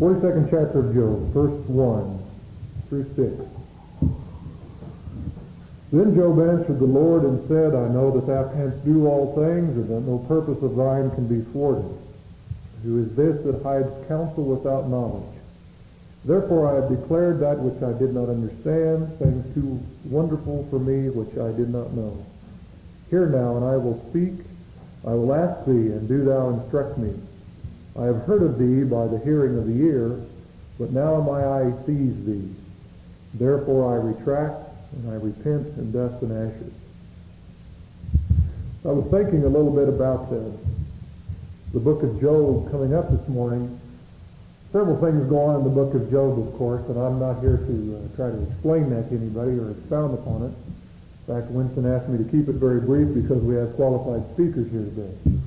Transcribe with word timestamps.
42nd 0.00 0.48
chapter 0.48 0.78
of 0.78 0.94
Job, 0.94 1.28
verse 1.34 1.60
1 1.68 2.18
through 2.88 3.04
6. 3.04 3.36
Then 5.92 6.14
Job 6.14 6.40
answered 6.40 6.78
the 6.78 6.86
Lord 6.86 7.24
and 7.24 7.46
said, 7.48 7.74
I 7.74 7.86
know 7.92 8.10
that 8.12 8.26
thou 8.26 8.50
canst 8.54 8.82
do 8.82 9.06
all 9.06 9.34
things, 9.34 9.76
and 9.76 9.90
that 9.90 10.10
no 10.10 10.16
purpose 10.26 10.62
of 10.62 10.74
thine 10.74 11.10
can 11.10 11.28
be 11.28 11.44
thwarted. 11.52 11.84
Who 12.82 13.02
is 13.02 13.14
this 13.14 13.44
that 13.44 13.62
hides 13.62 13.90
counsel 14.08 14.44
without 14.44 14.88
knowledge? 14.88 15.36
Therefore 16.24 16.72
I 16.72 16.76
have 16.76 16.88
declared 16.88 17.40
that 17.40 17.58
which 17.58 17.82
I 17.82 17.92
did 17.98 18.14
not 18.14 18.30
understand, 18.30 19.12
things 19.18 19.54
too 19.54 19.78
wonderful 20.06 20.66
for 20.70 20.78
me 20.78 21.10
which 21.10 21.36
I 21.36 21.52
did 21.52 21.68
not 21.68 21.92
know. 21.92 22.24
Hear 23.10 23.26
now, 23.26 23.56
and 23.56 23.66
I 23.66 23.76
will 23.76 24.02
speak. 24.08 24.46
I 25.06 25.10
will 25.10 25.34
ask 25.34 25.66
thee, 25.66 25.92
and 25.92 26.08
do 26.08 26.24
thou 26.24 26.48
instruct 26.48 26.96
me. 26.96 27.12
I 27.98 28.04
have 28.04 28.22
heard 28.22 28.42
of 28.42 28.58
thee 28.58 28.84
by 28.84 29.06
the 29.06 29.18
hearing 29.18 29.58
of 29.58 29.66
the 29.66 29.82
ear, 29.82 30.20
but 30.78 30.92
now 30.92 31.20
my 31.20 31.44
eye 31.44 31.72
sees 31.86 32.24
thee. 32.24 32.48
Therefore 33.34 33.92
I 33.92 34.02
retract, 34.02 34.70
and 34.92 35.10
I 35.10 35.14
repent 35.14 35.66
in 35.78 35.92
dust 35.92 36.22
and 36.22 36.32
ashes. 36.32 36.72
I 38.84 38.92
was 38.92 39.04
thinking 39.10 39.44
a 39.44 39.48
little 39.48 39.74
bit 39.74 39.88
about 39.88 40.30
the, 40.30 40.52
the 41.74 41.80
book 41.80 42.02
of 42.02 42.20
Job 42.20 42.70
coming 42.70 42.94
up 42.94 43.10
this 43.10 43.28
morning. 43.28 43.78
Several 44.72 44.98
things 45.00 45.28
go 45.28 45.38
on 45.38 45.56
in 45.56 45.64
the 45.64 45.70
book 45.70 45.94
of 45.94 46.10
Job, 46.10 46.38
of 46.38 46.54
course, 46.54 46.88
and 46.88 46.98
I'm 46.98 47.18
not 47.18 47.40
here 47.40 47.58
to 47.58 47.74
uh, 47.98 48.16
try 48.16 48.30
to 48.30 48.42
explain 48.50 48.88
that 48.90 49.10
to 49.10 49.16
anybody 49.16 49.58
or 49.58 49.72
expound 49.72 50.14
upon 50.14 50.44
it. 50.44 50.54
In 51.26 51.34
fact, 51.34 51.50
Winston 51.50 51.86
asked 51.86 52.08
me 52.08 52.18
to 52.18 52.30
keep 52.30 52.48
it 52.48 52.54
very 52.54 52.80
brief 52.80 53.12
because 53.14 53.42
we 53.42 53.56
have 53.56 53.74
qualified 53.74 54.24
speakers 54.32 54.70
here 54.70 54.84
today. 54.84 55.39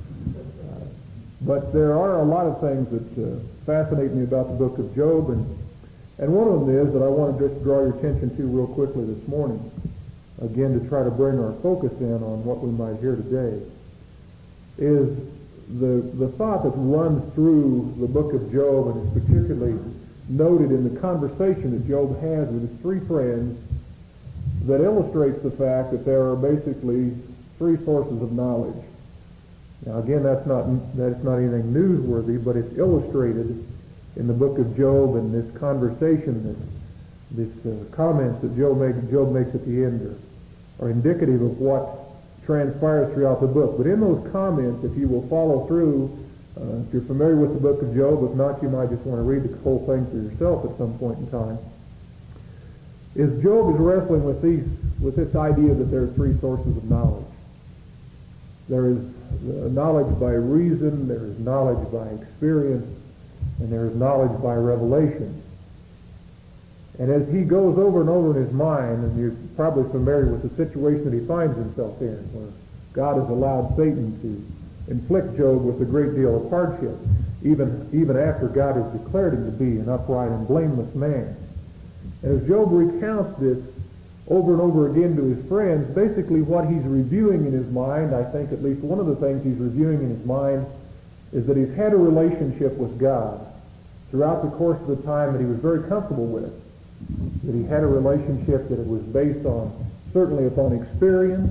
But 1.44 1.72
there 1.72 1.94
are 1.94 2.20
a 2.20 2.24
lot 2.24 2.46
of 2.46 2.60
things 2.60 2.88
that 2.90 3.22
uh, 3.22 3.38
fascinate 3.66 4.12
me 4.12 4.24
about 4.24 4.48
the 4.48 4.54
book 4.54 4.78
of 4.78 4.94
Job, 4.94 5.30
and 5.30 5.44
and 6.18 6.32
one 6.32 6.46
of 6.46 6.60
them 6.66 6.70
is 6.70 6.92
that 6.92 7.02
I 7.02 7.08
want 7.08 7.38
to 7.38 7.48
just 7.48 7.62
draw 7.64 7.80
your 7.80 7.98
attention 7.98 8.36
to 8.36 8.42
real 8.46 8.68
quickly 8.68 9.04
this 9.04 9.26
morning, 9.26 9.58
again 10.40 10.78
to 10.78 10.88
try 10.88 11.02
to 11.02 11.10
bring 11.10 11.40
our 11.40 11.52
focus 11.54 11.92
in 12.00 12.22
on 12.22 12.44
what 12.44 12.60
we 12.60 12.70
might 12.70 13.00
hear 13.00 13.16
today, 13.16 13.60
is 14.78 15.18
the, 15.80 16.06
the 16.14 16.28
thought 16.38 16.62
that 16.62 16.72
runs 16.76 17.34
through 17.34 17.94
the 17.98 18.06
book 18.06 18.32
of 18.32 18.52
Job 18.52 18.94
and 18.94 19.02
is 19.02 19.22
particularly 19.24 19.78
noted 20.28 20.70
in 20.70 20.92
the 20.92 21.00
conversation 21.00 21.72
that 21.72 21.88
Job 21.88 22.20
has 22.20 22.48
with 22.48 22.70
his 22.70 22.80
three 22.80 23.00
friends 23.00 23.58
that 24.66 24.80
illustrates 24.80 25.42
the 25.42 25.50
fact 25.50 25.90
that 25.90 26.04
there 26.04 26.22
are 26.22 26.36
basically 26.36 27.12
three 27.58 27.76
sources 27.84 28.22
of 28.22 28.32
knowledge. 28.32 28.82
Now 29.86 29.98
again, 29.98 30.22
that's 30.22 30.46
not, 30.46 30.64
that's 30.96 31.22
not 31.22 31.36
anything 31.36 31.72
newsworthy, 31.72 32.42
but 32.42 32.56
it's 32.56 32.76
illustrated 32.78 33.66
in 34.16 34.26
the 34.26 34.32
book 34.32 34.58
of 34.58 34.76
Job 34.76 35.16
and 35.16 35.34
this 35.34 35.50
conversation, 35.58 36.56
this, 37.30 37.48
this 37.48 37.66
uh, 37.66 37.84
comments 37.94 38.40
that 38.42 38.56
Job, 38.56 38.78
make, 38.78 39.10
Job 39.10 39.32
makes 39.32 39.54
at 39.54 39.66
the 39.66 39.84
end 39.84 40.02
are, 40.80 40.86
are 40.86 40.90
indicative 40.90 41.42
of 41.42 41.58
what 41.58 41.98
transpires 42.46 43.12
throughout 43.12 43.40
the 43.40 43.46
book. 43.46 43.76
But 43.76 43.86
in 43.86 44.00
those 44.00 44.30
comments, 44.30 44.84
if 44.84 44.96
you 44.96 45.08
will 45.08 45.26
follow 45.28 45.66
through, 45.66 46.16
uh, 46.56 46.86
if 46.86 46.92
you're 46.92 47.02
familiar 47.02 47.36
with 47.36 47.54
the 47.54 47.60
book 47.60 47.82
of 47.82 47.94
Job, 47.94 48.24
if 48.30 48.36
not, 48.36 48.62
you 48.62 48.68
might 48.68 48.88
just 48.90 49.02
want 49.02 49.18
to 49.18 49.22
read 49.22 49.42
the 49.42 49.56
whole 49.58 49.84
thing 49.86 50.06
for 50.06 50.16
yourself 50.16 50.64
at 50.70 50.78
some 50.78 50.96
point 50.98 51.18
in 51.18 51.30
time. 51.30 51.58
Is 53.16 53.42
Job 53.42 53.74
is 53.74 53.80
wrestling 53.80 54.24
with 54.24 54.42
these, 54.42 54.64
with 55.00 55.16
this 55.16 55.34
idea 55.34 55.74
that 55.74 55.84
there 55.84 56.02
are 56.04 56.12
three 56.14 56.38
sources 56.38 56.76
of 56.76 56.84
knowledge. 56.88 57.26
There 58.68 58.88
is 58.88 58.98
knowledge 59.42 60.18
by 60.18 60.32
reason, 60.32 61.08
there 61.08 61.24
is 61.24 61.38
knowledge 61.38 61.90
by 61.92 62.06
experience, 62.08 62.86
and 63.60 63.72
there 63.72 63.86
is 63.86 63.94
knowledge 63.94 64.42
by 64.42 64.54
revelation. 64.54 65.42
And 66.98 67.10
as 67.10 67.28
he 67.32 67.42
goes 67.42 67.76
over 67.76 68.00
and 68.00 68.08
over 68.08 68.38
in 68.38 68.44
his 68.44 68.52
mind, 68.54 69.04
and 69.04 69.18
you're 69.18 69.36
probably 69.56 69.90
familiar 69.90 70.26
with 70.26 70.42
the 70.42 70.56
situation 70.56 71.04
that 71.04 71.14
he 71.14 71.26
finds 71.26 71.56
himself 71.56 72.00
in, 72.00 72.16
where 72.32 72.52
God 72.92 73.20
has 73.20 73.28
allowed 73.28 73.76
Satan 73.76 74.20
to 74.22 74.92
inflict 74.92 75.36
Job 75.36 75.64
with 75.64 75.82
a 75.82 75.84
great 75.84 76.14
deal 76.14 76.44
of 76.44 76.50
hardship, 76.50 76.96
even, 77.42 77.88
even 77.92 78.16
after 78.16 78.48
God 78.48 78.76
has 78.76 78.86
declared 78.92 79.34
him 79.34 79.44
to 79.46 79.52
be 79.52 79.78
an 79.78 79.88
upright 79.88 80.30
and 80.30 80.46
blameless 80.46 80.94
man. 80.94 81.36
And 82.22 82.40
as 82.40 82.48
Job 82.48 82.68
recounts 82.70 83.38
this 83.40 83.58
over 84.28 84.52
and 84.52 84.60
over 84.60 84.90
again 84.90 85.16
to 85.16 85.22
his 85.22 85.46
friends, 85.48 85.94
basically 85.94 86.40
what 86.40 86.66
he's 86.66 86.82
reviewing 86.82 87.44
in 87.46 87.52
his 87.52 87.70
mind, 87.70 88.14
I 88.14 88.24
think 88.24 88.52
at 88.52 88.62
least 88.62 88.80
one 88.80 88.98
of 88.98 89.06
the 89.06 89.16
things 89.16 89.44
he's 89.44 89.58
reviewing 89.58 90.00
in 90.00 90.08
his 90.16 90.24
mind 90.24 90.66
is 91.32 91.46
that 91.46 91.56
he's 91.56 91.74
had 91.74 91.92
a 91.92 91.96
relationship 91.96 92.74
with 92.76 92.98
God 92.98 93.44
throughout 94.10 94.42
the 94.42 94.50
course 94.56 94.80
of 94.80 94.86
the 94.86 95.02
time 95.02 95.32
that 95.32 95.40
he 95.40 95.46
was 95.46 95.58
very 95.58 95.86
comfortable 95.88 96.26
with. 96.26 96.52
That 97.44 97.54
he 97.54 97.64
had 97.64 97.82
a 97.82 97.86
relationship 97.86 98.68
that 98.68 98.80
it 98.80 98.86
was 98.86 99.02
based 99.02 99.44
on, 99.44 99.72
certainly 100.12 100.46
upon 100.46 100.72
experience, 100.72 101.50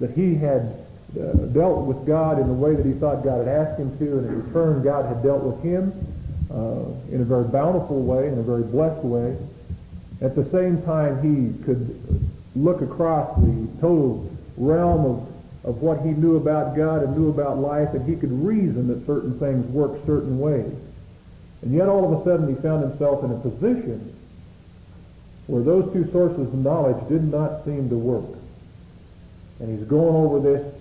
that 0.00 0.12
he 0.12 0.36
had 0.36 0.86
uh, 1.20 1.32
dealt 1.52 1.84
with 1.86 2.06
God 2.06 2.38
in 2.38 2.46
the 2.46 2.54
way 2.54 2.74
that 2.74 2.86
he 2.86 2.92
thought 2.92 3.24
God 3.24 3.46
had 3.46 3.48
asked 3.48 3.78
him 3.78 3.96
to, 3.98 4.18
and 4.18 4.26
in 4.26 4.42
return 4.46 4.82
God 4.82 5.04
had 5.04 5.22
dealt 5.22 5.42
with 5.42 5.62
him 5.62 5.92
uh, 6.50 7.12
in 7.12 7.20
a 7.20 7.24
very 7.24 7.44
bountiful 7.48 8.02
way, 8.02 8.28
in 8.28 8.38
a 8.38 8.42
very 8.42 8.62
blessed 8.62 9.04
way. 9.04 9.36
At 10.20 10.34
the 10.34 10.48
same 10.50 10.82
time, 10.82 11.22
he 11.22 11.64
could 11.64 12.00
look 12.54 12.80
across 12.80 13.36
the 13.36 13.68
total 13.80 14.30
realm 14.56 15.04
of 15.04 15.28
of 15.66 15.82
what 15.82 16.00
he 16.00 16.10
knew 16.10 16.36
about 16.36 16.76
God 16.76 17.02
and 17.02 17.16
knew 17.16 17.28
about 17.28 17.58
life, 17.58 17.92
and 17.92 18.08
he 18.08 18.14
could 18.14 18.30
reason 18.30 18.86
that 18.86 19.04
certain 19.04 19.36
things 19.38 19.66
work 19.66 19.98
certain 20.06 20.38
ways. 20.38 20.72
And 21.62 21.74
yet 21.74 21.88
all 21.88 22.12
of 22.12 22.20
a 22.20 22.24
sudden 22.24 22.48
he 22.48 22.62
found 22.62 22.88
himself 22.88 23.24
in 23.24 23.32
a 23.32 23.38
position 23.38 24.14
where 25.48 25.62
those 25.62 25.92
two 25.92 26.08
sources 26.12 26.38
of 26.38 26.54
knowledge 26.54 26.96
did 27.08 27.24
not 27.24 27.64
seem 27.64 27.88
to 27.88 27.96
work. 27.96 28.38
And 29.58 29.76
he's 29.76 29.86
going 29.88 30.14
over 30.14 30.38
this 30.38 30.72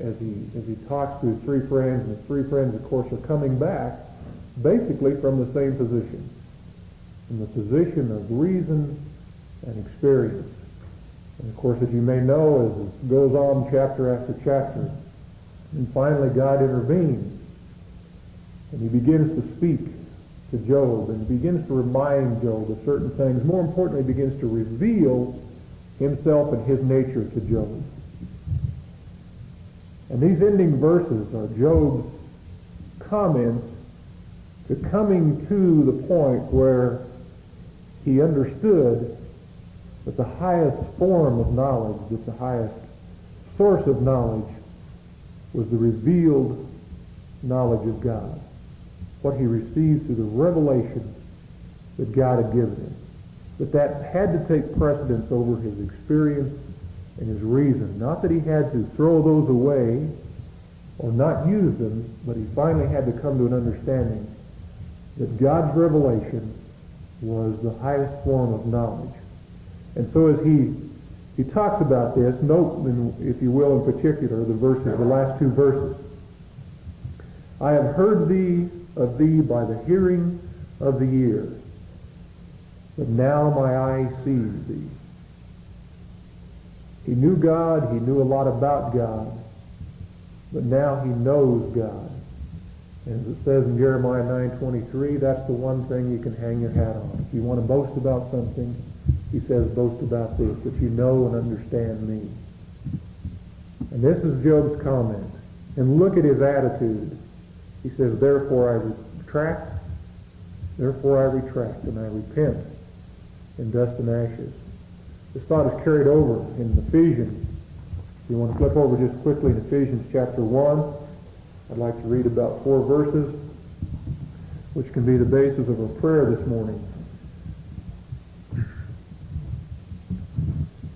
as 0.00 0.18
he, 0.18 0.46
as 0.56 0.66
he 0.66 0.76
talks 0.88 1.20
to 1.20 1.26
his 1.26 1.42
three 1.42 1.66
friends, 1.66 2.08
and 2.08 2.16
his 2.16 2.26
three 2.26 2.48
friends, 2.48 2.74
of 2.74 2.82
course, 2.84 3.12
are 3.12 3.26
coming 3.26 3.58
back 3.58 3.98
basically 4.62 5.20
from 5.20 5.44
the 5.44 5.52
same 5.52 5.76
position, 5.76 6.28
from 7.30 7.38
the 7.38 7.46
position 7.46 8.10
of 8.10 8.28
reason 8.28 8.98
and 9.64 9.86
experience. 9.86 10.52
And 11.38 11.48
of 11.48 11.56
course, 11.56 11.80
as 11.80 11.88
you 11.92 12.02
may 12.02 12.18
know, 12.18 12.66
as 12.66 13.04
it 13.04 13.08
goes 13.08 13.36
on 13.36 13.70
chapter 13.70 14.12
after 14.12 14.34
chapter, 14.42 14.90
and 15.70 15.88
finally 15.94 16.30
God 16.30 16.60
intervenes, 16.60 17.40
and 18.72 18.82
he 18.82 18.88
begins 18.88 19.40
to 19.40 19.56
speak 19.56 19.78
to 20.50 20.58
Job, 20.66 21.10
and 21.10 21.28
begins 21.28 21.64
to 21.68 21.74
remind 21.74 22.42
Job 22.42 22.68
of 22.68 22.84
certain 22.84 23.10
things. 23.10 23.44
More 23.44 23.60
importantly, 23.60 24.02
begins 24.02 24.40
to 24.40 24.48
reveal 24.48 25.40
himself 26.00 26.52
and 26.52 26.66
his 26.66 26.82
nature 26.82 27.30
to 27.30 27.40
Job. 27.42 27.80
And 30.08 30.20
these 30.20 30.42
ending 30.42 30.80
verses 30.80 31.32
are 31.32 31.46
Job's 31.56 32.12
comments 32.98 33.64
to 34.66 34.74
coming 34.90 35.46
to 35.46 35.84
the 35.84 36.08
point 36.08 36.42
where 36.52 37.06
he 38.10 38.20
understood 38.20 39.16
that 40.04 40.16
the 40.16 40.24
highest 40.24 40.76
form 40.98 41.38
of 41.38 41.52
knowledge, 41.52 42.00
that 42.10 42.26
the 42.26 42.32
highest 42.32 42.74
source 43.56 43.86
of 43.86 44.02
knowledge 44.02 44.52
was 45.52 45.68
the 45.70 45.76
revealed 45.76 46.66
knowledge 47.42 47.86
of 47.88 48.00
God. 48.00 48.40
What 49.22 49.38
he 49.38 49.46
received 49.46 50.06
through 50.06 50.16
the 50.16 50.22
revelation 50.22 51.14
that 51.98 52.12
God 52.12 52.42
had 52.42 52.52
given 52.54 52.76
him. 52.76 52.94
That 53.58 53.72
that 53.72 54.12
had 54.12 54.32
to 54.32 54.48
take 54.48 54.76
precedence 54.76 55.30
over 55.30 55.60
his 55.60 55.78
experience 55.80 56.58
and 57.18 57.28
his 57.28 57.42
reason. 57.42 57.98
Not 57.98 58.22
that 58.22 58.30
he 58.30 58.40
had 58.40 58.72
to 58.72 58.84
throw 58.96 59.22
those 59.22 59.48
away 59.50 60.08
or 60.98 61.12
not 61.12 61.46
use 61.46 61.76
them, 61.76 62.08
but 62.26 62.36
he 62.36 62.44
finally 62.54 62.88
had 62.88 63.06
to 63.06 63.12
come 63.20 63.38
to 63.38 63.46
an 63.46 63.52
understanding 63.52 64.26
that 65.18 65.38
God's 65.38 65.76
revelation 65.76 66.54
was 67.20 67.60
the 67.62 67.72
highest 67.78 68.24
form 68.24 68.52
of 68.52 68.66
knowledge. 68.66 69.14
And 69.96 70.12
so 70.12 70.28
as 70.28 70.44
he 70.44 70.74
he 71.36 71.44
talks 71.44 71.80
about 71.80 72.14
this, 72.14 72.40
note, 72.42 72.84
if 73.20 73.40
you 73.40 73.50
will, 73.50 73.82
in 73.82 73.92
particular, 73.92 74.44
the 74.44 74.52
verses, 74.52 74.98
the 74.98 75.04
last 75.04 75.38
two 75.38 75.48
verses. 75.48 75.96
I 77.60 77.72
have 77.72 77.94
heard 77.94 78.28
thee 78.28 78.68
of 78.94 79.16
thee 79.16 79.40
by 79.40 79.64
the 79.64 79.82
hearing 79.84 80.38
of 80.80 81.00
the 81.00 81.06
ear, 81.06 81.48
but 82.98 83.08
now 83.08 83.48
my 83.50 83.74
eye 83.74 84.08
sees 84.24 84.66
thee. 84.66 84.88
He 87.06 87.14
knew 87.14 87.36
God, 87.36 87.90
he 87.90 88.00
knew 88.00 88.20
a 88.20 88.24
lot 88.24 88.46
about 88.46 88.94
God, 88.94 89.32
but 90.52 90.64
now 90.64 91.00
he 91.00 91.08
knows 91.08 91.74
God. 91.74 92.09
As 93.06 93.26
it 93.26 93.36
says 93.44 93.64
in 93.64 93.78
Jeremiah 93.78 94.22
9.23, 94.22 95.20
that's 95.20 95.46
the 95.46 95.52
one 95.52 95.88
thing 95.88 96.10
you 96.12 96.18
can 96.18 96.36
hang 96.36 96.60
your 96.60 96.70
hat 96.70 96.96
on. 96.96 97.24
If 97.26 97.34
you 97.34 97.42
want 97.42 97.60
to 97.60 97.66
boast 97.66 97.96
about 97.96 98.30
something, 98.30 98.76
he 99.32 99.40
says, 99.40 99.68
boast 99.68 100.02
about 100.02 100.36
this, 100.38 100.56
that 100.64 100.74
you 100.74 100.90
know 100.90 101.26
and 101.26 101.36
understand 101.36 102.06
me. 102.06 102.28
And 103.90 104.02
this 104.02 104.22
is 104.22 104.44
Job's 104.44 104.82
comment. 104.82 105.26
And 105.76 105.98
look 105.98 106.16
at 106.16 106.24
his 106.24 106.42
attitude. 106.42 107.16
He 107.82 107.88
says, 107.90 108.18
therefore 108.20 108.70
I 108.70 109.22
retract, 109.24 109.80
Therefore 110.80 111.20
I 111.20 111.24
retract 111.24 111.84
and 111.84 111.98
I 111.98 112.06
repent 112.08 112.56
in 113.58 113.70
dust 113.70 113.98
and 113.98 114.08
ashes. 114.08 114.50
This 115.34 115.42
thought 115.42 115.66
is 115.66 115.84
carried 115.84 116.06
over 116.06 116.40
in 116.56 116.72
Ephesians. 116.88 117.46
If 118.24 118.30
you 118.30 118.38
want 118.38 118.52
to 118.52 118.58
flip 118.58 118.74
over 118.76 118.96
just 118.96 119.20
quickly 119.22 119.50
in 119.50 119.58
Ephesians 119.58 120.08
chapter 120.10 120.40
1, 120.40 120.99
I'd 121.70 121.78
like 121.78 121.94
to 122.02 122.08
read 122.08 122.26
about 122.26 122.64
four 122.64 122.84
verses, 122.84 123.32
which 124.74 124.92
can 124.92 125.06
be 125.06 125.16
the 125.16 125.24
basis 125.24 125.68
of 125.68 125.80
our 125.80 126.00
prayer 126.00 126.28
this 126.28 126.44
morning. 126.48 126.84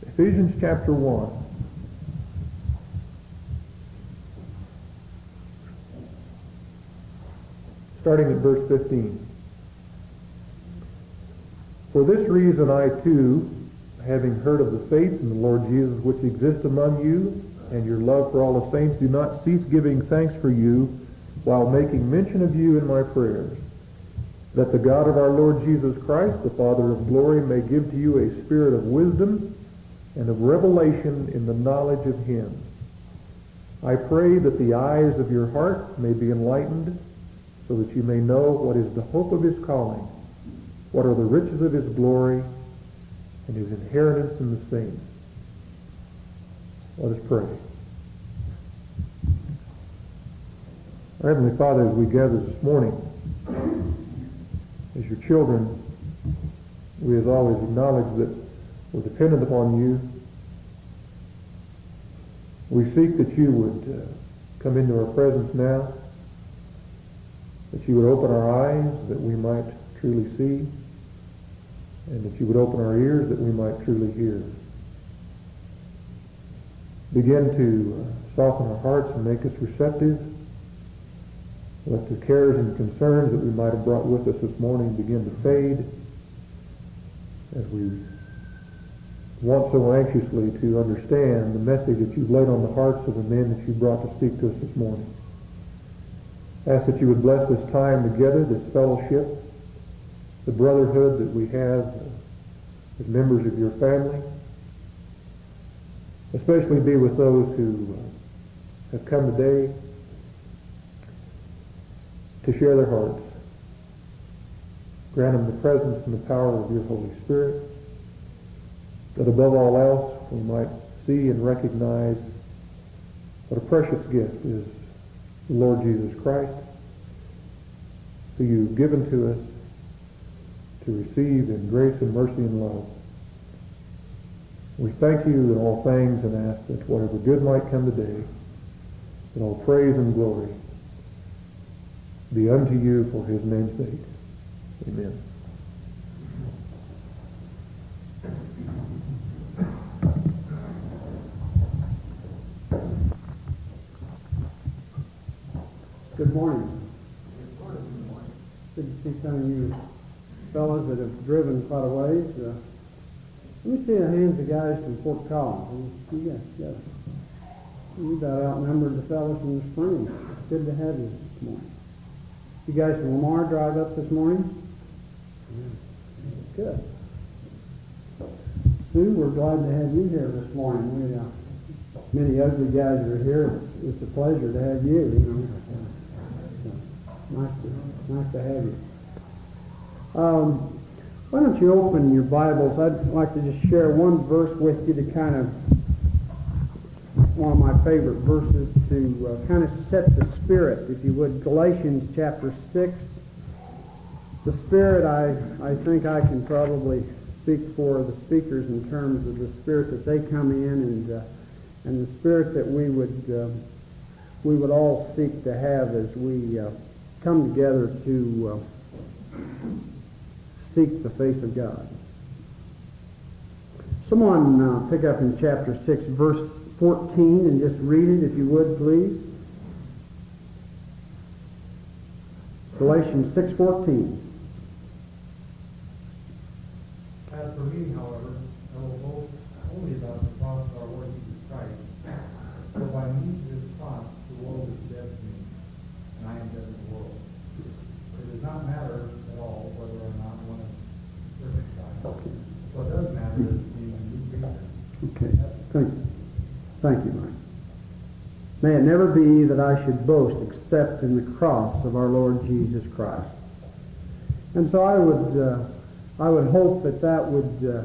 Ephesians 0.02 0.52
chapter 0.60 0.92
1. 0.92 1.30
Starting 8.00 8.32
at 8.32 8.38
verse 8.38 8.68
15. 8.68 9.26
For 11.92 12.02
this 12.02 12.28
reason 12.28 12.68
I 12.68 12.88
too, 13.04 13.48
having 14.04 14.34
heard 14.40 14.60
of 14.60 14.72
the 14.72 14.80
faith 14.88 15.20
in 15.20 15.28
the 15.28 15.36
Lord 15.36 15.68
Jesus 15.68 16.00
which 16.00 16.22
exists 16.24 16.64
among 16.64 17.04
you, 17.04 17.53
and 17.70 17.86
your 17.86 17.98
love 17.98 18.32
for 18.32 18.42
all 18.42 18.60
the 18.60 18.70
saints, 18.70 18.98
do 19.00 19.08
not 19.08 19.44
cease 19.44 19.62
giving 19.64 20.00
thanks 20.02 20.34
for 20.40 20.50
you, 20.50 21.00
while 21.44 21.68
making 21.68 22.10
mention 22.10 22.42
of 22.42 22.54
you 22.56 22.78
in 22.78 22.86
my 22.86 23.02
prayers, 23.02 23.56
that 24.54 24.72
the 24.72 24.78
God 24.78 25.08
of 25.08 25.16
our 25.16 25.30
Lord 25.30 25.64
Jesus 25.64 26.02
Christ, 26.04 26.42
the 26.42 26.50
Father 26.50 26.92
of 26.92 27.08
glory, 27.08 27.42
may 27.42 27.60
give 27.66 27.90
to 27.90 27.96
you 27.96 28.18
a 28.18 28.44
spirit 28.44 28.74
of 28.74 28.84
wisdom 28.84 29.54
and 30.14 30.28
of 30.28 30.40
revelation 30.40 31.28
in 31.34 31.46
the 31.46 31.54
knowledge 31.54 32.06
of 32.06 32.24
him. 32.24 32.56
I 33.82 33.96
pray 33.96 34.38
that 34.38 34.58
the 34.58 34.74
eyes 34.74 35.18
of 35.18 35.30
your 35.30 35.50
heart 35.50 35.98
may 35.98 36.12
be 36.12 36.30
enlightened, 36.30 36.98
so 37.68 37.76
that 37.76 37.94
you 37.94 38.02
may 38.02 38.18
know 38.18 38.52
what 38.52 38.76
is 38.76 38.94
the 38.94 39.02
hope 39.02 39.32
of 39.32 39.42
his 39.42 39.62
calling, 39.64 40.06
what 40.92 41.04
are 41.04 41.14
the 41.14 41.24
riches 41.24 41.60
of 41.60 41.72
his 41.72 41.88
glory, 41.94 42.42
and 43.46 43.56
his 43.56 43.72
inheritance 43.72 44.40
in 44.40 44.50
the 44.58 44.64
saints. 44.70 45.02
Let 46.96 47.18
us 47.18 47.26
pray. 47.26 47.44
Our 51.22 51.34
Heavenly 51.34 51.56
Father, 51.56 51.88
as 51.88 51.94
we 51.94 52.06
gather 52.06 52.38
this 52.38 52.62
morning, 52.62 52.94
as 54.96 55.04
your 55.06 55.18
children, 55.26 55.82
we 57.00 57.18
as 57.18 57.26
always 57.26 57.60
acknowledge 57.64 58.16
that 58.18 58.32
we're 58.92 59.02
dependent 59.02 59.42
upon 59.42 59.80
you. 59.80 60.00
We 62.70 62.84
seek 62.94 63.16
that 63.18 63.36
you 63.36 63.50
would 63.50 64.02
uh, 64.02 64.06
come 64.60 64.76
into 64.76 64.96
our 64.96 65.12
presence 65.14 65.52
now, 65.52 65.92
that 67.72 67.88
you 67.88 67.96
would 67.96 68.08
open 68.08 68.30
our 68.30 68.68
eyes 68.68 69.08
that 69.08 69.20
we 69.20 69.34
might 69.34 69.64
truly 69.98 70.30
see, 70.36 70.64
and 72.06 72.24
that 72.24 72.38
you 72.38 72.46
would 72.46 72.56
open 72.56 72.78
our 72.78 72.96
ears 72.96 73.28
that 73.30 73.38
we 73.40 73.50
might 73.50 73.84
truly 73.84 74.12
hear. 74.12 74.44
Begin 77.14 77.56
to 77.56 78.06
soften 78.34 78.66
our 78.66 78.78
hearts 78.78 79.14
and 79.14 79.24
make 79.24 79.46
us 79.46 79.52
receptive. 79.60 80.18
Let 81.86 82.08
the 82.08 82.16
cares 82.26 82.56
and 82.56 82.76
concerns 82.76 83.30
that 83.30 83.38
we 83.38 83.50
might 83.50 83.72
have 83.72 83.84
brought 83.84 84.04
with 84.04 84.26
us 84.26 84.40
this 84.42 84.58
morning 84.58 84.96
begin 84.96 85.24
to 85.24 85.30
fade 85.42 85.84
as 87.56 87.64
we 87.68 88.02
want 89.42 89.70
so 89.70 89.92
anxiously 89.92 90.50
to 90.60 90.80
understand 90.80 91.54
the 91.54 91.60
message 91.60 91.98
that 91.98 92.16
you've 92.16 92.30
laid 92.30 92.48
on 92.48 92.62
the 92.62 92.72
hearts 92.72 93.06
of 93.06 93.14
the 93.14 93.22
men 93.22 93.56
that 93.56 93.68
you 93.68 93.74
brought 93.74 94.02
to 94.02 94.16
speak 94.16 94.40
to 94.40 94.50
us 94.50 94.56
this 94.60 94.74
morning. 94.74 95.06
Ask 96.66 96.86
that 96.86 97.00
you 97.00 97.08
would 97.08 97.22
bless 97.22 97.48
this 97.48 97.70
time 97.70 98.10
together, 98.10 98.44
this 98.44 98.72
fellowship, 98.72 99.28
the 100.46 100.52
brotherhood 100.52 101.20
that 101.20 101.30
we 101.32 101.46
have 101.48 101.94
as 102.98 103.06
members 103.06 103.46
of 103.46 103.56
your 103.56 103.70
family. 103.72 104.20
Especially 106.34 106.80
be 106.80 106.96
with 106.96 107.16
those 107.16 107.56
who 107.56 107.96
uh, 107.96 108.96
have 108.96 109.06
come 109.06 109.36
today 109.36 109.72
to 112.44 112.58
share 112.58 112.76
their 112.76 112.86
hearts. 112.86 113.22
Grant 115.14 115.36
them 115.36 115.46
the 115.46 115.62
presence 115.62 116.04
and 116.06 116.14
the 116.20 116.26
power 116.26 116.64
of 116.64 116.72
your 116.72 116.82
Holy 116.84 117.10
Spirit, 117.24 117.62
that 119.16 119.28
above 119.28 119.54
all 119.54 119.76
else 119.76 120.32
we 120.32 120.40
might 120.40 120.68
see 121.06 121.28
and 121.28 121.44
recognize 121.44 122.16
what 123.48 123.62
a 123.62 123.66
precious 123.66 124.04
gift 124.06 124.44
is 124.44 124.64
the 125.48 125.54
Lord 125.54 125.82
Jesus 125.82 126.20
Christ, 126.20 126.52
who 128.38 128.44
you've 128.44 128.76
given 128.76 129.08
to 129.10 129.32
us 129.32 129.38
to 130.84 130.98
receive 130.98 131.48
in 131.48 131.68
grace 131.70 132.00
and 132.00 132.12
mercy 132.12 132.32
and 132.32 132.60
love. 132.60 132.86
We 134.76 134.90
thank 134.92 135.24
you 135.26 135.52
in 135.52 135.58
all 135.58 135.84
things 135.84 136.24
and 136.24 136.50
ask 136.50 136.66
that 136.66 136.88
whatever 136.88 137.16
good 137.18 137.42
might 137.42 137.70
come 137.70 137.90
today, 137.90 138.24
that 139.34 139.42
all 139.42 139.62
praise 139.64 139.94
and 139.94 140.12
glory 140.14 140.48
be 142.32 142.50
unto 142.50 142.74
you 142.74 143.08
for 143.12 143.24
his 143.26 143.44
name's 143.44 143.76
sake. 143.78 144.00
Amen. 144.88 145.22
Good 156.16 156.34
morning. 156.34 156.80
Good 158.74 159.04
to 159.04 159.12
see 159.12 159.20
some 159.22 159.34
of 159.36 159.48
you 159.48 159.74
fellows 160.52 160.88
that 160.88 160.98
have 160.98 161.24
driven 161.24 161.66
quite 161.68 161.84
a 161.84 161.88
ways. 161.88 162.38
Uh, 162.40 162.54
let 163.64 163.80
me 163.80 163.86
see 163.86 163.94
the 163.94 164.06
hands 164.06 164.38
of 164.38 164.48
guys 164.48 164.84
from 164.84 165.02
Fort 165.02 165.28
Collins. 165.28 165.92
You 166.12 166.40
yeah. 166.58 166.72
You 167.96 168.16
about 168.18 168.42
outnumbered 168.42 168.96
the 168.96 169.02
fellows 169.02 169.38
from 169.38 169.60
the 169.60 169.66
spring. 169.72 170.06
Good 170.50 170.66
to 170.66 170.74
have 170.74 170.98
you 170.98 171.10
this 171.10 171.42
morning. 171.42 171.70
You 172.66 172.74
guys 172.74 172.96
from 172.96 173.22
Lamar 173.22 173.44
drive 173.44 173.76
up 173.78 173.96
this 173.96 174.10
morning? 174.10 174.62
Good. 176.56 176.82
Sue, 178.92 179.12
we're 179.12 179.30
glad 179.30 179.56
to 179.56 179.72
have 179.72 179.94
you 179.94 180.08
here 180.08 180.28
this 180.28 180.54
morning. 180.54 181.10
We, 181.10 181.18
uh, 181.18 181.24
many 182.12 182.40
ugly 182.40 182.66
guys 182.66 183.00
are 183.00 183.22
here. 183.24 183.62
It's, 183.82 183.94
it's 183.94 184.02
a 184.02 184.06
pleasure 184.14 184.52
to 184.52 184.58
have 184.60 184.84
you. 184.84 185.00
you 185.00 185.48
know. 187.32 187.42
Nice 187.42 187.50
to, 187.62 188.12
nice 188.12 188.32
to 188.32 188.42
have 188.42 188.64
you. 188.64 188.78
Um, 190.14 190.73
why 191.34 191.40
don't 191.40 191.60
you 191.60 191.74
open 191.74 192.14
your 192.14 192.22
Bibles? 192.22 192.78
I'd 192.78 193.08
like 193.08 193.34
to 193.34 193.40
just 193.40 193.68
share 193.68 193.90
one 193.90 194.24
verse 194.28 194.56
with 194.56 194.86
you 194.86 194.94
to 194.94 195.02
kind 195.10 195.34
of, 195.34 195.46
one 197.36 197.50
of 197.50 197.58
my 197.58 197.74
favorite 197.82 198.20
verses 198.20 198.72
to 198.88 199.26
uh, 199.26 199.48
kind 199.48 199.64
of 199.64 199.70
set 199.90 200.14
the 200.14 200.28
spirit, 200.44 200.88
if 200.88 201.04
you 201.04 201.12
would. 201.14 201.42
Galatians 201.42 202.08
chapter 202.14 202.54
6. 202.72 202.94
The 204.44 204.52
spirit, 204.68 205.04
I, 205.04 205.70
I 205.72 205.74
think 205.74 206.06
I 206.06 206.20
can 206.20 206.46
probably 206.46 207.02
speak 207.42 207.62
for 207.74 208.04
the 208.04 208.14
speakers 208.26 208.70
in 208.70 208.88
terms 208.88 209.26
of 209.26 209.36
the 209.36 209.50
spirit 209.60 209.90
that 209.90 210.06
they 210.06 210.20
come 210.30 210.52
in 210.52 210.68
and, 210.68 211.10
uh, 211.10 211.24
and 211.82 212.06
the 212.06 212.12
spirit 212.20 212.54
that 212.54 212.68
we 212.68 212.90
would, 212.90 213.24
uh, 213.28 213.48
we 214.44 214.54
would 214.54 214.70
all 214.70 215.12
seek 215.16 215.42
to 215.42 215.52
have 215.52 215.96
as 215.96 216.14
we 216.14 216.60
uh, 216.60 216.70
come 217.24 217.52
together 217.52 217.88
to 218.04 218.62
uh, 218.62 219.84
seek 220.74 221.02
the 221.02 221.10
face 221.10 221.42
of 221.42 221.54
God. 221.54 221.88
Someone 224.08 224.60
uh, 224.60 224.90
pick 224.90 225.04
up 225.04 225.20
in 225.20 225.38
chapter 225.40 225.78
6, 225.86 226.02
verse 226.10 226.50
14, 226.78 227.46
and 227.46 227.60
just 227.60 227.76
read 227.80 228.08
it 228.08 228.24
if 228.24 228.36
you 228.36 228.46
would, 228.46 228.76
please. 228.78 229.20
Galatians 232.78 233.34
6.14. 233.34 234.18
As 237.32 237.54
for 237.54 237.60
me, 237.70 237.94
however, 237.94 238.34
I 238.74 238.80
will 238.82 238.98
boast 238.98 239.32
only 239.74 239.94
about 239.94 240.20
the 240.20 240.30
cross 240.42 240.66
of 240.66 240.82
our 240.82 240.86
Lord 240.86 241.06
Jesus 241.14 241.38
Christ. 241.48 241.78
For 242.74 242.90
by 242.90 243.06
means 243.06 243.38
of 243.46 243.62
this 243.62 243.70
cross, 243.78 244.04
the 244.28 244.42
world 244.42 244.66
is 244.74 244.78
dead 244.90 245.06
to 245.06 245.22
me, 245.22 245.38
and 246.18 246.28
I 246.28 246.34
am 246.34 246.48
dead 246.50 246.66
to 246.66 246.74
the 246.74 246.90
world. 246.90 247.14
It 247.62 248.26
does 248.32 248.42
not 248.42 248.66
matter 248.66 249.10
at 249.32 249.38
all 249.38 249.70
whether 249.78 249.94
or 250.02 250.14
not 250.18 250.34
one 250.50 250.66
is 250.66 250.74
circumcised. 251.38 252.02
What 252.74 252.90
does 252.90 253.14
matter 253.14 253.54
is 253.54 253.62
being 253.78 253.94
a 253.94 254.02
new 254.10 254.26
creature. 254.34 254.58
Okay, 255.14 255.30
thank 255.70 255.94
you. 255.94 256.02
Thank 256.82 257.04
you, 257.06 257.12
Mike. 257.12 257.38
May 258.64 258.76
it 258.76 258.82
never 258.82 259.08
be 259.08 259.44
that 259.44 259.60
I 259.60 259.84
should 259.84 260.06
boast 260.06 260.50
except 260.50 261.02
in 261.02 261.16
the 261.16 261.32
cross 261.36 261.84
of 261.84 261.96
our 261.96 262.06
Lord 262.06 262.46
Jesus 262.46 262.82
Christ. 262.94 263.28
And 264.54 264.72
so 264.72 264.82
I 264.82 264.98
would, 264.98 265.38
uh, 265.38 265.66
I 266.18 266.30
would 266.30 266.50
hope 266.50 266.82
that 266.84 267.02
that 267.02 267.26
would, 267.26 267.44
uh, 267.62 267.84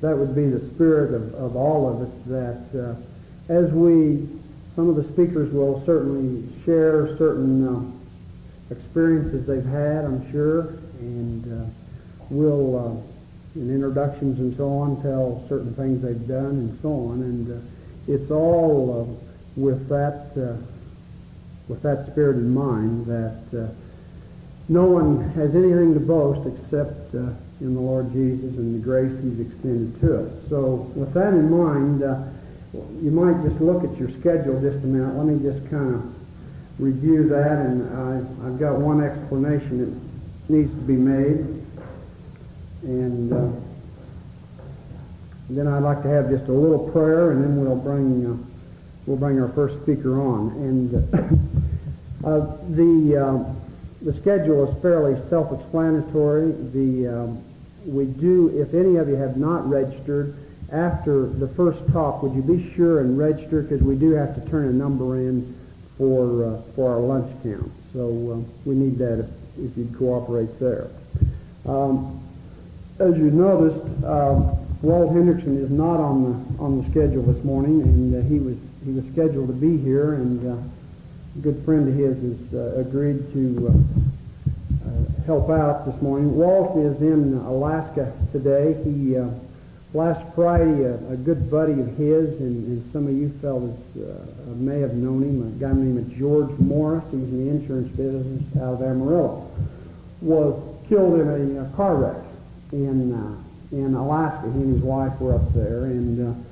that 0.00 0.16
would 0.16 0.32
be 0.36 0.46
the 0.48 0.60
spirit 0.76 1.12
of, 1.12 1.34
of 1.34 1.56
all 1.56 1.88
of 1.88 2.02
us, 2.02 2.14
that 2.26 2.80
uh, 2.80 3.52
as 3.52 3.72
we, 3.72 4.28
some 4.76 4.88
of 4.88 4.94
the 4.94 5.12
speakers 5.12 5.52
will 5.52 5.84
certainly 5.84 6.48
share 6.64 7.18
certain 7.18 7.66
uh, 7.66 7.82
experiences 8.70 9.44
they've 9.44 9.66
had, 9.66 10.04
I'm 10.04 10.30
sure, 10.30 10.78
and 11.00 11.62
uh, 11.62 11.66
will, 12.30 12.78
uh, 12.78 13.58
in 13.60 13.74
introductions 13.74 14.38
and 14.38 14.56
so 14.56 14.68
on, 14.68 15.02
tell 15.02 15.44
certain 15.48 15.74
things 15.74 16.00
they've 16.00 16.28
done 16.28 16.46
and 16.46 16.78
so 16.80 16.90
on. 16.90 17.22
And 17.22 17.68
it's 18.06 18.30
all 18.30 19.18
with 19.56 19.88
that 19.88 20.32
uh, 20.36 20.56
with 21.68 21.82
that 21.82 22.06
spirit 22.10 22.36
in 22.36 22.52
mind 22.52 23.06
that 23.06 23.42
uh, 23.54 23.72
no 24.68 24.84
one 24.84 25.30
has 25.30 25.54
anything 25.54 25.94
to 25.94 26.00
boast 26.00 26.46
except 26.46 27.14
uh, 27.14 27.30
in 27.60 27.74
the 27.74 27.80
Lord 27.80 28.12
Jesus 28.12 28.56
and 28.56 28.74
the 28.74 28.84
grace 28.84 29.12
He's 29.22 29.40
extended 29.40 30.00
to 30.00 30.26
us. 30.26 30.32
So, 30.48 30.90
with 30.94 31.14
that 31.14 31.32
in 31.34 31.50
mind, 31.50 32.02
uh, 32.02 32.24
you 33.00 33.10
might 33.10 33.42
just 33.46 33.60
look 33.60 33.84
at 33.84 33.96
your 33.98 34.10
schedule 34.20 34.60
just 34.60 34.82
a 34.82 34.86
minute. 34.86 35.14
Let 35.14 35.26
me 35.26 35.42
just 35.42 35.70
kind 35.70 35.94
of 35.94 36.14
review 36.78 37.28
that, 37.28 37.58
and 37.66 37.88
I, 37.96 38.46
I've 38.46 38.58
got 38.58 38.78
one 38.78 39.02
explanation 39.02 39.78
that 39.78 40.52
needs 40.52 40.70
to 40.70 40.80
be 40.80 40.96
made, 40.96 41.46
and 42.82 43.32
uh, 43.32 43.50
then 45.50 45.68
I'd 45.68 45.82
like 45.82 46.02
to 46.02 46.08
have 46.08 46.30
just 46.30 46.48
a 46.48 46.52
little 46.52 46.90
prayer, 46.90 47.32
and 47.32 47.42
then 47.42 47.60
we'll 47.62 47.76
bring 47.76 48.26
uh, 48.26 48.51
we'll 49.06 49.16
bring 49.16 49.40
our 49.40 49.48
first 49.48 49.82
speaker 49.82 50.20
on. 50.20 50.50
And 50.50 50.94
uh, 52.24 52.56
the 52.70 53.16
um, 53.16 53.60
the 54.02 54.12
schedule 54.20 54.68
is 54.68 54.82
fairly 54.82 55.16
self-explanatory. 55.28 56.52
The 56.72 57.08
um, 57.08 57.44
we 57.86 58.06
do, 58.06 58.48
if 58.60 58.74
any 58.74 58.96
of 58.96 59.08
you 59.08 59.16
have 59.16 59.36
not 59.36 59.68
registered, 59.68 60.36
after 60.72 61.26
the 61.26 61.48
first 61.48 61.80
talk, 61.92 62.22
would 62.22 62.32
you 62.32 62.42
be 62.42 62.72
sure 62.74 63.00
and 63.00 63.18
register 63.18 63.62
because 63.62 63.82
we 63.82 63.96
do 63.96 64.12
have 64.12 64.34
to 64.34 64.50
turn 64.50 64.68
a 64.68 64.72
number 64.72 65.18
in 65.18 65.54
for 65.98 66.44
uh, 66.44 66.62
for 66.74 66.92
our 66.92 67.00
lunch 67.00 67.30
count. 67.42 67.70
So 67.92 68.08
uh, 68.08 68.50
we 68.64 68.74
need 68.74 68.98
that 68.98 69.20
if, 69.20 69.26
if 69.58 69.76
you'd 69.76 69.94
cooperate 69.96 70.58
there. 70.58 70.88
Um, 71.66 72.20
as 72.98 73.16
you 73.16 73.30
noticed, 73.30 73.84
um, 74.04 74.58
Walt 74.82 75.12
Henrichsen 75.12 75.62
is 75.62 75.70
not 75.70 76.00
on 76.00 76.24
the 76.24 76.62
on 76.62 76.82
the 76.82 76.90
schedule 76.90 77.22
this 77.22 77.42
morning, 77.44 77.82
and 77.82 78.14
uh, 78.14 78.28
he 78.28 78.38
was 78.38 78.56
he 78.84 78.92
was 78.92 79.04
scheduled 79.12 79.48
to 79.48 79.54
be 79.54 79.76
here, 79.76 80.14
and 80.14 80.44
uh, 80.46 80.54
a 80.54 81.38
good 81.40 81.64
friend 81.64 81.88
of 81.88 81.94
his 81.94 82.16
has 82.18 82.54
uh, 82.54 82.80
agreed 82.80 83.32
to 83.32 83.68
uh, 83.68 84.88
uh, 84.88 85.24
help 85.26 85.50
out 85.50 85.86
this 85.86 86.00
morning. 86.02 86.34
Walt 86.34 86.76
is 86.76 87.00
in 87.00 87.34
Alaska 87.34 88.12
today. 88.32 88.74
He 88.82 89.16
uh, 89.16 89.28
last 89.94 90.22
Friday, 90.34 90.82
a, 90.82 90.96
a 91.10 91.16
good 91.16 91.50
buddy 91.50 91.72
of 91.72 91.96
his, 91.96 92.40
and, 92.40 92.66
and 92.66 92.92
some 92.92 93.06
of 93.06 93.12
you 93.14 93.28
fellas 93.40 93.78
uh, 93.96 94.50
may 94.56 94.80
have 94.80 94.94
known 94.94 95.22
him, 95.22 95.42
a 95.46 95.60
guy 95.60 95.72
named 95.72 96.12
George 96.18 96.50
Morris. 96.58 97.04
He's 97.12 97.20
in 97.20 97.46
the 97.46 97.50
insurance 97.50 97.88
business 97.96 98.42
out 98.56 98.74
of 98.74 98.82
Amarillo. 98.82 99.48
Was 100.20 100.60
killed 100.88 101.20
in 101.20 101.56
a, 101.56 101.62
uh 101.62 101.76
car 101.76 101.96
wreck 101.96 102.24
in 102.72 103.12
in 103.72 103.94
Alaska. 103.94 104.50
He 104.52 104.60
and 104.60 104.74
his 104.74 104.82
wife 104.82 105.18
were 105.20 105.34
up 105.34 105.52
there, 105.54 105.86
and 105.86 106.44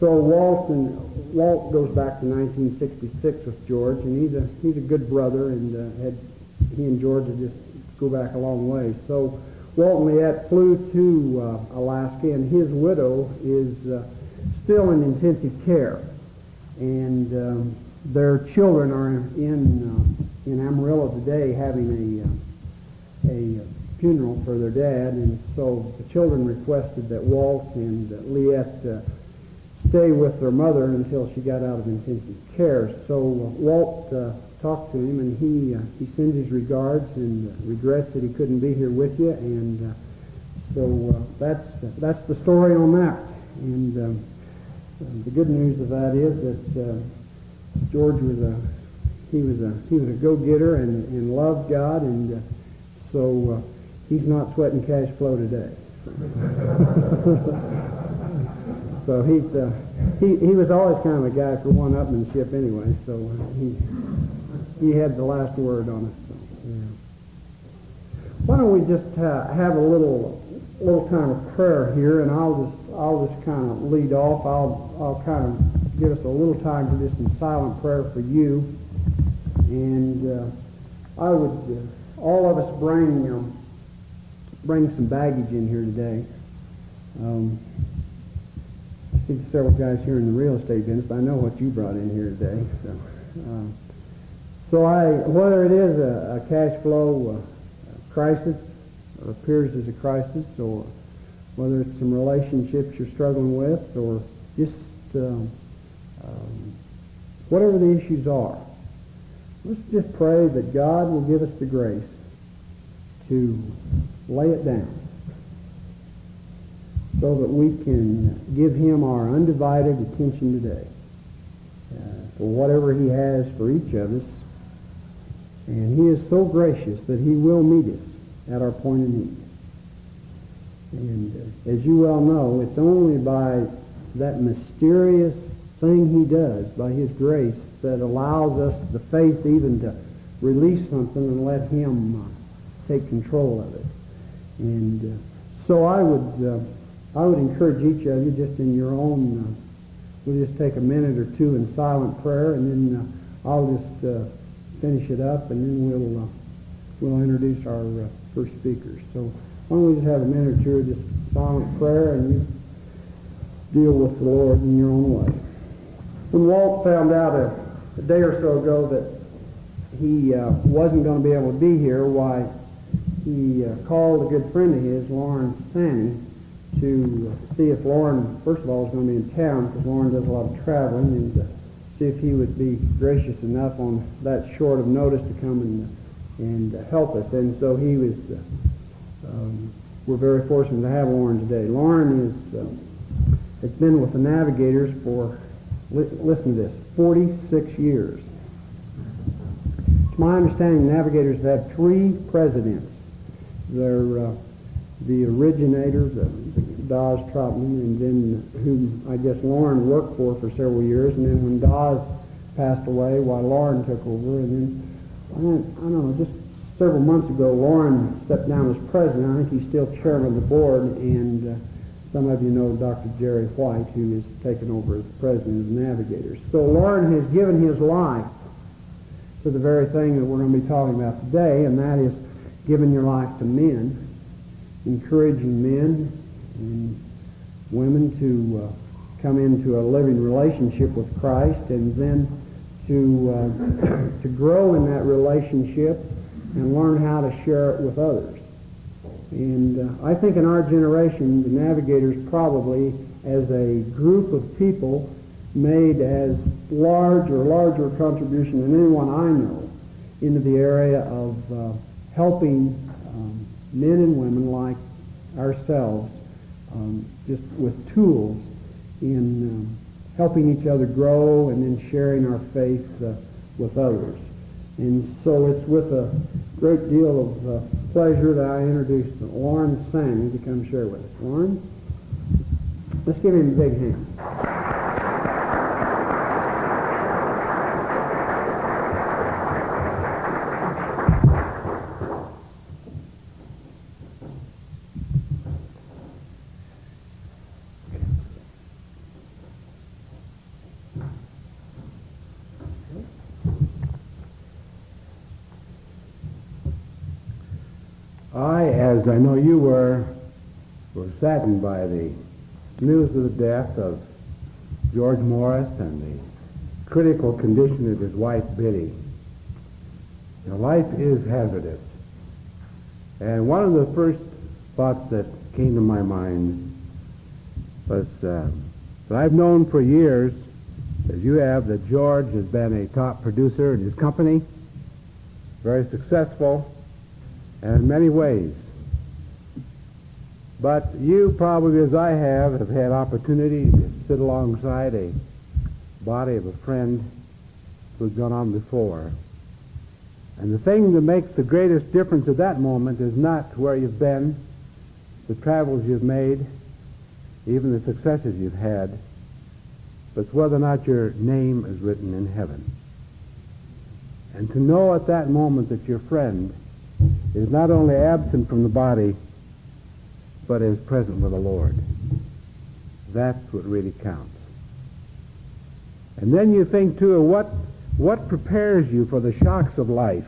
so 0.00 0.12
Walt 0.12 0.68
and 0.70 1.34
Walt 1.34 1.72
goes 1.72 1.88
back 1.88 2.20
to 2.20 2.26
1966 2.26 3.46
with 3.46 3.68
George, 3.68 3.98
and 3.98 4.20
he's 4.20 4.34
a 4.34 4.48
he's 4.62 4.76
a 4.76 4.86
good 4.86 5.08
brother, 5.08 5.48
and 5.48 5.74
uh, 5.74 6.02
had 6.02 6.16
he 6.76 6.84
and 6.84 7.00
George 7.00 7.26
had 7.26 7.38
just 7.38 7.56
go 7.98 8.08
back 8.08 8.34
a 8.34 8.38
long 8.38 8.68
way. 8.68 8.94
So 9.06 9.40
Walt 9.76 10.08
and 10.08 10.16
Leette 10.16 10.48
flew 10.48 10.76
to 10.92 11.40
uh, 11.40 11.78
Alaska, 11.78 12.32
and 12.32 12.50
his 12.50 12.68
widow 12.68 13.30
is 13.42 13.90
uh, 13.90 14.06
still 14.64 14.90
in 14.92 15.02
intensive 15.02 15.52
care, 15.64 16.00
and 16.78 17.32
um, 17.32 17.76
their 18.04 18.46
children 18.54 18.92
are 18.92 19.16
in 19.36 19.82
uh, 20.46 20.50
in 20.50 20.66
Amarillo 20.66 21.10
today 21.20 21.52
having 21.52 21.90
a 21.90 22.24
uh, 22.24 23.32
a 23.32 23.60
funeral 23.98 24.40
for 24.44 24.56
their 24.56 24.70
dad, 24.70 25.14
and 25.14 25.42
so 25.56 25.92
the 25.98 26.08
children 26.12 26.46
requested 26.46 27.08
that 27.08 27.22
Walt 27.22 27.74
and 27.74 28.12
uh, 28.12 28.16
Leette 28.22 28.98
uh, 28.98 29.00
stay 29.88 30.12
with 30.12 30.40
their 30.40 30.50
mother 30.50 30.84
until 30.84 31.32
she 31.34 31.40
got 31.40 31.62
out 31.62 31.80
of 31.80 31.86
intensive 31.86 32.36
care. 32.56 32.94
So 33.06 33.16
uh, 33.16 33.50
Walt 33.60 34.12
uh, 34.12 34.32
talked 34.60 34.92
to 34.92 34.98
him, 34.98 35.18
and 35.20 35.38
he 35.38 35.74
uh, 35.74 35.80
he 35.98 36.06
sends 36.16 36.34
his 36.36 36.50
regards 36.50 37.04
and 37.16 37.48
uh, 37.48 37.54
regrets 37.64 38.12
that 38.14 38.22
he 38.22 38.28
couldn't 38.28 38.60
be 38.60 38.74
here 38.74 38.90
with 38.90 39.18
you. 39.18 39.30
And 39.30 39.90
uh, 39.90 39.94
so 40.74 41.16
uh, 41.16 41.22
that's 41.38 41.66
that's 41.98 42.22
the 42.26 42.34
story 42.42 42.74
on 42.74 42.92
that. 43.00 43.18
And 43.60 43.96
um, 43.98 44.24
uh, 45.00 45.04
the 45.24 45.30
good 45.30 45.48
news 45.48 45.80
of 45.80 45.88
that 45.88 46.14
is 46.14 46.36
that 46.42 46.90
uh, 46.90 46.98
George 47.92 48.20
was 48.20 48.42
a 48.42 48.60
he 49.30 49.42
was 49.42 49.60
a 49.62 49.72
he 49.88 49.96
was 49.96 50.08
a 50.08 50.14
go-getter 50.14 50.76
and, 50.76 51.06
and 51.08 51.34
loved 51.34 51.70
God, 51.70 52.02
and 52.02 52.34
uh, 52.34 52.40
so 53.12 53.52
uh, 53.52 53.60
he's 54.08 54.26
not 54.26 54.54
sweating 54.54 54.84
cash 54.84 55.10
flow 55.16 55.36
today. 55.36 55.70
So 59.08 59.22
he's 59.22 59.56
uh, 59.56 59.72
he 60.20 60.36
he 60.36 60.54
was 60.54 60.70
always 60.70 61.02
kind 61.02 61.16
of 61.16 61.24
a 61.24 61.30
guy 61.30 61.56
for 61.62 61.70
one-upmanship 61.70 62.52
anyway. 62.52 62.94
So 63.06 63.16
uh, 63.16 63.54
he 63.56 63.72
he 64.84 64.98
had 64.98 65.16
the 65.16 65.24
last 65.24 65.58
word 65.58 65.88
on 65.88 66.12
it. 66.12 66.14
So, 66.28 66.34
yeah. 66.68 66.92
Why 68.44 68.58
don't 68.58 68.70
we 68.70 68.84
just 68.84 69.16
uh, 69.16 69.48
have 69.54 69.76
a 69.76 69.80
little 69.80 70.44
little 70.78 71.08
time 71.08 71.30
of 71.30 71.54
prayer 71.56 71.94
here, 71.94 72.20
and 72.20 72.30
I'll 72.30 72.68
just 72.68 72.92
I'll 72.92 73.26
just 73.28 73.46
kind 73.46 73.70
of 73.70 73.82
lead 73.84 74.12
off. 74.12 74.44
I'll 74.44 74.94
I'll 75.00 75.22
kind 75.24 75.56
of 75.56 75.98
give 75.98 76.12
us 76.12 76.22
a 76.26 76.28
little 76.28 76.60
time 76.60 76.90
for 76.90 77.02
just 77.02 77.16
some 77.16 77.34
silent 77.38 77.80
prayer 77.80 78.10
for 78.12 78.20
you, 78.20 78.76
and 79.72 80.20
uh, 80.20 81.24
I 81.24 81.30
would 81.30 81.78
uh, 81.78 82.20
all 82.20 82.50
of 82.50 82.58
us 82.58 82.78
bring 82.78 83.24
um, 83.32 83.56
bring 84.66 84.94
some 84.96 85.06
baggage 85.06 85.48
in 85.48 85.66
here 85.66 85.80
today. 85.80 86.26
Um, 87.20 87.58
see 89.26 89.38
several 89.52 89.72
guys 89.72 90.02
here 90.04 90.16
in 90.16 90.26
the 90.26 90.38
real 90.38 90.56
estate 90.56 90.86
business. 90.86 91.10
I 91.10 91.20
know 91.20 91.34
what 91.34 91.60
you 91.60 91.68
brought 91.70 91.94
in 91.94 92.10
here 92.10 92.30
today. 92.30 92.64
So, 92.82 92.90
um, 93.50 93.74
so 94.70 94.84
I, 94.84 95.12
whether 95.28 95.64
it 95.64 95.72
is 95.72 95.98
a, 95.98 96.42
a 96.42 96.48
cash 96.48 96.80
flow 96.82 97.36
uh, 97.36 98.12
crisis, 98.12 98.56
or 99.24 99.30
appears 99.30 99.74
as 99.76 99.88
a 99.88 99.92
crisis, 99.92 100.46
or 100.58 100.86
whether 101.56 101.82
it's 101.82 101.98
some 101.98 102.12
relationships 102.12 102.98
you're 102.98 103.08
struggling 103.08 103.56
with, 103.56 103.96
or 103.96 104.22
just 104.56 104.72
um, 105.14 105.50
um, 106.24 106.74
whatever 107.48 107.78
the 107.78 107.98
issues 107.98 108.26
are, 108.26 108.58
let's 109.64 109.80
just 109.90 110.12
pray 110.16 110.46
that 110.48 110.72
God 110.72 111.08
will 111.08 111.22
give 111.22 111.42
us 111.42 111.54
the 111.58 111.66
grace 111.66 112.02
to 113.28 113.62
lay 114.28 114.48
it 114.48 114.64
down 114.64 114.97
so 117.20 117.34
that 117.34 117.48
we 117.48 117.68
can 117.84 118.54
give 118.54 118.74
him 118.74 119.02
our 119.02 119.28
undivided 119.28 119.98
attention 120.00 120.62
today 120.62 120.86
uh, 121.94 121.98
for 122.36 122.44
whatever 122.44 122.94
he 122.94 123.08
has 123.08 123.46
for 123.56 123.70
each 123.70 123.92
of 123.94 124.14
us. 124.14 124.28
And 125.66 125.98
he 125.98 126.08
is 126.08 126.30
so 126.30 126.44
gracious 126.44 127.00
that 127.06 127.18
he 127.18 127.34
will 127.34 127.62
meet 127.62 127.92
us 127.92 128.54
at 128.54 128.62
our 128.62 128.72
point 128.72 129.02
of 129.02 129.08
need. 129.10 129.36
And 130.92 131.54
uh, 131.66 131.70
as 131.70 131.84
you 131.84 132.00
well 132.00 132.20
know, 132.20 132.60
it's 132.60 132.78
only 132.78 133.18
by 133.18 133.66
that 134.14 134.40
mysterious 134.40 135.34
thing 135.80 136.08
he 136.18 136.24
does, 136.24 136.66
by 136.68 136.90
his 136.90 137.10
grace, 137.12 137.54
that 137.82 138.00
allows 138.00 138.58
us 138.60 138.92
the 138.92 138.98
faith 138.98 139.40
even 139.44 139.80
to 139.80 139.94
release 140.40 140.88
something 140.88 141.22
and 141.22 141.44
let 141.44 141.68
him 141.68 142.22
uh, 142.22 142.88
take 142.88 143.08
control 143.08 143.60
of 143.60 143.74
it. 143.74 143.86
And 144.58 145.14
uh, 145.14 145.66
so 145.66 145.84
I 145.84 146.02
would 146.02 146.46
uh, 146.46 146.77
I 147.16 147.24
would 147.24 147.38
encourage 147.38 147.82
each 147.82 148.06
of 148.06 148.22
you 148.24 148.30
just 148.32 148.58
in 148.58 148.76
your 148.76 148.92
own, 148.92 149.40
uh, 149.40 149.60
we'll 150.24 150.44
just 150.44 150.58
take 150.58 150.76
a 150.76 150.80
minute 150.80 151.18
or 151.18 151.24
two 151.36 151.56
in 151.56 151.74
silent 151.74 152.20
prayer, 152.22 152.54
and 152.54 152.92
then 152.92 153.00
uh, 153.00 153.48
I'll 153.48 153.76
just 153.76 154.04
uh, 154.04 154.24
finish 154.80 155.08
it 155.10 155.20
up, 155.20 155.50
and 155.50 155.64
then 155.64 155.90
we'll 155.90 156.24
uh, 156.24 156.26
we'll 157.00 157.22
introduce 157.22 157.66
our 157.66 158.04
uh, 158.04 158.08
first 158.34 158.52
speakers. 158.56 159.00
So 159.14 159.32
why 159.68 159.76
don't 159.76 159.88
we 159.88 159.94
just 159.94 160.06
have 160.06 160.22
a 160.22 160.26
minute 160.26 160.60
or 160.60 160.64
two 160.64 160.78
of 160.78 160.86
just 160.86 161.34
silent 161.34 161.78
prayer, 161.78 162.14
and 162.14 162.34
you 162.34 162.46
deal 163.72 163.92
with 163.92 164.18
the 164.18 164.24
Lord 164.24 164.60
in 164.60 164.78
your 164.78 164.90
own 164.90 165.24
way. 165.24 165.32
When 166.30 166.46
Walt 166.46 166.84
found 166.84 167.12
out 167.12 167.34
a, 167.34 167.54
a 167.96 168.02
day 168.02 168.20
or 168.20 168.38
so 168.42 168.58
ago 168.58 168.86
that 168.88 169.18
he 169.98 170.34
uh, 170.34 170.50
wasn't 170.50 171.04
going 171.04 171.22
to 171.22 171.24
be 171.26 171.32
able 171.32 171.52
to 171.52 171.58
be 171.58 171.78
here, 171.78 172.04
why 172.04 172.46
he 173.24 173.64
called 173.86 174.26
a 174.26 174.38
good 174.38 174.52
friend 174.52 174.74
of 174.74 174.82
his, 174.82 175.10
Lorne 175.10 175.54
Sanny, 175.72 176.14
to 176.80 177.38
see 177.56 177.70
if 177.70 177.84
Lorne, 177.84 178.40
first 178.44 178.62
of 178.62 178.68
all, 178.68 178.86
is 178.86 178.92
going 178.92 179.06
to 179.06 179.12
be 179.12 179.16
in 179.16 179.36
town 179.36 179.68
because 179.68 179.84
Lorne 179.86 180.12
does 180.12 180.26
a 180.26 180.30
lot 180.30 180.52
of 180.52 180.64
traveling, 180.64 181.06
and 181.06 181.34
to 181.34 181.46
see 181.98 182.06
if 182.06 182.20
he 182.20 182.32
would 182.32 182.58
be 182.58 182.76
gracious 182.98 183.40
enough 183.42 183.78
on 183.78 184.06
that 184.22 184.54
short 184.56 184.80
of 184.80 184.86
notice 184.86 185.26
to 185.26 185.40
come 185.40 185.60
and 185.60 185.96
and 186.38 186.72
help 186.88 187.16
us. 187.16 187.32
And 187.32 187.58
so 187.60 187.76
he 187.76 187.96
was. 187.96 188.14
Uh, 188.30 188.38
um, 189.28 189.72
we're 190.06 190.16
very 190.16 190.48
fortunate 190.48 190.80
to 190.80 190.88
have 190.88 191.08
Lorne 191.08 191.40
today. 191.40 191.68
Lorne 191.68 192.30
is 192.30 192.54
uh, 192.54 192.66
has 193.60 193.70
been 193.72 194.00
with 194.00 194.12
the 194.12 194.18
Navigators 194.18 194.94
for 195.02 195.38
li- 195.90 196.08
listen 196.20 196.56
to 196.56 196.62
this 196.62 196.72
46 196.96 197.78
years. 197.78 198.20
To 200.14 200.20
my 200.20 200.36
understanding 200.36 200.88
navigators 200.88 201.42
have 201.42 201.74
three 201.74 202.16
presidents. 202.30 202.90
They're 203.68 204.28
uh, 204.28 204.34
the 205.02 205.24
originator, 205.24 206.08
the, 206.08 206.24
the 206.24 206.82
Daws 206.88 207.30
Trotman, 207.32 207.80
and 207.80 208.00
then 208.00 208.62
whom 208.64 209.04
I 209.08 209.16
guess 209.16 209.36
Lorne 209.44 209.88
worked 209.88 210.16
for 210.16 210.34
for 210.40 210.50
several 210.50 210.82
years, 210.82 211.14
and 211.14 211.26
then 211.26 211.42
when 211.42 211.60
Daws 211.60 212.06
passed 212.56 212.86
away, 212.88 213.20
why 213.20 213.40
Lorne 213.40 213.84
took 213.86 214.04
over, 214.06 214.38
and 214.40 214.50
then 214.50 214.98
I 215.36 215.40
don't, 215.40 215.78
I 215.78 215.80
don't 215.82 216.18
know, 216.18 216.24
just 216.24 216.36
several 216.78 217.00
months 217.00 217.30
ago, 217.30 217.52
Lorne 217.52 218.20
stepped 218.24 218.48
down 218.48 218.74
as 218.74 218.90
president. 218.90 219.26
I 219.30 219.48
think 219.48 219.60
he's 219.60 219.68
still 219.68 219.86
chairman 220.02 220.28
of 220.28 220.34
the 220.34 220.40
board, 220.40 220.82
and 220.82 221.54
uh, 221.54 221.64
some 222.12 222.28
of 222.28 222.42
you 222.42 222.50
know 222.50 222.74
Dr. 222.74 223.10
Jerry 223.20 223.46
White, 223.54 223.86
who 223.94 224.14
has 224.14 224.24
taken 224.42 224.70
over 224.70 224.96
as 224.96 225.04
president 225.20 225.60
of 225.60 225.70
Navigators. 225.70 226.38
So 226.50 226.64
Lorne 226.64 227.12
has 227.12 227.24
given 227.30 227.62
his 227.62 227.78
life 227.78 228.26
to 229.42 229.50
the 229.50 229.58
very 229.58 229.86
thing 229.86 230.18
that 230.18 230.24
we're 230.24 230.38
going 230.38 230.52
to 230.52 230.58
be 230.58 230.68
talking 230.68 230.94
about 230.94 231.20
today, 231.26 231.64
and 231.64 231.78
that 231.78 231.98
is 231.98 232.12
giving 232.66 232.92
your 232.92 233.04
life 233.04 233.28
to 233.38 233.44
men, 233.44 234.07
encouraging 234.88 235.62
men 235.62 236.10
and 236.56 237.04
women 237.70 238.18
to 238.18 238.64
uh, 238.64 239.22
come 239.22 239.38
into 239.38 239.78
a 239.78 239.82
living 239.82 240.22
relationship 240.22 240.90
with 240.90 241.20
Christ, 241.20 241.60
and 241.68 241.94
then 241.94 242.26
to 242.86 243.30
uh, 243.30 244.22
to 244.22 244.28
grow 244.28 244.74
in 244.74 244.86
that 244.90 245.04
relationship 245.04 245.98
and 246.54 246.74
learn 246.74 247.04
how 247.04 247.20
to 247.20 247.44
share 247.44 247.74
it 247.74 247.82
with 247.82 247.98
others. 247.98 248.40
And 249.30 250.00
uh, 250.00 250.06
I 250.06 250.14
think 250.14 250.36
in 250.36 250.46
our 250.46 250.62
generation, 250.62 251.42
the 251.42 251.50
Navigators 251.50 252.16
probably, 252.30 252.94
as 253.24 253.50
a 253.50 253.80
group 253.90 254.32
of 254.32 254.58
people, 254.58 255.14
made 255.54 256.00
as 256.00 256.38
large 256.70 257.30
or 257.30 257.44
larger 257.44 257.90
contribution 257.98 258.62
than 258.62 258.74
anyone 258.74 259.08
I 259.10 259.38
know 259.38 259.70
into 260.22 260.40
the 260.40 260.56
area 260.56 261.00
of 261.02 261.52
uh, 261.52 261.72
helping 262.14 262.87
men 263.72 263.92
and 263.92 264.16
women 264.16 264.50
like 264.50 264.76
ourselves 265.36 266.10
um, 266.72 267.04
just 267.26 267.42
with 267.58 267.94
tools 267.94 268.42
in 269.00 269.48
um, 269.48 269.78
helping 270.16 270.58
each 270.58 270.66
other 270.66 270.86
grow 270.86 271.50
and 271.50 271.62
then 271.62 271.90
sharing 271.90 272.26
our 272.26 272.40
faith 272.52 272.86
uh, 273.02 273.14
with 273.58 273.78
others. 273.78 274.18
And 274.78 275.16
so 275.24 275.48
it's 275.48 275.66
with 275.68 275.92
a 275.92 276.14
great 276.58 276.88
deal 276.88 277.32
of 277.32 277.48
uh, 277.48 277.60
pleasure 277.92 278.34
that 278.34 278.46
I 278.46 278.62
introduce 278.62 279.12
Lorne 279.20 279.84
Sanny 279.90 280.30
to 280.30 280.38
come 280.44 280.68
share 280.70 280.86
with 280.86 281.04
us. 281.04 281.10
Lorne, 281.20 281.62
let's 283.06 283.18
give 283.20 283.34
him 283.34 283.60
a 283.60 283.68
big 283.68 283.78
hand. 283.78 284.06
I, 308.38 308.66
as 308.66 309.07
I 309.18 309.20
know 309.20 309.34
you 309.34 309.58
were, 309.58 310.06
were 310.94 311.08
saddened 311.18 311.60
by 311.60 311.88
the 311.88 312.12
news 312.80 313.16
of 313.16 313.24
the 313.24 313.44
death 313.44 313.76
of 313.76 314.00
George 314.94 315.18
Morris 315.18 315.68
and 315.80 316.00
the 316.00 316.22
critical 316.88 317.32
condition 317.32 317.90
of 317.90 317.98
his 317.98 318.14
wife, 318.14 318.44
Biddy. 318.56 318.92
Now, 320.46 320.54
life 320.54 320.86
is 321.00 321.26
hazardous. 321.26 321.80
And 323.18 323.48
one 323.48 323.64
of 323.64 323.72
the 323.72 323.86
first 323.92 324.20
thoughts 324.76 325.10
that 325.10 325.26
came 325.56 325.74
to 325.74 325.80
my 325.80 326.00
mind 326.00 326.80
was 327.88 328.06
uh, 328.22 328.48
that 329.08 329.18
I've 329.18 329.32
known 329.32 329.68
for 329.68 329.80
years, 329.80 330.32
as 331.12 331.24
you 331.24 331.38
have, 331.38 331.66
that 331.66 331.88
George 331.88 332.32
has 332.34 332.44
been 332.44 332.72
a 332.72 332.86
top 332.86 333.24
producer 333.24 333.74
in 333.74 333.80
his 333.80 333.96
company, 333.96 334.42
very 335.64 335.84
successful, 335.86 336.72
and 337.62 337.80
in 337.80 337.88
many 337.88 338.10
ways. 338.10 338.54
But 340.60 340.94
you 340.98 341.34
probably, 341.38 341.78
as 341.80 341.94
I 341.94 342.10
have, 342.10 342.58
have 342.58 342.68
had 342.68 342.90
opportunity 342.90 343.70
to 343.70 343.92
sit 344.08 344.18
alongside 344.18 344.94
a 344.94 345.12
body 346.04 346.36
of 346.36 346.46
a 346.46 346.52
friend 346.52 347.08
who's 347.98 348.12
gone 348.12 348.32
on 348.32 348.52
before. 348.52 349.12
And 350.38 350.52
the 350.52 350.58
thing 350.58 350.92
that 350.92 351.00
makes 351.00 351.30
the 351.32 351.42
greatest 351.42 351.92
difference 351.92 352.28
at 352.28 352.36
that 352.38 352.60
moment 352.60 353.00
is 353.00 353.16
not 353.16 353.56
where 353.56 353.76
you've 353.76 353.98
been, 353.98 354.36
the 355.28 355.34
travels 355.36 355.84
you've 355.84 356.02
made, 356.02 356.44
even 357.46 357.72
the 357.72 357.80
successes 357.80 358.36
you've 358.38 358.54
had, 358.54 358.98
but 360.14 360.32
whether 360.34 360.56
or 360.56 360.60
not 360.60 360.86
your 360.86 361.10
name 361.10 361.64
is 361.64 361.80
written 361.80 362.14
in 362.14 362.26
heaven. 362.26 362.64
And 364.34 364.50
to 364.50 364.60
know 364.60 364.94
at 364.94 365.06
that 365.06 365.28
moment 365.28 365.68
that 365.68 365.88
your 365.88 365.98
friend 365.98 366.52
is 367.34 367.50
not 367.50 367.70
only 367.70 367.94
absent 367.94 368.48
from 368.48 368.62
the 368.62 368.68
body, 368.68 369.14
but 370.48 370.62
is 370.62 370.78
present 370.80 371.20
with 371.20 371.30
the 371.30 371.38
Lord. 371.38 371.76
That's 373.10 373.52
what 373.52 373.64
really 373.64 373.92
counts. 374.02 374.34
And 376.16 376.34
then 376.34 376.52
you 376.52 376.64
think, 376.64 376.98
too, 376.98 377.14
of 377.14 377.22
what, 377.22 377.46
what 377.96 378.28
prepares 378.28 378.90
you 378.90 379.06
for 379.06 379.20
the 379.20 379.32
shocks 379.38 379.78
of 379.78 379.88
life. 379.88 380.26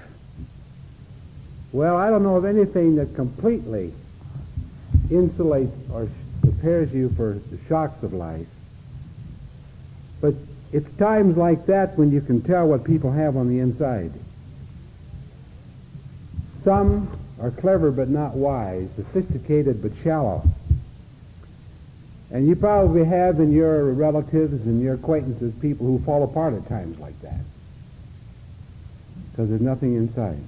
Well, 1.72 1.96
I 1.96 2.10
don't 2.10 2.22
know 2.22 2.36
of 2.36 2.44
anything 2.44 2.96
that 2.96 3.14
completely 3.14 3.92
insulates 5.08 5.72
or 5.92 6.08
prepares 6.42 6.92
you 6.92 7.08
for 7.10 7.40
the 7.50 7.58
shocks 7.68 8.02
of 8.02 8.12
life. 8.12 8.46
But 10.20 10.34
it's 10.72 10.90
times 10.98 11.36
like 11.36 11.66
that 11.66 11.96
when 11.98 12.12
you 12.12 12.20
can 12.20 12.42
tell 12.42 12.68
what 12.68 12.84
people 12.84 13.10
have 13.10 13.36
on 13.36 13.48
the 13.48 13.58
inside. 13.58 14.12
Some 16.64 17.19
are 17.40 17.50
clever 17.50 17.90
but 17.90 18.08
not 18.08 18.34
wise, 18.34 18.88
sophisticated 18.96 19.82
but 19.82 19.92
shallow. 20.02 20.42
And 22.30 22.46
you 22.46 22.54
probably 22.54 23.04
have 23.04 23.40
in 23.40 23.52
your 23.52 23.92
relatives 23.92 24.64
and 24.66 24.80
your 24.80 24.94
acquaintances 24.94 25.52
people 25.60 25.86
who 25.86 25.98
fall 26.00 26.22
apart 26.22 26.54
at 26.54 26.68
times 26.68 26.98
like 27.00 27.20
that. 27.22 27.40
Because 29.30 29.48
there's 29.48 29.60
nothing 29.60 29.96
inside. 29.96 30.38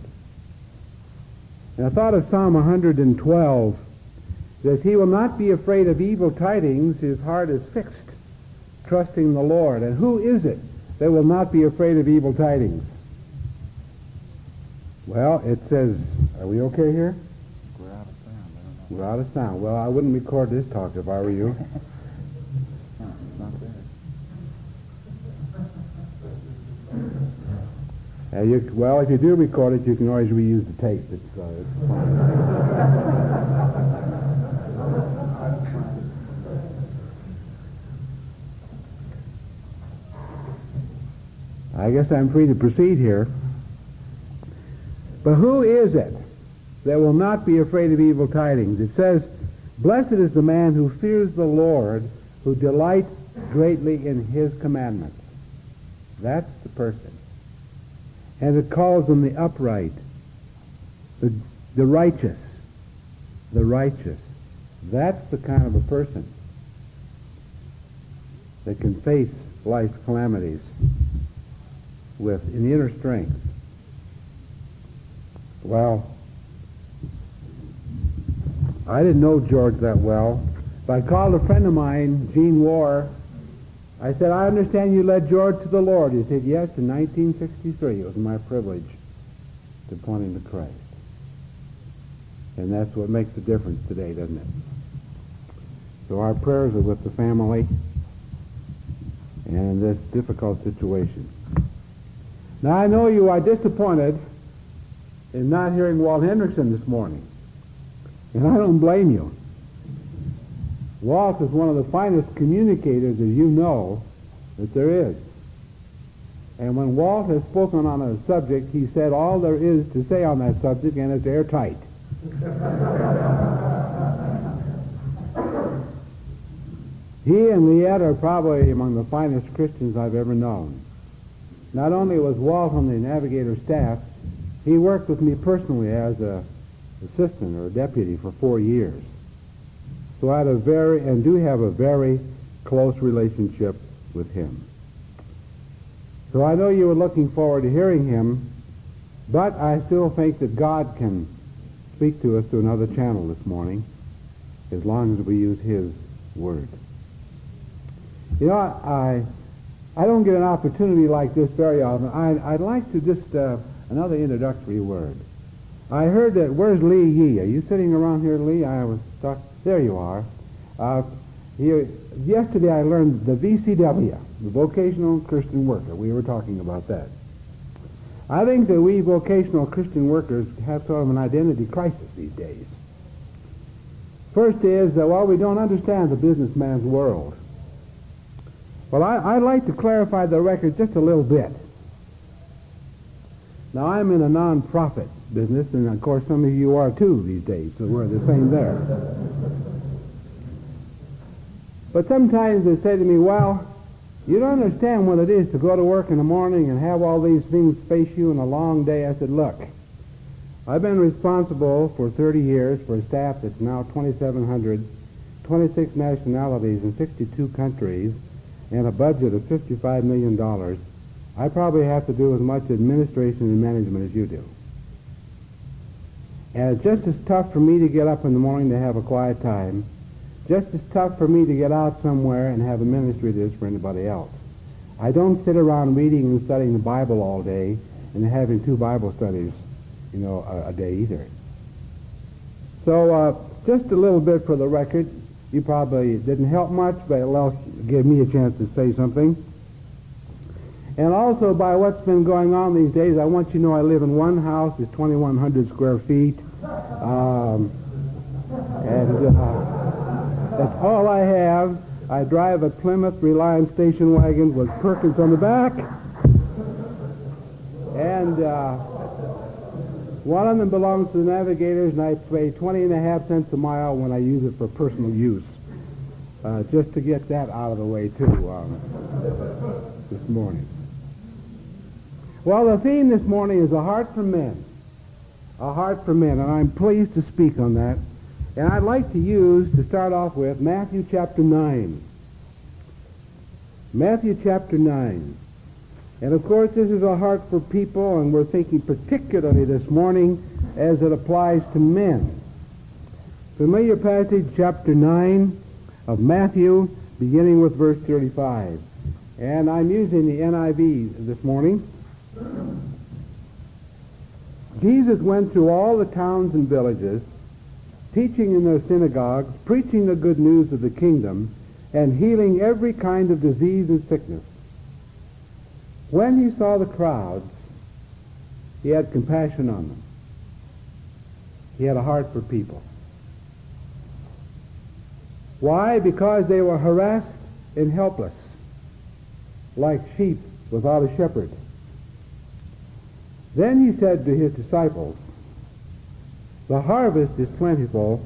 And 1.76 1.86
I 1.86 1.90
thought 1.90 2.14
of 2.14 2.28
Psalm 2.30 2.54
112. 2.54 3.74
It 3.74 4.62
says, 4.62 4.82
He 4.82 4.94
will 4.94 5.06
not 5.06 5.38
be 5.38 5.50
afraid 5.50 5.88
of 5.88 6.00
evil 6.00 6.30
tidings. 6.30 7.00
His 7.00 7.20
heart 7.22 7.50
is 7.50 7.62
fixed, 7.72 7.96
trusting 8.86 9.34
the 9.34 9.42
Lord. 9.42 9.82
And 9.82 9.96
who 9.98 10.18
is 10.18 10.44
it 10.44 10.58
that 10.98 11.10
will 11.10 11.24
not 11.24 11.50
be 11.50 11.64
afraid 11.64 11.96
of 11.96 12.06
evil 12.06 12.32
tidings? 12.32 12.84
Well, 15.06 15.42
it 15.44 15.58
says, 15.68 15.96
are 16.42 16.46
we 16.46 16.60
okay 16.60 16.90
here? 16.90 17.14
We're 17.78 17.92
out 17.92 18.08
of 18.08 18.14
sound. 18.24 18.52
I 18.58 18.62
don't 18.62 18.74
know. 18.74 18.96
We're 18.96 19.04
out 19.04 19.20
of 19.20 19.32
sound. 19.32 19.62
Well, 19.62 19.76
I 19.76 19.86
wouldn't 19.86 20.12
record 20.12 20.50
this 20.50 20.66
talk 20.72 20.96
if 20.96 21.06
I 21.06 21.20
were 21.20 21.30
you. 21.30 21.54
No, 22.98 23.06
it's 23.08 23.38
not 23.38 23.52
there. 28.32 28.40
Uh, 28.40 28.42
you, 28.44 28.70
well, 28.74 29.00
if 29.00 29.10
you 29.10 29.18
do 29.18 29.34
record 29.36 29.74
it, 29.74 29.86
you 29.86 29.94
can 29.94 30.08
always 30.08 30.30
reuse 30.30 30.66
the 30.66 30.72
tape. 30.82 31.02
It's, 31.12 31.38
uh, 31.38 31.44
it's 31.44 31.68
fine. 31.88 32.18
I 41.76 41.90
guess 41.90 42.10
I'm 42.12 42.32
free 42.32 42.46
to 42.48 42.54
proceed 42.54 42.98
here. 42.98 43.28
But 45.24 45.34
who 45.34 45.62
is 45.62 45.94
it 45.94 46.12
that 46.84 46.98
will 46.98 47.12
not 47.12 47.46
be 47.46 47.58
afraid 47.58 47.92
of 47.92 48.00
evil 48.00 48.26
tidings? 48.26 48.80
It 48.80 48.94
says, 48.96 49.22
Blessed 49.78 50.12
is 50.12 50.32
the 50.32 50.42
man 50.42 50.74
who 50.74 50.90
fears 50.90 51.32
the 51.32 51.44
Lord, 51.44 52.08
who 52.44 52.54
delights 52.54 53.12
greatly 53.50 54.06
in 54.06 54.26
his 54.26 54.52
commandments. 54.60 55.20
That's 56.20 56.50
the 56.62 56.68
person. 56.70 57.18
And 58.40 58.56
it 58.56 58.70
calls 58.70 59.06
them 59.06 59.22
the 59.22 59.40
upright, 59.40 59.92
the, 61.20 61.32
the 61.74 61.86
righteous, 61.86 62.38
the 63.52 63.64
righteous. 63.64 64.18
That's 64.84 65.24
the 65.30 65.38
kind 65.38 65.66
of 65.66 65.74
a 65.74 65.80
person 65.80 66.26
that 68.64 68.80
can 68.80 69.00
face 69.02 69.30
life's 69.64 69.96
calamities 70.04 70.60
with 72.18 72.42
an 72.54 72.70
inner 72.70 72.90
strength. 72.98 73.34
Well, 75.62 76.11
I 78.86 79.02
didn't 79.02 79.20
know 79.20 79.40
George 79.40 79.76
that 79.76 79.98
well, 79.98 80.44
but 80.86 80.94
I 80.94 81.00
called 81.00 81.34
a 81.34 81.46
friend 81.46 81.66
of 81.66 81.72
mine, 81.72 82.32
Gene 82.32 82.60
Warr. 82.60 83.08
I 84.00 84.12
said, 84.14 84.32
I 84.32 84.48
understand 84.48 84.94
you 84.94 85.04
led 85.04 85.28
George 85.28 85.62
to 85.62 85.68
the 85.68 85.80
Lord. 85.80 86.12
He 86.12 86.24
said, 86.24 86.42
yes, 86.42 86.76
in 86.76 86.88
1963. 86.88 88.00
It 88.00 88.06
was 88.06 88.16
my 88.16 88.38
privilege 88.38 88.84
to 89.88 89.96
point 89.96 90.24
him 90.24 90.42
to 90.42 90.48
Christ. 90.48 90.72
And 92.56 92.72
that's 92.72 92.94
what 92.96 93.08
makes 93.08 93.30
the 93.32 93.40
difference 93.40 93.86
today, 93.86 94.12
doesn't 94.12 94.36
it? 94.36 94.46
So 96.08 96.20
our 96.20 96.34
prayers 96.34 96.74
are 96.74 96.80
with 96.80 97.04
the 97.04 97.10
family 97.10 97.66
and 99.46 99.56
in 99.56 99.80
this 99.80 99.96
difficult 100.12 100.62
situation. 100.64 101.28
Now 102.60 102.76
I 102.76 102.86
know 102.86 103.06
you 103.06 103.28
are 103.28 103.40
disappointed 103.40 104.18
in 105.32 105.48
not 105.48 105.72
hearing 105.72 105.98
Walt 105.98 106.22
Henrichsen 106.22 106.76
this 106.76 106.86
morning. 106.86 107.26
And 108.34 108.46
I 108.46 108.56
don't 108.56 108.78
blame 108.78 109.10
you. 109.10 109.34
Walt 111.02 111.40
is 111.42 111.50
one 111.50 111.68
of 111.68 111.76
the 111.76 111.84
finest 111.84 112.34
communicators, 112.36 113.20
as 113.20 113.28
you 113.28 113.46
know, 113.46 114.02
that 114.58 114.72
there 114.72 115.08
is. 115.08 115.16
And 116.58 116.76
when 116.76 116.94
Walt 116.94 117.28
has 117.28 117.42
spoken 117.42 117.86
on 117.86 118.00
a 118.00 118.16
subject, 118.26 118.72
he 118.72 118.86
said 118.94 119.12
all 119.12 119.40
there 119.40 119.56
is 119.56 119.90
to 119.94 120.04
say 120.04 120.22
on 120.22 120.38
that 120.38 120.62
subject, 120.62 120.96
and 120.96 121.12
it's 121.12 121.26
airtight. 121.26 121.76
he 127.24 127.50
and 127.50 127.68
Leette 127.68 128.00
are 128.00 128.14
probably 128.14 128.70
among 128.70 128.94
the 128.94 129.04
finest 129.04 129.52
Christians 129.54 129.96
I've 129.96 130.14
ever 130.14 130.34
known. 130.34 130.80
Not 131.74 131.92
only 131.92 132.18
was 132.18 132.36
Walt 132.36 132.74
on 132.74 132.86
the 132.86 132.94
Navigator 132.94 133.56
staff, 133.64 133.98
he 134.64 134.78
worked 134.78 135.08
with 135.08 135.20
me 135.20 135.34
personally 135.34 135.90
as 135.90 136.20
a 136.20 136.44
assistant 137.04 137.58
or 137.58 137.68
deputy 137.68 138.16
for 138.16 138.32
four 138.32 138.60
years. 138.60 139.02
So 140.20 140.30
I 140.30 140.38
had 140.38 140.46
a 140.46 140.54
very, 140.54 141.00
and 141.00 141.24
do 141.24 141.34
have 141.36 141.60
a 141.60 141.70
very 141.70 142.20
close 142.64 142.96
relationship 142.98 143.76
with 144.14 144.32
him. 144.32 144.64
So 146.32 146.44
I 146.44 146.54
know 146.54 146.68
you 146.68 146.86
were 146.86 146.94
looking 146.94 147.30
forward 147.30 147.62
to 147.62 147.70
hearing 147.70 148.06
him, 148.06 148.50
but 149.28 149.54
I 149.54 149.80
still 149.86 150.10
think 150.10 150.38
that 150.38 150.54
God 150.56 150.94
can 150.96 151.26
speak 151.96 152.22
to 152.22 152.38
us 152.38 152.44
through 152.46 152.60
another 152.60 152.86
channel 152.86 153.26
this 153.28 153.44
morning, 153.46 153.84
as 154.70 154.84
long 154.84 155.18
as 155.18 155.26
we 155.26 155.36
use 155.36 155.60
his 155.60 155.92
word. 156.34 156.68
You 158.40 158.46
know, 158.46 158.56
I, 158.56 159.24
I 159.96 160.06
don't 160.06 160.24
get 160.24 160.34
an 160.34 160.42
opportunity 160.42 161.06
like 161.06 161.34
this 161.34 161.50
very 161.50 161.82
often. 161.82 162.08
I, 162.08 162.54
I'd 162.54 162.60
like 162.60 162.90
to 162.92 163.00
just, 163.00 163.34
uh, 163.34 163.58
another 163.90 164.16
introductory 164.16 164.80
word. 164.80 165.16
I 165.90 166.04
heard 166.04 166.34
that, 166.34 166.52
where's 166.52 166.82
Lee 166.82 167.08
Yee? 167.08 167.40
Are 167.40 167.44
you 167.44 167.62
sitting 167.68 167.92
around 167.92 168.22
here, 168.22 168.38
Lee? 168.38 168.64
I 168.64 168.84
was 168.84 169.00
stuck. 169.18 169.38
There 169.64 169.80
you 169.80 169.96
are. 169.98 170.24
Uh, 170.78 171.02
you, 171.58 171.88
yesterday 172.24 172.72
I 172.72 172.82
learned 172.82 173.26
the 173.26 173.34
VCW, 173.34 174.18
the 174.40 174.50
Vocational 174.50 175.20
Christian 175.20 175.66
Worker. 175.66 175.94
We 175.94 176.12
were 176.12 176.22
talking 176.22 176.60
about 176.60 176.88
that. 176.88 177.08
I 178.30 178.44
think 178.44 178.68
that 178.68 178.80
we 178.80 179.00
vocational 179.00 179.66
Christian 179.66 180.08
workers 180.08 180.46
have 180.64 180.86
sort 180.86 181.02
of 181.02 181.10
an 181.10 181.18
identity 181.18 181.66
crisis 181.66 182.08
these 182.16 182.30
days. 182.32 182.64
First 184.32 184.64
is 184.64 184.94
that, 184.94 185.06
while 185.06 185.26
we 185.26 185.36
don't 185.36 185.58
understand 185.58 186.10
the 186.10 186.16
businessman's 186.16 186.82
world. 186.82 187.36
Well, 188.90 189.02
I, 189.02 189.36
I'd 189.36 189.42
like 189.42 189.66
to 189.66 189.72
clarify 189.72 190.26
the 190.26 190.40
record 190.40 190.78
just 190.78 190.94
a 190.94 191.00
little 191.00 191.22
bit. 191.22 191.50
Now, 193.74 193.88
I'm 193.88 194.10
in 194.12 194.22
a 194.22 194.28
non-profit 194.28 195.08
business, 195.34 195.66
and 195.72 195.88
of 195.88 196.00
course 196.00 196.24
some 196.26 196.44
of 196.44 196.50
you 196.50 196.76
are 196.76 196.90
too 196.90 197.22
these 197.22 197.42
days, 197.42 197.72
so 197.78 197.86
we're 197.86 198.06
the 198.06 198.24
same 198.26 198.50
there. 198.50 198.78
But 201.92 202.08
sometimes 202.08 202.64
they 202.64 202.76
say 202.82 202.96
to 202.96 203.04
me, 203.04 203.18
well, 203.18 203.68
you 204.26 204.38
don't 204.38 204.62
understand 204.62 205.06
what 205.06 205.18
it 205.18 205.28
is 205.28 205.50
to 205.52 205.58
go 205.58 205.74
to 205.74 205.84
work 205.84 206.10
in 206.10 206.16
the 206.16 206.24
morning 206.24 206.70
and 206.70 206.78
have 206.80 207.02
all 207.02 207.20
these 207.20 207.42
things 207.46 207.76
face 207.88 208.08
you 208.16 208.30
in 208.30 208.38
a 208.38 208.46
long 208.46 208.84
day. 208.84 209.06
I 209.06 209.14
said, 209.14 209.30
look, 209.30 209.60
I've 210.66 210.82
been 210.82 211.00
responsible 211.00 211.92
for 211.96 212.08
30 212.08 212.40
years 212.40 212.80
for 212.86 212.94
a 212.96 213.02
staff 213.02 213.36
that's 213.42 213.60
now 213.60 213.82
2,700, 213.82 214.86
26 215.42 215.96
nationalities 215.96 216.84
in 216.84 216.96
62 216.96 217.48
countries, 217.48 218.14
and 218.70 218.86
a 218.86 218.92
budget 218.92 219.34
of 219.34 219.42
$55 219.42 220.04
million. 220.04 220.78
I 221.36 221.48
probably 221.48 221.84
have 221.84 222.06
to 222.06 222.12
do 222.12 222.34
as 222.34 222.40
much 222.40 222.62
administration 222.70 223.40
and 223.40 223.60
management 223.60 224.08
as 224.08 224.14
you 224.14 224.26
do. 224.26 224.48
And 226.54 226.74
it's 226.74 226.84
just 226.84 227.06
as 227.06 227.14
tough 227.26 227.52
for 227.52 227.60
me 227.60 227.78
to 227.78 227.88
get 227.88 228.06
up 228.06 228.24
in 228.24 228.32
the 228.32 228.38
morning 228.38 228.70
to 228.70 228.78
have 228.78 228.96
a 228.96 229.02
quiet 229.02 229.42
time 229.42 229.84
just 230.48 230.74
as 230.74 230.80
tough 230.92 231.18
for 231.18 231.28
me 231.28 231.46
to 231.46 231.54
get 231.54 231.72
out 231.72 232.02
somewhere 232.02 232.48
and 232.48 232.62
have 232.62 232.80
a 232.80 232.84
ministry 232.84 233.30
it 233.30 233.36
is 233.36 233.54
for 233.54 233.66
anybody 233.66 234.06
else. 234.06 234.30
I 235.00 235.12
don't 235.12 235.44
sit 235.44 235.56
around 235.56 235.94
reading 235.94 236.26
and 236.26 236.44
studying 236.44 236.72
the 236.72 236.78
Bible 236.78 237.22
all 237.22 237.42
day 237.42 237.78
and 238.14 238.24
having 238.24 238.64
two 238.64 238.76
Bible 238.76 239.12
studies, 239.12 239.52
you 240.12 240.18
know, 240.18 240.44
a, 240.48 240.68
a 240.68 240.72
day 240.72 240.94
either. 240.94 241.26
So 242.84 243.14
uh, 243.14 243.38
just 243.66 243.90
a 243.92 243.96
little 243.96 244.20
bit 244.20 244.44
for 244.44 244.56
the 244.56 244.66
record. 244.66 245.08
You 245.52 245.62
probably 245.62 246.18
didn't 246.18 246.48
help 246.48 246.70
much, 246.70 246.96
but 247.08 247.20
it 247.20 247.86
gave 247.86 248.04
me 248.04 248.20
a 248.20 248.26
chance 248.26 248.56
to 248.58 248.68
say 248.74 248.92
something. 248.92 249.36
And 250.98 251.12
also 251.12 251.54
by 251.54 251.74
what's 251.76 252.04
been 252.04 252.24
going 252.24 252.54
on 252.54 252.74
these 252.74 252.92
days, 252.92 253.18
I 253.18 253.24
want 253.24 253.48
you 253.48 253.54
to 253.54 253.58
know 253.58 253.72
I 253.74 253.80
live 253.80 254.02
in 254.02 254.14
one 254.16 254.42
house. 254.42 254.78
It's 254.78 254.90
2,100 254.92 255.68
square 255.68 255.98
feet. 255.98 256.38
Um, 257.00 257.70
and... 258.84 259.36
Uh, 259.36 259.82
that's 260.58 260.74
all 260.82 261.08
I 261.08 261.20
have. 261.20 261.78
I 262.10 262.24
drive 262.24 262.62
a 262.62 262.68
Plymouth 262.68 263.22
Reliant 263.22 263.72
station 263.72 264.12
wagon 264.14 264.54
with 264.54 264.68
Perkins 264.80 265.18
on 265.18 265.30
the 265.30 265.36
back. 265.38 265.72
And 267.96 268.42
uh, 268.42 268.76
one 270.24 270.46
of 270.46 270.58
them 270.58 270.68
belongs 270.68 271.10
to 271.12 271.18
the 271.18 271.24
Navigators, 271.24 271.94
and 271.94 272.02
I 272.02 272.16
pay 272.30 272.50
20 272.50 272.82
and 272.82 272.92
a 272.92 273.00
half 273.00 273.26
cents 273.28 273.50
a 273.54 273.56
mile 273.56 273.96
when 273.96 274.12
I 274.12 274.18
use 274.18 274.44
it 274.44 274.58
for 274.58 274.68
personal 274.68 275.10
use. 275.10 275.44
Uh, 276.44 276.64
just 276.64 276.92
to 276.94 277.00
get 277.00 277.28
that 277.28 277.48
out 277.48 277.72
of 277.72 277.78
the 277.78 277.84
way, 277.84 278.08
too, 278.10 278.50
um, 278.50 278.78
this 280.10 280.28
morning. 280.28 280.68
Well, 282.44 282.64
the 282.66 282.78
theme 282.78 283.08
this 283.08 283.22
morning 283.22 283.60
is 283.60 283.70
a 283.70 283.80
heart 283.80 284.14
for 284.14 284.22
men. 284.22 284.64
A 285.60 285.72
heart 285.72 286.04
for 286.04 286.12
men, 286.12 286.40
and 286.40 286.50
I'm 286.50 286.72
pleased 286.72 287.14
to 287.14 287.22
speak 287.22 287.56
on 287.60 287.74
that. 287.74 287.98
And 288.56 288.68
I'd 288.68 288.82
like 288.82 289.12
to 289.12 289.18
use, 289.18 289.72
to 289.76 289.84
start 289.84 290.12
off 290.12 290.34
with, 290.34 290.60
Matthew 290.60 291.06
chapter 291.08 291.42
9. 291.42 292.02
Matthew 293.94 294.36
chapter 294.42 294.76
9. 294.76 295.36
And 296.20 296.32
of 296.32 296.44
course, 296.44 296.72
this 296.72 296.90
is 296.90 297.04
a 297.04 297.16
heart 297.16 297.42
for 297.48 297.60
people, 297.60 298.20
and 298.20 298.32
we're 298.32 298.44
thinking 298.44 298.80
particularly 298.80 299.64
this 299.64 299.88
morning 299.88 300.42
as 300.76 301.00
it 301.00 301.12
applies 301.12 301.62
to 301.74 301.78
men. 301.78 302.40
Familiar 303.56 303.96
passage, 303.96 304.46
chapter 304.56 304.96
9 304.96 305.62
of 306.08 306.18
Matthew, 306.18 306.88
beginning 307.20 307.60
with 307.60 307.76
verse 307.76 307.98
35. 307.98 308.80
And 309.38 309.70
I'm 309.70 309.92
using 309.92 310.26
the 310.26 310.40
NIV 310.40 311.26
this 311.26 311.44
morning. 311.44 311.88
Jesus 314.80 315.20
went 315.20 315.52
through 315.52 315.68
all 315.68 315.96
the 315.96 316.06
towns 316.06 316.54
and 316.54 316.66
villages 316.68 317.22
teaching 318.14 318.52
in 318.52 318.64
their 318.64 318.80
synagogues, 318.88 319.52
preaching 319.64 320.06
the 320.06 320.14
good 320.14 320.38
news 320.38 320.72
of 320.72 320.80
the 320.80 320.90
kingdom, 320.90 321.54
and 321.92 322.18
healing 322.18 322.60
every 322.60 322.92
kind 322.92 323.30
of 323.30 323.40
disease 323.40 323.88
and 323.88 324.06
sickness. 324.08 324.42
When 326.10 326.38
he 326.38 326.56
saw 326.56 326.78
the 326.78 326.86
crowds, 326.86 327.50
he 328.82 328.90
had 328.90 329.12
compassion 329.12 329.70
on 329.70 329.88
them. 329.88 330.02
He 331.78 331.84
had 331.84 331.96
a 331.96 332.02
heart 332.02 332.32
for 332.32 332.42
people. 332.42 332.82
Why? 335.60 336.00
Because 336.00 336.48
they 336.48 336.60
were 336.60 336.78
harassed 336.78 337.26
and 337.76 337.92
helpless, 337.92 338.34
like 339.76 340.00
sheep 340.16 340.38
without 340.70 341.02
a 341.02 341.16
shepherd. 341.16 341.50
Then 343.54 343.86
he 343.86 343.98
said 343.98 344.24
to 344.24 344.34
his 344.34 344.52
disciples, 344.52 345.16
the 346.68 346.80
harvest 346.80 347.38
is 347.38 347.48
plentiful, 347.58 348.24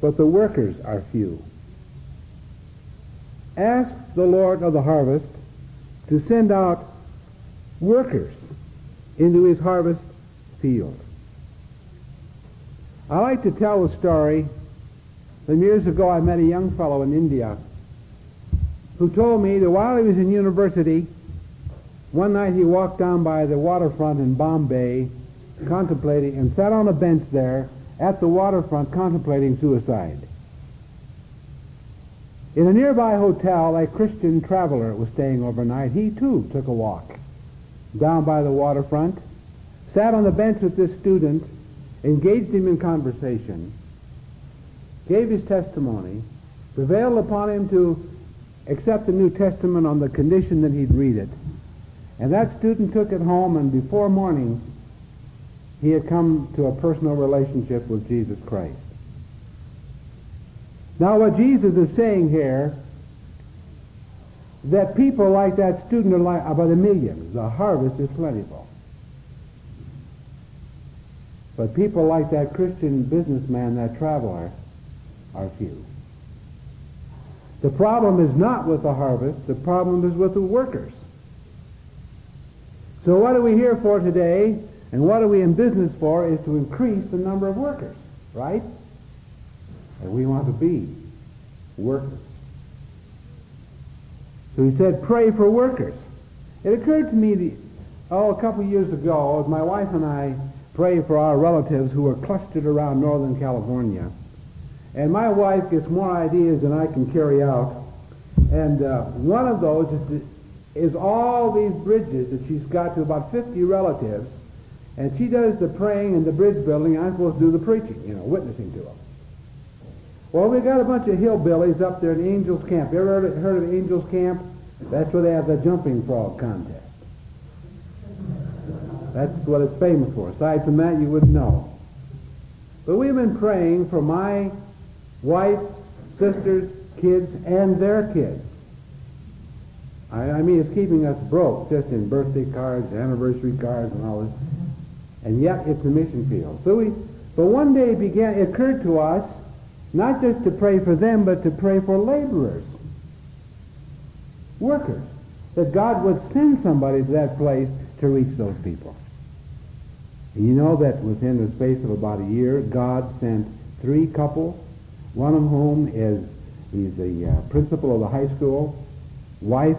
but 0.00 0.16
the 0.16 0.26
workers 0.26 0.76
are 0.84 1.02
few. 1.12 1.42
Ask 3.56 3.90
the 4.14 4.26
Lord 4.26 4.62
of 4.62 4.72
the 4.72 4.82
harvest 4.82 5.24
to 6.08 6.22
send 6.28 6.52
out 6.52 6.84
workers 7.80 8.34
into 9.18 9.44
his 9.44 9.58
harvest 9.58 10.00
field. 10.60 10.98
I 13.10 13.18
like 13.20 13.42
to 13.44 13.50
tell 13.50 13.84
a 13.84 13.98
story. 13.98 14.46
Some 15.46 15.62
years 15.62 15.86
ago, 15.86 16.10
I 16.10 16.20
met 16.20 16.38
a 16.38 16.44
young 16.44 16.70
fellow 16.76 17.02
in 17.02 17.14
India 17.14 17.56
who 18.98 19.08
told 19.08 19.42
me 19.42 19.58
that 19.58 19.70
while 19.70 19.96
he 19.96 20.02
was 20.02 20.16
in 20.16 20.30
university, 20.30 21.06
one 22.18 22.32
night 22.32 22.52
he 22.52 22.64
walked 22.64 22.98
down 22.98 23.22
by 23.22 23.46
the 23.46 23.56
waterfront 23.56 24.18
in 24.18 24.34
Bombay 24.34 25.08
contemplating 25.68 26.36
and 26.36 26.52
sat 26.56 26.72
on 26.72 26.88
a 26.88 26.92
bench 26.92 27.24
there 27.30 27.68
at 28.00 28.18
the 28.18 28.26
waterfront 28.26 28.90
contemplating 28.90 29.56
suicide. 29.60 30.18
In 32.56 32.66
a 32.66 32.72
nearby 32.72 33.14
hotel, 33.14 33.76
a 33.76 33.86
Christian 33.86 34.40
traveler 34.40 34.96
was 34.96 35.08
staying 35.10 35.44
overnight. 35.44 35.92
He 35.92 36.10
too 36.10 36.48
took 36.50 36.66
a 36.66 36.72
walk 36.72 37.16
down 37.96 38.24
by 38.24 38.42
the 38.42 38.50
waterfront 38.50 39.16
sat 39.94 40.12
on 40.12 40.24
the 40.24 40.32
bench 40.32 40.60
with 40.60 40.76
this 40.76 40.98
student, 40.98 41.44
engaged 42.02 42.52
him 42.52 42.66
in 42.66 42.78
conversation, 42.78 43.72
gave 45.08 45.30
his 45.30 45.44
testimony, 45.46 46.22
prevailed 46.74 47.18
upon 47.18 47.48
him 47.48 47.68
to 47.68 48.10
accept 48.66 49.06
the 49.06 49.12
New 49.12 49.30
Testament 49.30 49.86
on 49.86 50.00
the 50.00 50.08
condition 50.08 50.62
that 50.62 50.72
he'd 50.72 50.92
read 50.92 51.16
it. 51.16 51.28
And 52.18 52.32
that 52.32 52.58
student 52.58 52.92
took 52.92 53.12
it 53.12 53.20
home, 53.20 53.56
and 53.56 53.70
before 53.70 54.08
morning, 54.08 54.60
he 55.80 55.90
had 55.90 56.08
come 56.08 56.52
to 56.56 56.66
a 56.66 56.74
personal 56.74 57.14
relationship 57.14 57.86
with 57.86 58.08
Jesus 58.08 58.38
Christ. 58.46 58.74
Now, 60.98 61.18
what 61.18 61.36
Jesus 61.36 61.76
is 61.76 61.94
saying 61.94 62.30
here, 62.30 62.76
that 64.64 64.96
people 64.96 65.30
like 65.30 65.56
that 65.56 65.86
student 65.86 66.12
are, 66.14 66.18
like, 66.18 66.42
are 66.42 66.54
by 66.54 66.66
the 66.66 66.74
millions. 66.74 67.32
The 67.32 67.48
harvest 67.48 68.00
is 68.00 68.10
plentiful. 68.16 68.66
But 71.56 71.74
people 71.74 72.06
like 72.06 72.30
that 72.30 72.54
Christian 72.54 73.04
businessman, 73.04 73.76
that 73.76 73.98
traveler, 73.98 74.50
are 75.34 75.48
few. 75.58 75.84
The 77.62 77.70
problem 77.70 78.24
is 78.24 78.34
not 78.36 78.66
with 78.66 78.82
the 78.82 78.94
harvest, 78.94 79.46
the 79.46 79.54
problem 79.54 80.08
is 80.08 80.16
with 80.16 80.34
the 80.34 80.40
workers. 80.40 80.92
So 83.08 83.16
what 83.18 83.34
are 83.34 83.40
we 83.40 83.54
here 83.54 83.74
for 83.74 84.00
today, 84.00 84.62
and 84.92 85.00
what 85.00 85.22
are 85.22 85.28
we 85.28 85.40
in 85.40 85.54
business 85.54 85.90
for, 85.98 86.28
is 86.28 86.38
to 86.44 86.58
increase 86.58 87.02
the 87.06 87.16
number 87.16 87.48
of 87.48 87.56
workers, 87.56 87.96
right? 88.34 88.62
And 90.02 90.12
we 90.12 90.26
want 90.26 90.44
to 90.44 90.52
be 90.52 90.94
workers. 91.78 92.18
So 94.56 94.68
he 94.68 94.76
said, 94.76 95.02
pray 95.02 95.30
for 95.30 95.50
workers. 95.50 95.94
It 96.64 96.74
occurred 96.74 97.08
to 97.08 97.16
me, 97.16 97.34
the, 97.34 97.52
oh, 98.10 98.34
a 98.36 98.40
couple 98.42 98.62
of 98.62 98.68
years 98.68 98.92
ago, 98.92 99.40
as 99.40 99.48
my 99.48 99.62
wife 99.62 99.88
and 99.94 100.04
I 100.04 100.34
prayed 100.74 101.06
for 101.06 101.16
our 101.16 101.38
relatives 101.38 101.90
who 101.90 102.02
were 102.02 102.16
clustered 102.16 102.66
around 102.66 103.00
Northern 103.00 103.40
California, 103.40 104.10
and 104.94 105.10
my 105.10 105.30
wife 105.30 105.70
gets 105.70 105.88
more 105.88 106.14
ideas 106.14 106.60
than 106.60 106.74
I 106.74 106.86
can 106.86 107.10
carry 107.10 107.42
out. 107.42 107.74
And 108.52 108.82
uh, 108.82 109.04
one 109.04 109.48
of 109.48 109.62
those 109.62 109.90
is, 110.10 110.22
is 110.78 110.94
all 110.94 111.52
these 111.52 111.72
bridges 111.82 112.30
that 112.30 112.46
she's 112.48 112.62
got 112.62 112.94
to 112.94 113.02
about 113.02 113.32
50 113.32 113.62
relatives, 113.64 114.28
and 114.96 115.16
she 115.18 115.26
does 115.26 115.58
the 115.58 115.68
praying 115.68 116.14
and 116.14 116.24
the 116.24 116.32
bridge 116.32 116.64
building. 116.64 116.98
I'm 116.98 117.12
supposed 117.12 117.38
to 117.38 117.44
do 117.44 117.50
the 117.50 117.64
preaching, 117.64 118.02
you 118.06 118.14
know, 118.14 118.22
witnessing 118.22 118.72
to 118.72 118.78
them. 118.80 118.96
Well, 120.32 120.48
we 120.48 120.60
got 120.60 120.80
a 120.80 120.84
bunch 120.84 121.08
of 121.08 121.18
hillbillies 121.18 121.80
up 121.80 122.00
there 122.00 122.12
in 122.12 122.26
Angels 122.26 122.68
Camp. 122.68 122.92
You 122.92 123.00
ever 123.00 123.20
heard 123.20 123.38
heard 123.38 123.62
of 123.62 123.74
Angels 123.74 124.10
Camp? 124.10 124.42
That's 124.82 125.12
where 125.12 125.22
they 125.22 125.32
have 125.32 125.46
the 125.46 125.56
jumping 125.56 126.04
frog 126.06 126.38
contest. 126.38 126.84
That's 129.14 129.32
what 129.46 129.62
it's 129.62 129.78
famous 129.80 130.14
for. 130.14 130.28
Aside 130.30 130.64
from 130.64 130.76
that, 130.76 131.00
you 131.00 131.06
wouldn't 131.06 131.32
know. 131.32 131.76
But 132.86 132.96
we've 132.96 133.14
been 133.14 133.36
praying 133.36 133.88
for 133.90 134.00
my 134.00 134.52
wife, 135.22 135.60
sisters, 136.18 136.70
kids, 137.00 137.28
and 137.44 137.80
their 137.80 138.12
kids. 138.12 138.42
I, 140.10 140.30
I 140.30 140.42
mean, 140.42 140.60
it's 140.60 140.74
keeping 140.74 141.06
us 141.06 141.16
broke 141.28 141.70
just 141.70 141.88
in 141.88 142.08
birthday 142.08 142.50
cards, 142.50 142.92
anniversary 142.92 143.56
cards, 143.58 143.94
and 143.94 144.04
all 144.06 144.22
this. 144.22 144.34
And 145.24 145.42
yet, 145.42 145.66
it's 145.66 145.84
a 145.84 145.88
mission 145.88 146.28
field. 146.28 146.60
So 146.64 146.76
we, 146.76 146.92
but 147.36 147.46
one 147.46 147.74
day 147.74 147.90
it 147.90 147.98
began. 147.98 148.34
It 148.34 148.50
occurred 148.50 148.82
to 148.82 149.00
us 149.00 149.28
not 149.92 150.20
just 150.20 150.44
to 150.44 150.50
pray 150.50 150.78
for 150.78 150.94
them, 150.94 151.24
but 151.24 151.42
to 151.44 151.50
pray 151.50 151.80
for 151.80 151.98
laborers, 151.98 152.64
workers, 154.60 155.02
that 155.54 155.72
God 155.72 156.04
would 156.04 156.20
send 156.32 156.62
somebody 156.62 157.02
to 157.02 157.10
that 157.12 157.36
place 157.36 157.68
to 158.00 158.08
reach 158.08 158.36
those 158.36 158.56
people. 158.62 158.94
And 160.34 160.46
you 160.46 160.54
know 160.54 160.76
that 160.76 160.98
within 160.98 161.44
the 161.44 161.50
space 161.56 161.82
of 161.84 161.90
about 161.90 162.20
a 162.20 162.24
year, 162.24 162.60
God 162.60 163.18
sent 163.20 163.48
three 163.82 164.06
couples, 164.06 164.58
one 165.14 165.34
of 165.34 165.42
whom 165.42 165.88
is 165.88 166.24
he's 166.70 166.94
the 166.96 167.30
uh, 167.30 167.40
principal 167.50 167.94
of 167.94 168.00
the 168.00 168.08
high 168.08 168.32
school, 168.36 168.86
wife, 169.40 169.78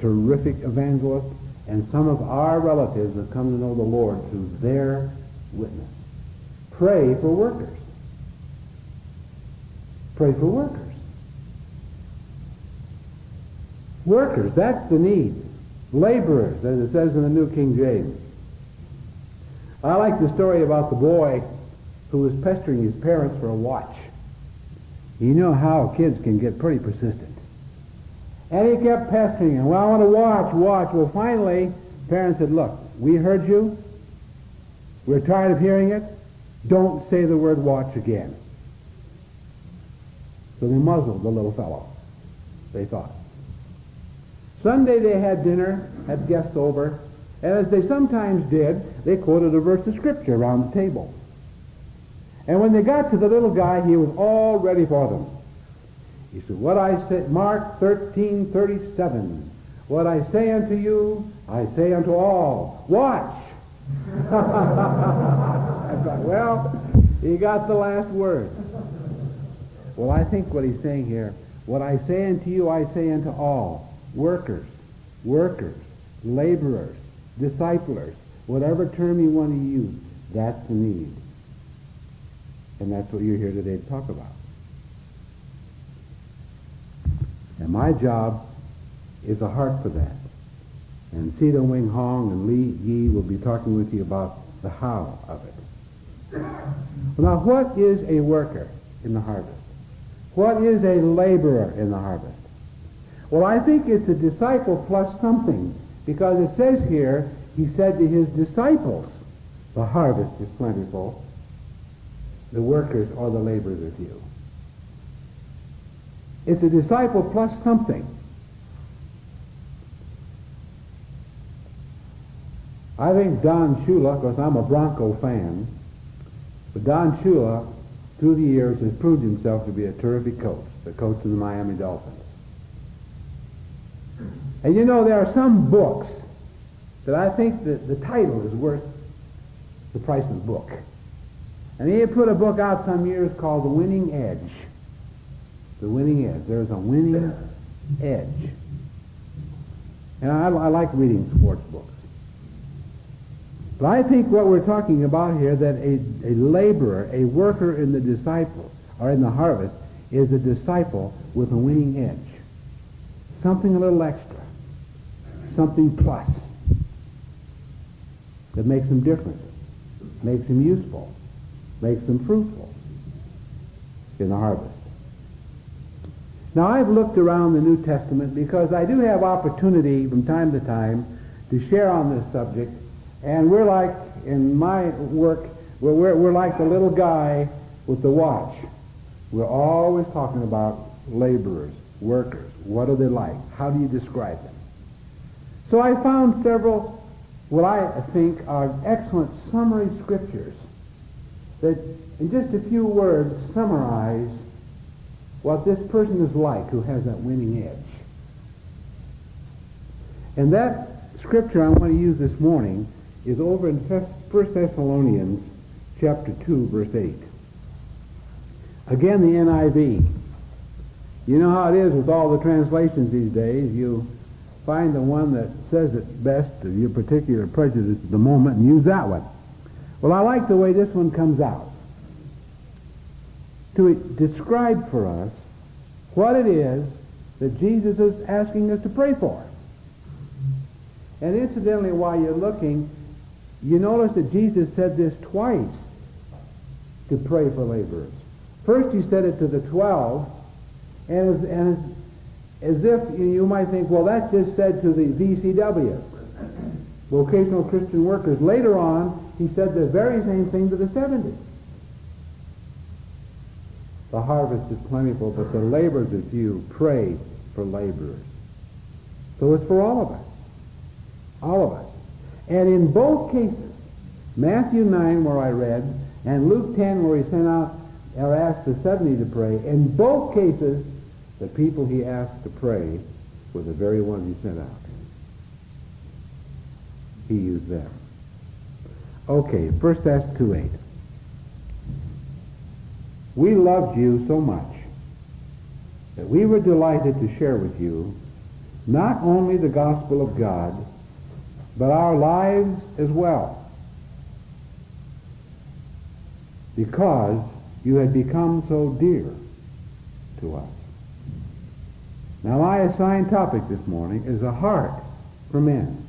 terrific 0.00 0.56
evangelist, 0.62 1.26
and 1.66 1.88
some 1.90 2.08
of 2.08 2.22
our 2.22 2.60
relatives 2.60 3.16
have 3.16 3.30
come 3.30 3.50
to 3.50 3.58
know 3.58 3.74
the 3.74 3.82
Lord 3.82 4.18
through 4.30 4.50
their 4.60 5.10
witness. 5.52 5.88
Pray 6.72 7.14
for 7.20 7.28
workers. 7.28 7.76
Pray 10.16 10.32
for 10.32 10.46
workers. 10.46 10.94
Workers, 14.04 14.54
that's 14.54 14.88
the 14.88 14.98
need. 14.98 15.34
Laborers, 15.92 16.64
as 16.64 16.78
it 16.80 16.92
says 16.92 17.14
in 17.14 17.22
the 17.22 17.28
New 17.28 17.52
King 17.54 17.76
James. 17.76 18.18
I 19.82 19.94
like 19.94 20.18
the 20.18 20.32
story 20.34 20.62
about 20.62 20.90
the 20.90 20.96
boy 20.96 21.42
who 22.10 22.22
was 22.22 22.34
pestering 22.42 22.82
his 22.82 22.94
parents 22.96 23.38
for 23.38 23.48
a 23.48 23.54
watch. 23.54 23.96
You 25.20 25.34
know 25.34 25.52
how 25.52 25.94
kids 25.96 26.22
can 26.22 26.38
get 26.38 26.58
pretty 26.58 26.78
persistent. 26.78 27.27
And 28.50 28.68
he 28.68 28.82
kept 28.82 29.10
pestering 29.10 29.56
him. 29.56 29.66
Well, 29.66 29.80
I 29.80 29.86
want 29.86 30.02
to 30.02 30.08
watch, 30.08 30.54
watch. 30.54 30.94
Well, 30.94 31.10
finally, 31.12 31.72
parents 32.08 32.38
said, 32.38 32.50
look, 32.50 32.78
we 32.98 33.16
heard 33.16 33.46
you. 33.46 33.76
We're 35.06 35.20
tired 35.20 35.52
of 35.52 35.60
hearing 35.60 35.90
it. 35.90 36.02
Don't 36.66 37.08
say 37.10 37.24
the 37.24 37.36
word 37.36 37.58
watch 37.58 37.96
again. 37.96 38.34
So 40.60 40.68
they 40.68 40.74
muzzled 40.74 41.22
the 41.22 41.28
little 41.28 41.52
fellow, 41.52 41.86
they 42.72 42.84
thought. 42.84 43.12
Sunday 44.62 44.98
they 44.98 45.20
had 45.20 45.44
dinner, 45.44 45.88
had 46.06 46.26
guests 46.26 46.56
over, 46.56 46.98
and 47.42 47.52
as 47.52 47.70
they 47.70 47.86
sometimes 47.86 48.50
did, 48.50 49.04
they 49.04 49.16
quoted 49.16 49.54
a 49.54 49.60
verse 49.60 49.86
of 49.86 49.94
Scripture 49.94 50.34
around 50.34 50.68
the 50.68 50.74
table. 50.74 51.14
And 52.48 52.60
when 52.60 52.72
they 52.72 52.82
got 52.82 53.10
to 53.12 53.16
the 53.16 53.28
little 53.28 53.54
guy, 53.54 53.86
he 53.86 53.96
was 53.96 54.14
all 54.16 54.58
ready 54.58 54.84
for 54.84 55.08
them. 55.08 55.37
He 56.32 56.40
said, 56.42 56.56
What 56.56 56.78
I 56.78 57.08
said, 57.08 57.30
Mark 57.30 57.80
13, 57.80 58.52
37, 58.52 59.50
what 59.88 60.06
I 60.06 60.24
say 60.30 60.50
unto 60.50 60.74
you, 60.74 61.30
I 61.48 61.66
say 61.74 61.94
unto 61.94 62.12
all, 62.12 62.84
watch. 62.88 63.34
I 64.26 65.96
thought, 66.04 66.18
well, 66.18 66.82
he 67.22 67.38
got 67.38 67.68
the 67.68 67.74
last 67.74 68.08
word. 68.10 68.50
Well, 69.96 70.10
I 70.10 70.24
think 70.24 70.52
what 70.52 70.64
he's 70.64 70.80
saying 70.82 71.06
here, 71.06 71.34
what 71.64 71.80
I 71.80 71.98
say 72.06 72.26
unto 72.26 72.50
you, 72.50 72.68
I 72.68 72.84
say 72.92 73.10
unto 73.10 73.30
all, 73.30 73.92
workers, 74.14 74.66
workers, 75.24 75.76
laborers, 76.22 76.96
disciplers, 77.40 78.14
whatever 78.46 78.88
term 78.88 79.18
you 79.20 79.30
want 79.30 79.50
to 79.50 79.56
use, 79.56 79.94
that's 80.34 80.66
the 80.68 80.74
need. 80.74 81.14
And 82.80 82.92
that's 82.92 83.10
what 83.10 83.22
you're 83.22 83.38
here 83.38 83.52
today 83.52 83.78
to 83.78 83.88
talk 83.88 84.08
about. 84.08 84.37
And 87.58 87.70
my 87.70 87.92
job 87.92 88.46
is 89.26 89.42
a 89.42 89.48
heart 89.48 89.82
for 89.82 89.88
that. 89.88 90.12
And 91.12 91.36
Sita 91.38 91.62
Wing 91.62 91.88
Hong 91.88 92.30
and 92.30 92.46
Li 92.46 92.78
Yi 92.84 93.08
will 93.08 93.22
be 93.22 93.38
talking 93.38 93.74
with 93.74 93.92
you 93.92 94.02
about 94.02 94.38
the 94.62 94.68
how 94.68 95.18
of 95.26 95.44
it. 95.46 95.54
Now, 97.18 97.38
what 97.38 97.78
is 97.78 98.06
a 98.08 98.20
worker 98.20 98.68
in 99.04 99.14
the 99.14 99.20
harvest? 99.20 99.54
What 100.34 100.62
is 100.62 100.84
a 100.84 101.02
laborer 101.02 101.72
in 101.72 101.90
the 101.90 101.98
harvest? 101.98 102.38
Well, 103.30 103.44
I 103.44 103.58
think 103.58 103.88
it's 103.88 104.08
a 104.08 104.14
disciple 104.14 104.84
plus 104.86 105.20
something, 105.20 105.74
because 106.06 106.40
it 106.40 106.56
says 106.56 106.88
here, 106.88 107.30
he 107.56 107.68
said 107.76 107.98
to 107.98 108.06
his 108.06 108.28
disciples, 108.28 109.10
the 109.74 109.84
harvest 109.84 110.40
is 110.40 110.48
plentiful, 110.56 111.24
the 112.52 112.62
workers 112.62 113.10
or 113.16 113.30
the 113.30 113.38
laborers 113.38 113.82
are 113.82 113.96
few. 113.96 114.22
It's 116.48 116.62
a 116.62 116.70
disciple 116.70 117.22
plus 117.30 117.52
something. 117.62 118.06
I 122.98 123.12
think 123.12 123.42
Don 123.42 123.84
Shula, 123.84 124.18
because 124.18 124.38
I'm 124.38 124.56
a 124.56 124.62
Bronco 124.62 125.12
fan, 125.16 125.68
but 126.72 126.84
Don 126.84 127.18
Shula, 127.18 127.70
through 128.18 128.36
the 128.36 128.42
years, 128.42 128.80
has 128.80 128.94
proved 128.94 129.22
himself 129.22 129.66
to 129.66 129.72
be 129.72 129.84
a 129.84 129.92
terrific 129.92 130.40
coach, 130.40 130.64
the 130.86 130.92
coach 130.92 131.16
of 131.16 131.24
the 131.24 131.36
Miami 131.36 131.74
Dolphins. 131.74 132.18
And 134.64 134.74
you 134.74 134.86
know, 134.86 135.04
there 135.04 135.20
are 135.22 135.30
some 135.34 135.70
books 135.70 136.08
that 137.04 137.14
I 137.14 137.28
think 137.28 137.62
that 137.64 137.86
the 137.86 137.96
title 137.96 138.46
is 138.46 138.54
worth 138.54 138.84
the 139.92 139.98
price 139.98 140.24
of 140.24 140.30
the 140.30 140.46
book. 140.46 140.70
And 141.78 141.90
he 141.90 142.00
had 142.00 142.14
put 142.14 142.30
a 142.30 142.34
book 142.34 142.58
out 142.58 142.86
some 142.86 143.04
years 143.04 143.30
called 143.38 143.64
The 143.64 143.68
Winning 143.68 144.14
Edge. 144.14 144.67
The 145.80 145.88
Winning 145.88 146.26
Edge. 146.26 146.42
There's 146.46 146.70
a 146.70 146.76
winning 146.76 147.32
edge. 148.02 148.50
And 150.20 150.30
I, 150.32 150.46
I 150.46 150.68
like 150.68 150.88
reading 150.92 151.30
sports 151.36 151.62
books. 151.70 151.92
But 153.78 153.86
I 153.86 154.02
think 154.02 154.26
what 154.28 154.46
we're 154.46 154.64
talking 154.66 155.04
about 155.04 155.38
here, 155.38 155.54
that 155.54 155.76
a, 155.76 156.00
a 156.26 156.34
laborer, 156.34 157.08
a 157.12 157.24
worker 157.24 157.76
in 157.76 157.92
the 157.92 158.00
disciple, 158.00 158.72
or 158.98 159.10
in 159.12 159.22
the 159.22 159.30
harvest, 159.30 159.74
is 160.10 160.32
a 160.32 160.38
disciple 160.38 161.14
with 161.34 161.52
a 161.52 161.56
winning 161.56 162.04
edge. 162.04 162.40
Something 163.42 163.76
a 163.76 163.78
little 163.78 164.02
extra. 164.02 164.40
Something 165.54 165.96
plus. 165.96 166.28
that 168.54 168.66
makes 168.66 168.88
them 168.88 169.00
different, 169.00 169.40
makes 170.24 170.44
them 170.48 170.60
useful, 170.60 171.14
makes 171.80 172.02
them 172.06 172.18
fruitful 172.26 172.68
in 174.18 174.30
the 174.30 174.36
harvest. 174.36 174.77
Now, 176.58 176.66
I've 176.66 176.88
looked 176.88 177.16
around 177.16 177.52
the 177.52 177.60
New 177.60 177.84
Testament 177.84 178.34
because 178.34 178.72
I 178.72 178.84
do 178.84 178.98
have 178.98 179.22
opportunity 179.22 180.08
from 180.08 180.26
time 180.26 180.50
to 180.50 180.58
time 180.58 181.06
to 181.50 181.68
share 181.68 181.88
on 181.88 182.18
this 182.18 182.32
subject, 182.32 182.72
and 183.22 183.48
we're 183.48 183.64
like, 183.64 183.94
in 184.26 184.56
my 184.56 184.86
work, 184.86 185.50
we're, 185.78 185.92
we're, 185.92 186.16
we're 186.16 186.32
like 186.32 186.58
the 186.58 186.64
little 186.64 186.90
guy 186.90 187.48
with 187.86 188.02
the 188.02 188.10
watch. 188.10 188.56
We're 189.30 189.46
always 189.46 190.06
talking 190.06 190.42
about 190.42 190.90
laborers, 191.06 191.70
workers. 192.00 192.50
What 192.64 192.88
are 192.88 192.96
they 192.96 193.06
like? 193.06 193.36
How 193.52 193.70
do 193.70 193.78
you 193.78 193.86
describe 193.86 194.42
them? 194.42 194.54
So 195.70 195.80
I 195.80 195.94
found 196.02 196.42
several, 196.42 197.08
what 197.50 197.66
I 197.66 198.00
think 198.12 198.40
are 198.48 198.76
excellent 198.84 199.30
summary 199.52 199.90
scriptures 200.02 200.56
that, 201.60 201.78
in 202.18 202.32
just 202.32 202.52
a 202.52 202.68
few 202.68 202.84
words, 202.84 203.54
summarize 203.54 204.28
what 205.42 205.64
this 205.64 205.78
person 205.90 206.24
is 206.24 206.34
like 206.34 206.68
who 206.70 206.82
has 206.82 207.04
that 207.04 207.18
winning 207.18 207.62
edge. 207.66 207.76
And 210.36 210.52
that 210.52 210.88
scripture 211.20 211.64
I 211.64 211.68
want 211.68 211.92
to 211.92 211.98
use 211.98 212.18
this 212.18 212.38
morning 212.40 212.86
is 213.24 213.40
over 213.40 213.68
in 213.68 213.76
1 213.76 214.54
Thessalonians 214.54 215.48
chapter 216.00 216.32
2, 216.44 216.68
verse 216.68 216.94
8. 216.94 217.14
Again, 218.88 219.20
the 219.20 219.38
NIV. 219.38 220.06
You 221.26 221.38
know 221.38 221.50
how 221.50 221.72
it 221.72 221.78
is 221.78 221.92
with 221.92 222.08
all 222.08 222.36
the 222.36 222.42
translations 222.42 223.12
these 223.12 223.30
days. 223.30 223.72
You 223.74 224.06
find 224.64 224.94
the 224.94 225.00
one 225.00 225.32
that 225.34 225.50
says 225.70 225.94
it 225.94 226.24
best 226.24 226.62
to 226.62 226.70
your 226.70 226.90
particular 226.90 227.46
prejudice 227.46 228.02
at 228.02 228.10
the 228.10 228.18
moment 228.18 228.56
and 228.56 228.66
use 228.66 228.84
that 228.84 229.06
one. 229.06 229.24
Well, 230.00 230.12
I 230.12 230.20
like 230.20 230.48
the 230.48 230.56
way 230.56 230.72
this 230.72 230.88
one 230.88 231.10
comes 231.10 231.40
out. 231.40 231.67
To 233.78 233.94
describe 233.94 234.90
for 234.90 235.06
us 235.06 235.30
what 236.14 236.34
it 236.34 236.48
is 236.48 236.84
that 237.38 237.60
Jesus 237.60 237.96
is 238.00 238.28
asking 238.28 238.72
us 238.72 238.82
to 238.82 238.88
pray 238.88 239.14
for. 239.14 239.46
And 241.20 241.36
incidentally, 241.36 241.92
while 241.92 242.20
you're 242.20 242.32
looking, 242.32 242.90
you 243.62 243.78
notice 243.78 244.16
that 244.16 244.32
Jesus 244.32 244.68
said 244.74 244.96
this 244.96 245.14
twice 245.30 245.70
to 247.08 247.16
pray 247.18 247.50
for 247.50 247.62
laborers. 247.62 248.10
First, 248.66 248.92
he 248.92 249.08
said 249.08 249.24
it 249.24 249.38
to 249.38 249.46
the 249.46 249.60
twelve, 249.60 250.28
and 251.08 251.36
as, 251.36 251.48
and 251.48 251.96
as, 252.60 252.76
as 252.76 252.84
if 252.84 253.16
you 253.16 253.46
might 253.46 253.68
think, 253.68 253.88
well, 253.90 254.04
that's 254.04 254.32
just 254.32 254.56
said 254.56 254.82
to 254.82 254.92
the 254.92 255.06
VCW, 255.06 256.02
vocational 257.12 257.62
Christian 257.62 258.04
workers. 258.04 258.40
Later 258.40 258.76
on, 258.76 259.32
he 259.38 259.46
said 259.54 259.74
the 259.74 259.86
very 259.86 260.20
same 260.24 260.50
thing 260.50 260.68
to 260.70 260.76
the 260.76 260.88
70. 260.88 261.32
The 264.10 264.22
harvest 264.22 264.72
is 264.72 264.78
plentiful, 264.88 265.30
but 265.30 265.52
the 265.52 265.58
laborers 265.58 266.12
are 266.12 266.22
few. 266.30 266.64
Pray 266.70 267.16
for 267.54 267.64
laborers. 267.64 268.22
So 269.38 269.54
it's 269.54 269.66
for 269.66 269.82
all 269.82 270.02
of 270.02 270.12
us. 270.12 270.24
All 271.42 271.66
of 271.66 271.72
us. 271.78 271.86
And 272.48 272.68
in 272.68 272.90
both 272.92 273.32
cases, 273.32 273.72
Matthew 274.36 274.84
9, 274.84 275.24
where 275.24 275.38
I 275.38 275.50
read, 275.50 275.82
and 276.24 276.48
Luke 276.48 276.76
10, 276.76 277.06
where 277.06 277.18
he 277.18 277.30
sent 277.30 277.46
out 277.46 277.74
or 278.16 278.34
asked 278.34 278.64
the 278.64 278.74
70 278.82 279.18
to 279.18 279.30
pray, 279.30 279.56
in 279.66 279.94
both 279.94 280.34
cases, 280.34 280.84
the 281.38 281.46
people 281.48 281.86
he 281.86 282.04
asked 282.04 282.42
to 282.44 282.48
pray 282.48 282.98
were 283.52 283.62
the 283.62 283.72
very 283.72 284.00
ones 284.00 284.36
he 284.36 284.42
sent 284.42 284.58
out. 284.58 284.66
He 287.28 287.34
used 287.34 287.68
them. 287.68 287.90
Okay, 289.28 289.70
first 289.80 290.04
that's 290.04 290.38
2 290.38 290.54
8. 290.54 290.70
We 293.38 293.54
loved 293.54 293.96
you 293.96 294.26
so 294.26 294.40
much 294.40 294.74
that 296.16 296.28
we 296.28 296.44
were 296.44 296.58
delighted 296.58 297.14
to 297.20 297.38
share 297.38 297.56
with 297.56 297.80
you 297.80 298.12
not 298.84 299.22
only 299.22 299.56
the 299.56 299.68
gospel 299.68 300.20
of 300.20 300.36
God, 300.36 300.74
but 301.76 301.92
our 301.92 302.16
lives 302.16 302.80
as 302.98 303.08
well. 303.08 303.64
Because 306.74 307.40
you 307.84 307.94
had 307.94 308.12
become 308.12 308.64
so 308.68 308.90
dear 308.94 309.32
to 310.40 310.56
us. 310.56 310.68
Now, 312.42 312.58
my 312.58 312.78
assigned 312.78 313.30
topic 313.30 313.62
this 313.68 313.86
morning 313.86 314.24
is 314.24 314.42
a 314.42 314.50
heart 314.50 315.00
for 315.52 315.60
men. 315.60 316.04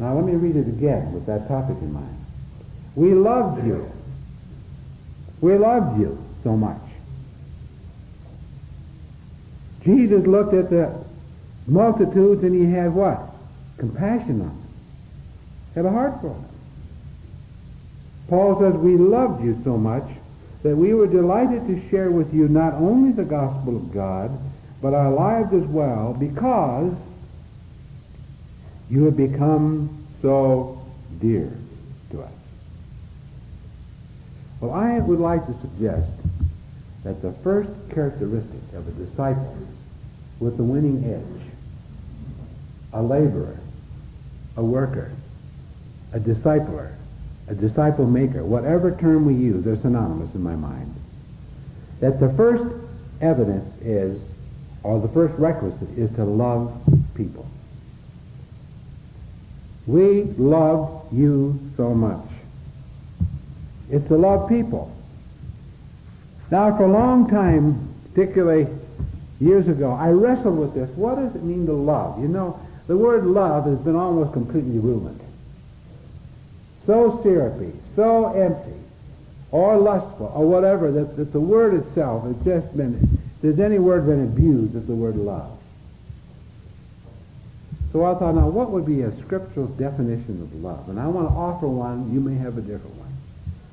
Now, 0.00 0.14
let 0.14 0.24
me 0.24 0.32
read 0.32 0.56
it 0.56 0.66
again 0.66 1.12
with 1.12 1.26
that 1.26 1.46
topic 1.46 1.76
in 1.80 1.92
mind. 1.92 2.26
We 2.96 3.14
loved 3.14 3.64
you. 3.64 3.92
We 5.40 5.56
loved 5.56 6.00
you 6.00 6.22
so 6.42 6.56
much. 6.56 6.80
Jesus 9.84 10.26
looked 10.26 10.54
at 10.54 10.70
the 10.70 10.92
multitudes 11.66 12.42
and 12.42 12.54
he 12.54 12.70
had 12.72 12.92
what? 12.92 13.20
Compassion 13.76 14.40
on 14.40 14.48
them. 14.48 14.62
Had 15.74 15.84
a 15.86 15.90
heart 15.90 16.20
for 16.20 16.28
them. 16.30 16.44
Paul 18.28 18.60
says, 18.60 18.74
we 18.74 18.96
loved 18.96 19.44
you 19.44 19.58
so 19.64 19.78
much 19.78 20.04
that 20.62 20.76
we 20.76 20.92
were 20.92 21.06
delighted 21.06 21.66
to 21.68 21.88
share 21.88 22.10
with 22.10 22.34
you 22.34 22.48
not 22.48 22.74
only 22.74 23.12
the 23.12 23.24
gospel 23.24 23.76
of 23.76 23.92
God, 23.94 24.36
but 24.82 24.92
our 24.92 25.10
lives 25.10 25.52
as 25.52 25.64
well, 25.64 26.14
because 26.14 26.92
you 28.90 29.04
have 29.04 29.16
become 29.16 30.06
so 30.20 30.80
dear. 31.20 31.52
Well, 34.60 34.72
I 34.72 34.98
would 34.98 35.20
like 35.20 35.46
to 35.46 35.54
suggest 35.60 36.10
that 37.04 37.22
the 37.22 37.32
first 37.44 37.70
characteristic 37.90 38.60
of 38.74 38.88
a 38.88 38.90
disciple 38.92 39.56
with 40.40 40.56
the 40.56 40.64
winning 40.64 41.04
edge, 41.04 41.46
a 42.92 43.02
laborer, 43.02 43.58
a 44.56 44.64
worker, 44.64 45.12
a 46.12 46.18
discipler, 46.18 46.94
a 47.48 47.54
disciple 47.54 48.06
maker, 48.06 48.44
whatever 48.44 48.94
term 48.96 49.24
we 49.24 49.34
use, 49.34 49.64
they're 49.64 49.76
synonymous 49.76 50.34
in 50.34 50.42
my 50.42 50.56
mind, 50.56 50.92
that 52.00 52.18
the 52.20 52.32
first 52.34 52.64
evidence 53.20 53.80
is, 53.82 54.20
or 54.82 55.00
the 55.00 55.08
first 55.08 55.38
requisite 55.38 55.90
is 55.96 56.10
to 56.16 56.24
love 56.24 56.72
people. 57.14 57.48
We 59.86 60.24
love 60.36 61.06
you 61.12 61.58
so 61.76 61.94
much. 61.94 62.27
It's 63.90 64.06
to 64.08 64.16
love 64.16 64.48
people. 64.48 64.94
Now, 66.50 66.76
for 66.76 66.84
a 66.84 66.88
long 66.88 67.28
time, 67.28 67.94
particularly 68.10 68.66
years 69.40 69.68
ago, 69.68 69.92
I 69.92 70.10
wrestled 70.10 70.58
with 70.58 70.74
this. 70.74 70.88
What 70.96 71.16
does 71.16 71.34
it 71.34 71.42
mean 71.42 71.66
to 71.66 71.72
love? 71.72 72.20
You 72.20 72.28
know, 72.28 72.60
the 72.86 72.96
word 72.96 73.24
love 73.24 73.66
has 73.66 73.78
been 73.78 73.96
almost 73.96 74.32
completely 74.32 74.78
ruined. 74.78 75.20
So 76.86 77.20
syrupy, 77.22 77.72
so 77.94 78.32
empty, 78.32 78.72
or 79.50 79.76
lustful, 79.76 80.32
or 80.34 80.48
whatever, 80.48 80.90
that, 80.90 81.16
that 81.16 81.32
the 81.32 81.40
word 81.40 81.74
itself 81.74 82.24
has 82.24 82.36
just 82.44 82.74
been, 82.76 83.18
there's 83.42 83.60
any 83.60 83.78
word 83.78 84.06
been 84.06 84.24
abused, 84.24 84.74
it's 84.74 84.86
the 84.86 84.94
word 84.94 85.16
love. 85.16 85.58
So 87.92 88.04
I 88.04 88.14
thought, 88.14 88.34
now 88.34 88.48
what 88.48 88.70
would 88.70 88.86
be 88.86 89.02
a 89.02 89.16
scriptural 89.20 89.66
definition 89.66 90.42
of 90.42 90.54
love? 90.62 90.88
And 90.88 90.98
I 90.98 91.06
want 91.06 91.28
to 91.28 91.34
offer 91.34 91.68
one, 91.68 92.12
you 92.12 92.20
may 92.20 92.36
have 92.36 92.58
a 92.58 92.62
different 92.62 92.96
one. 92.96 92.97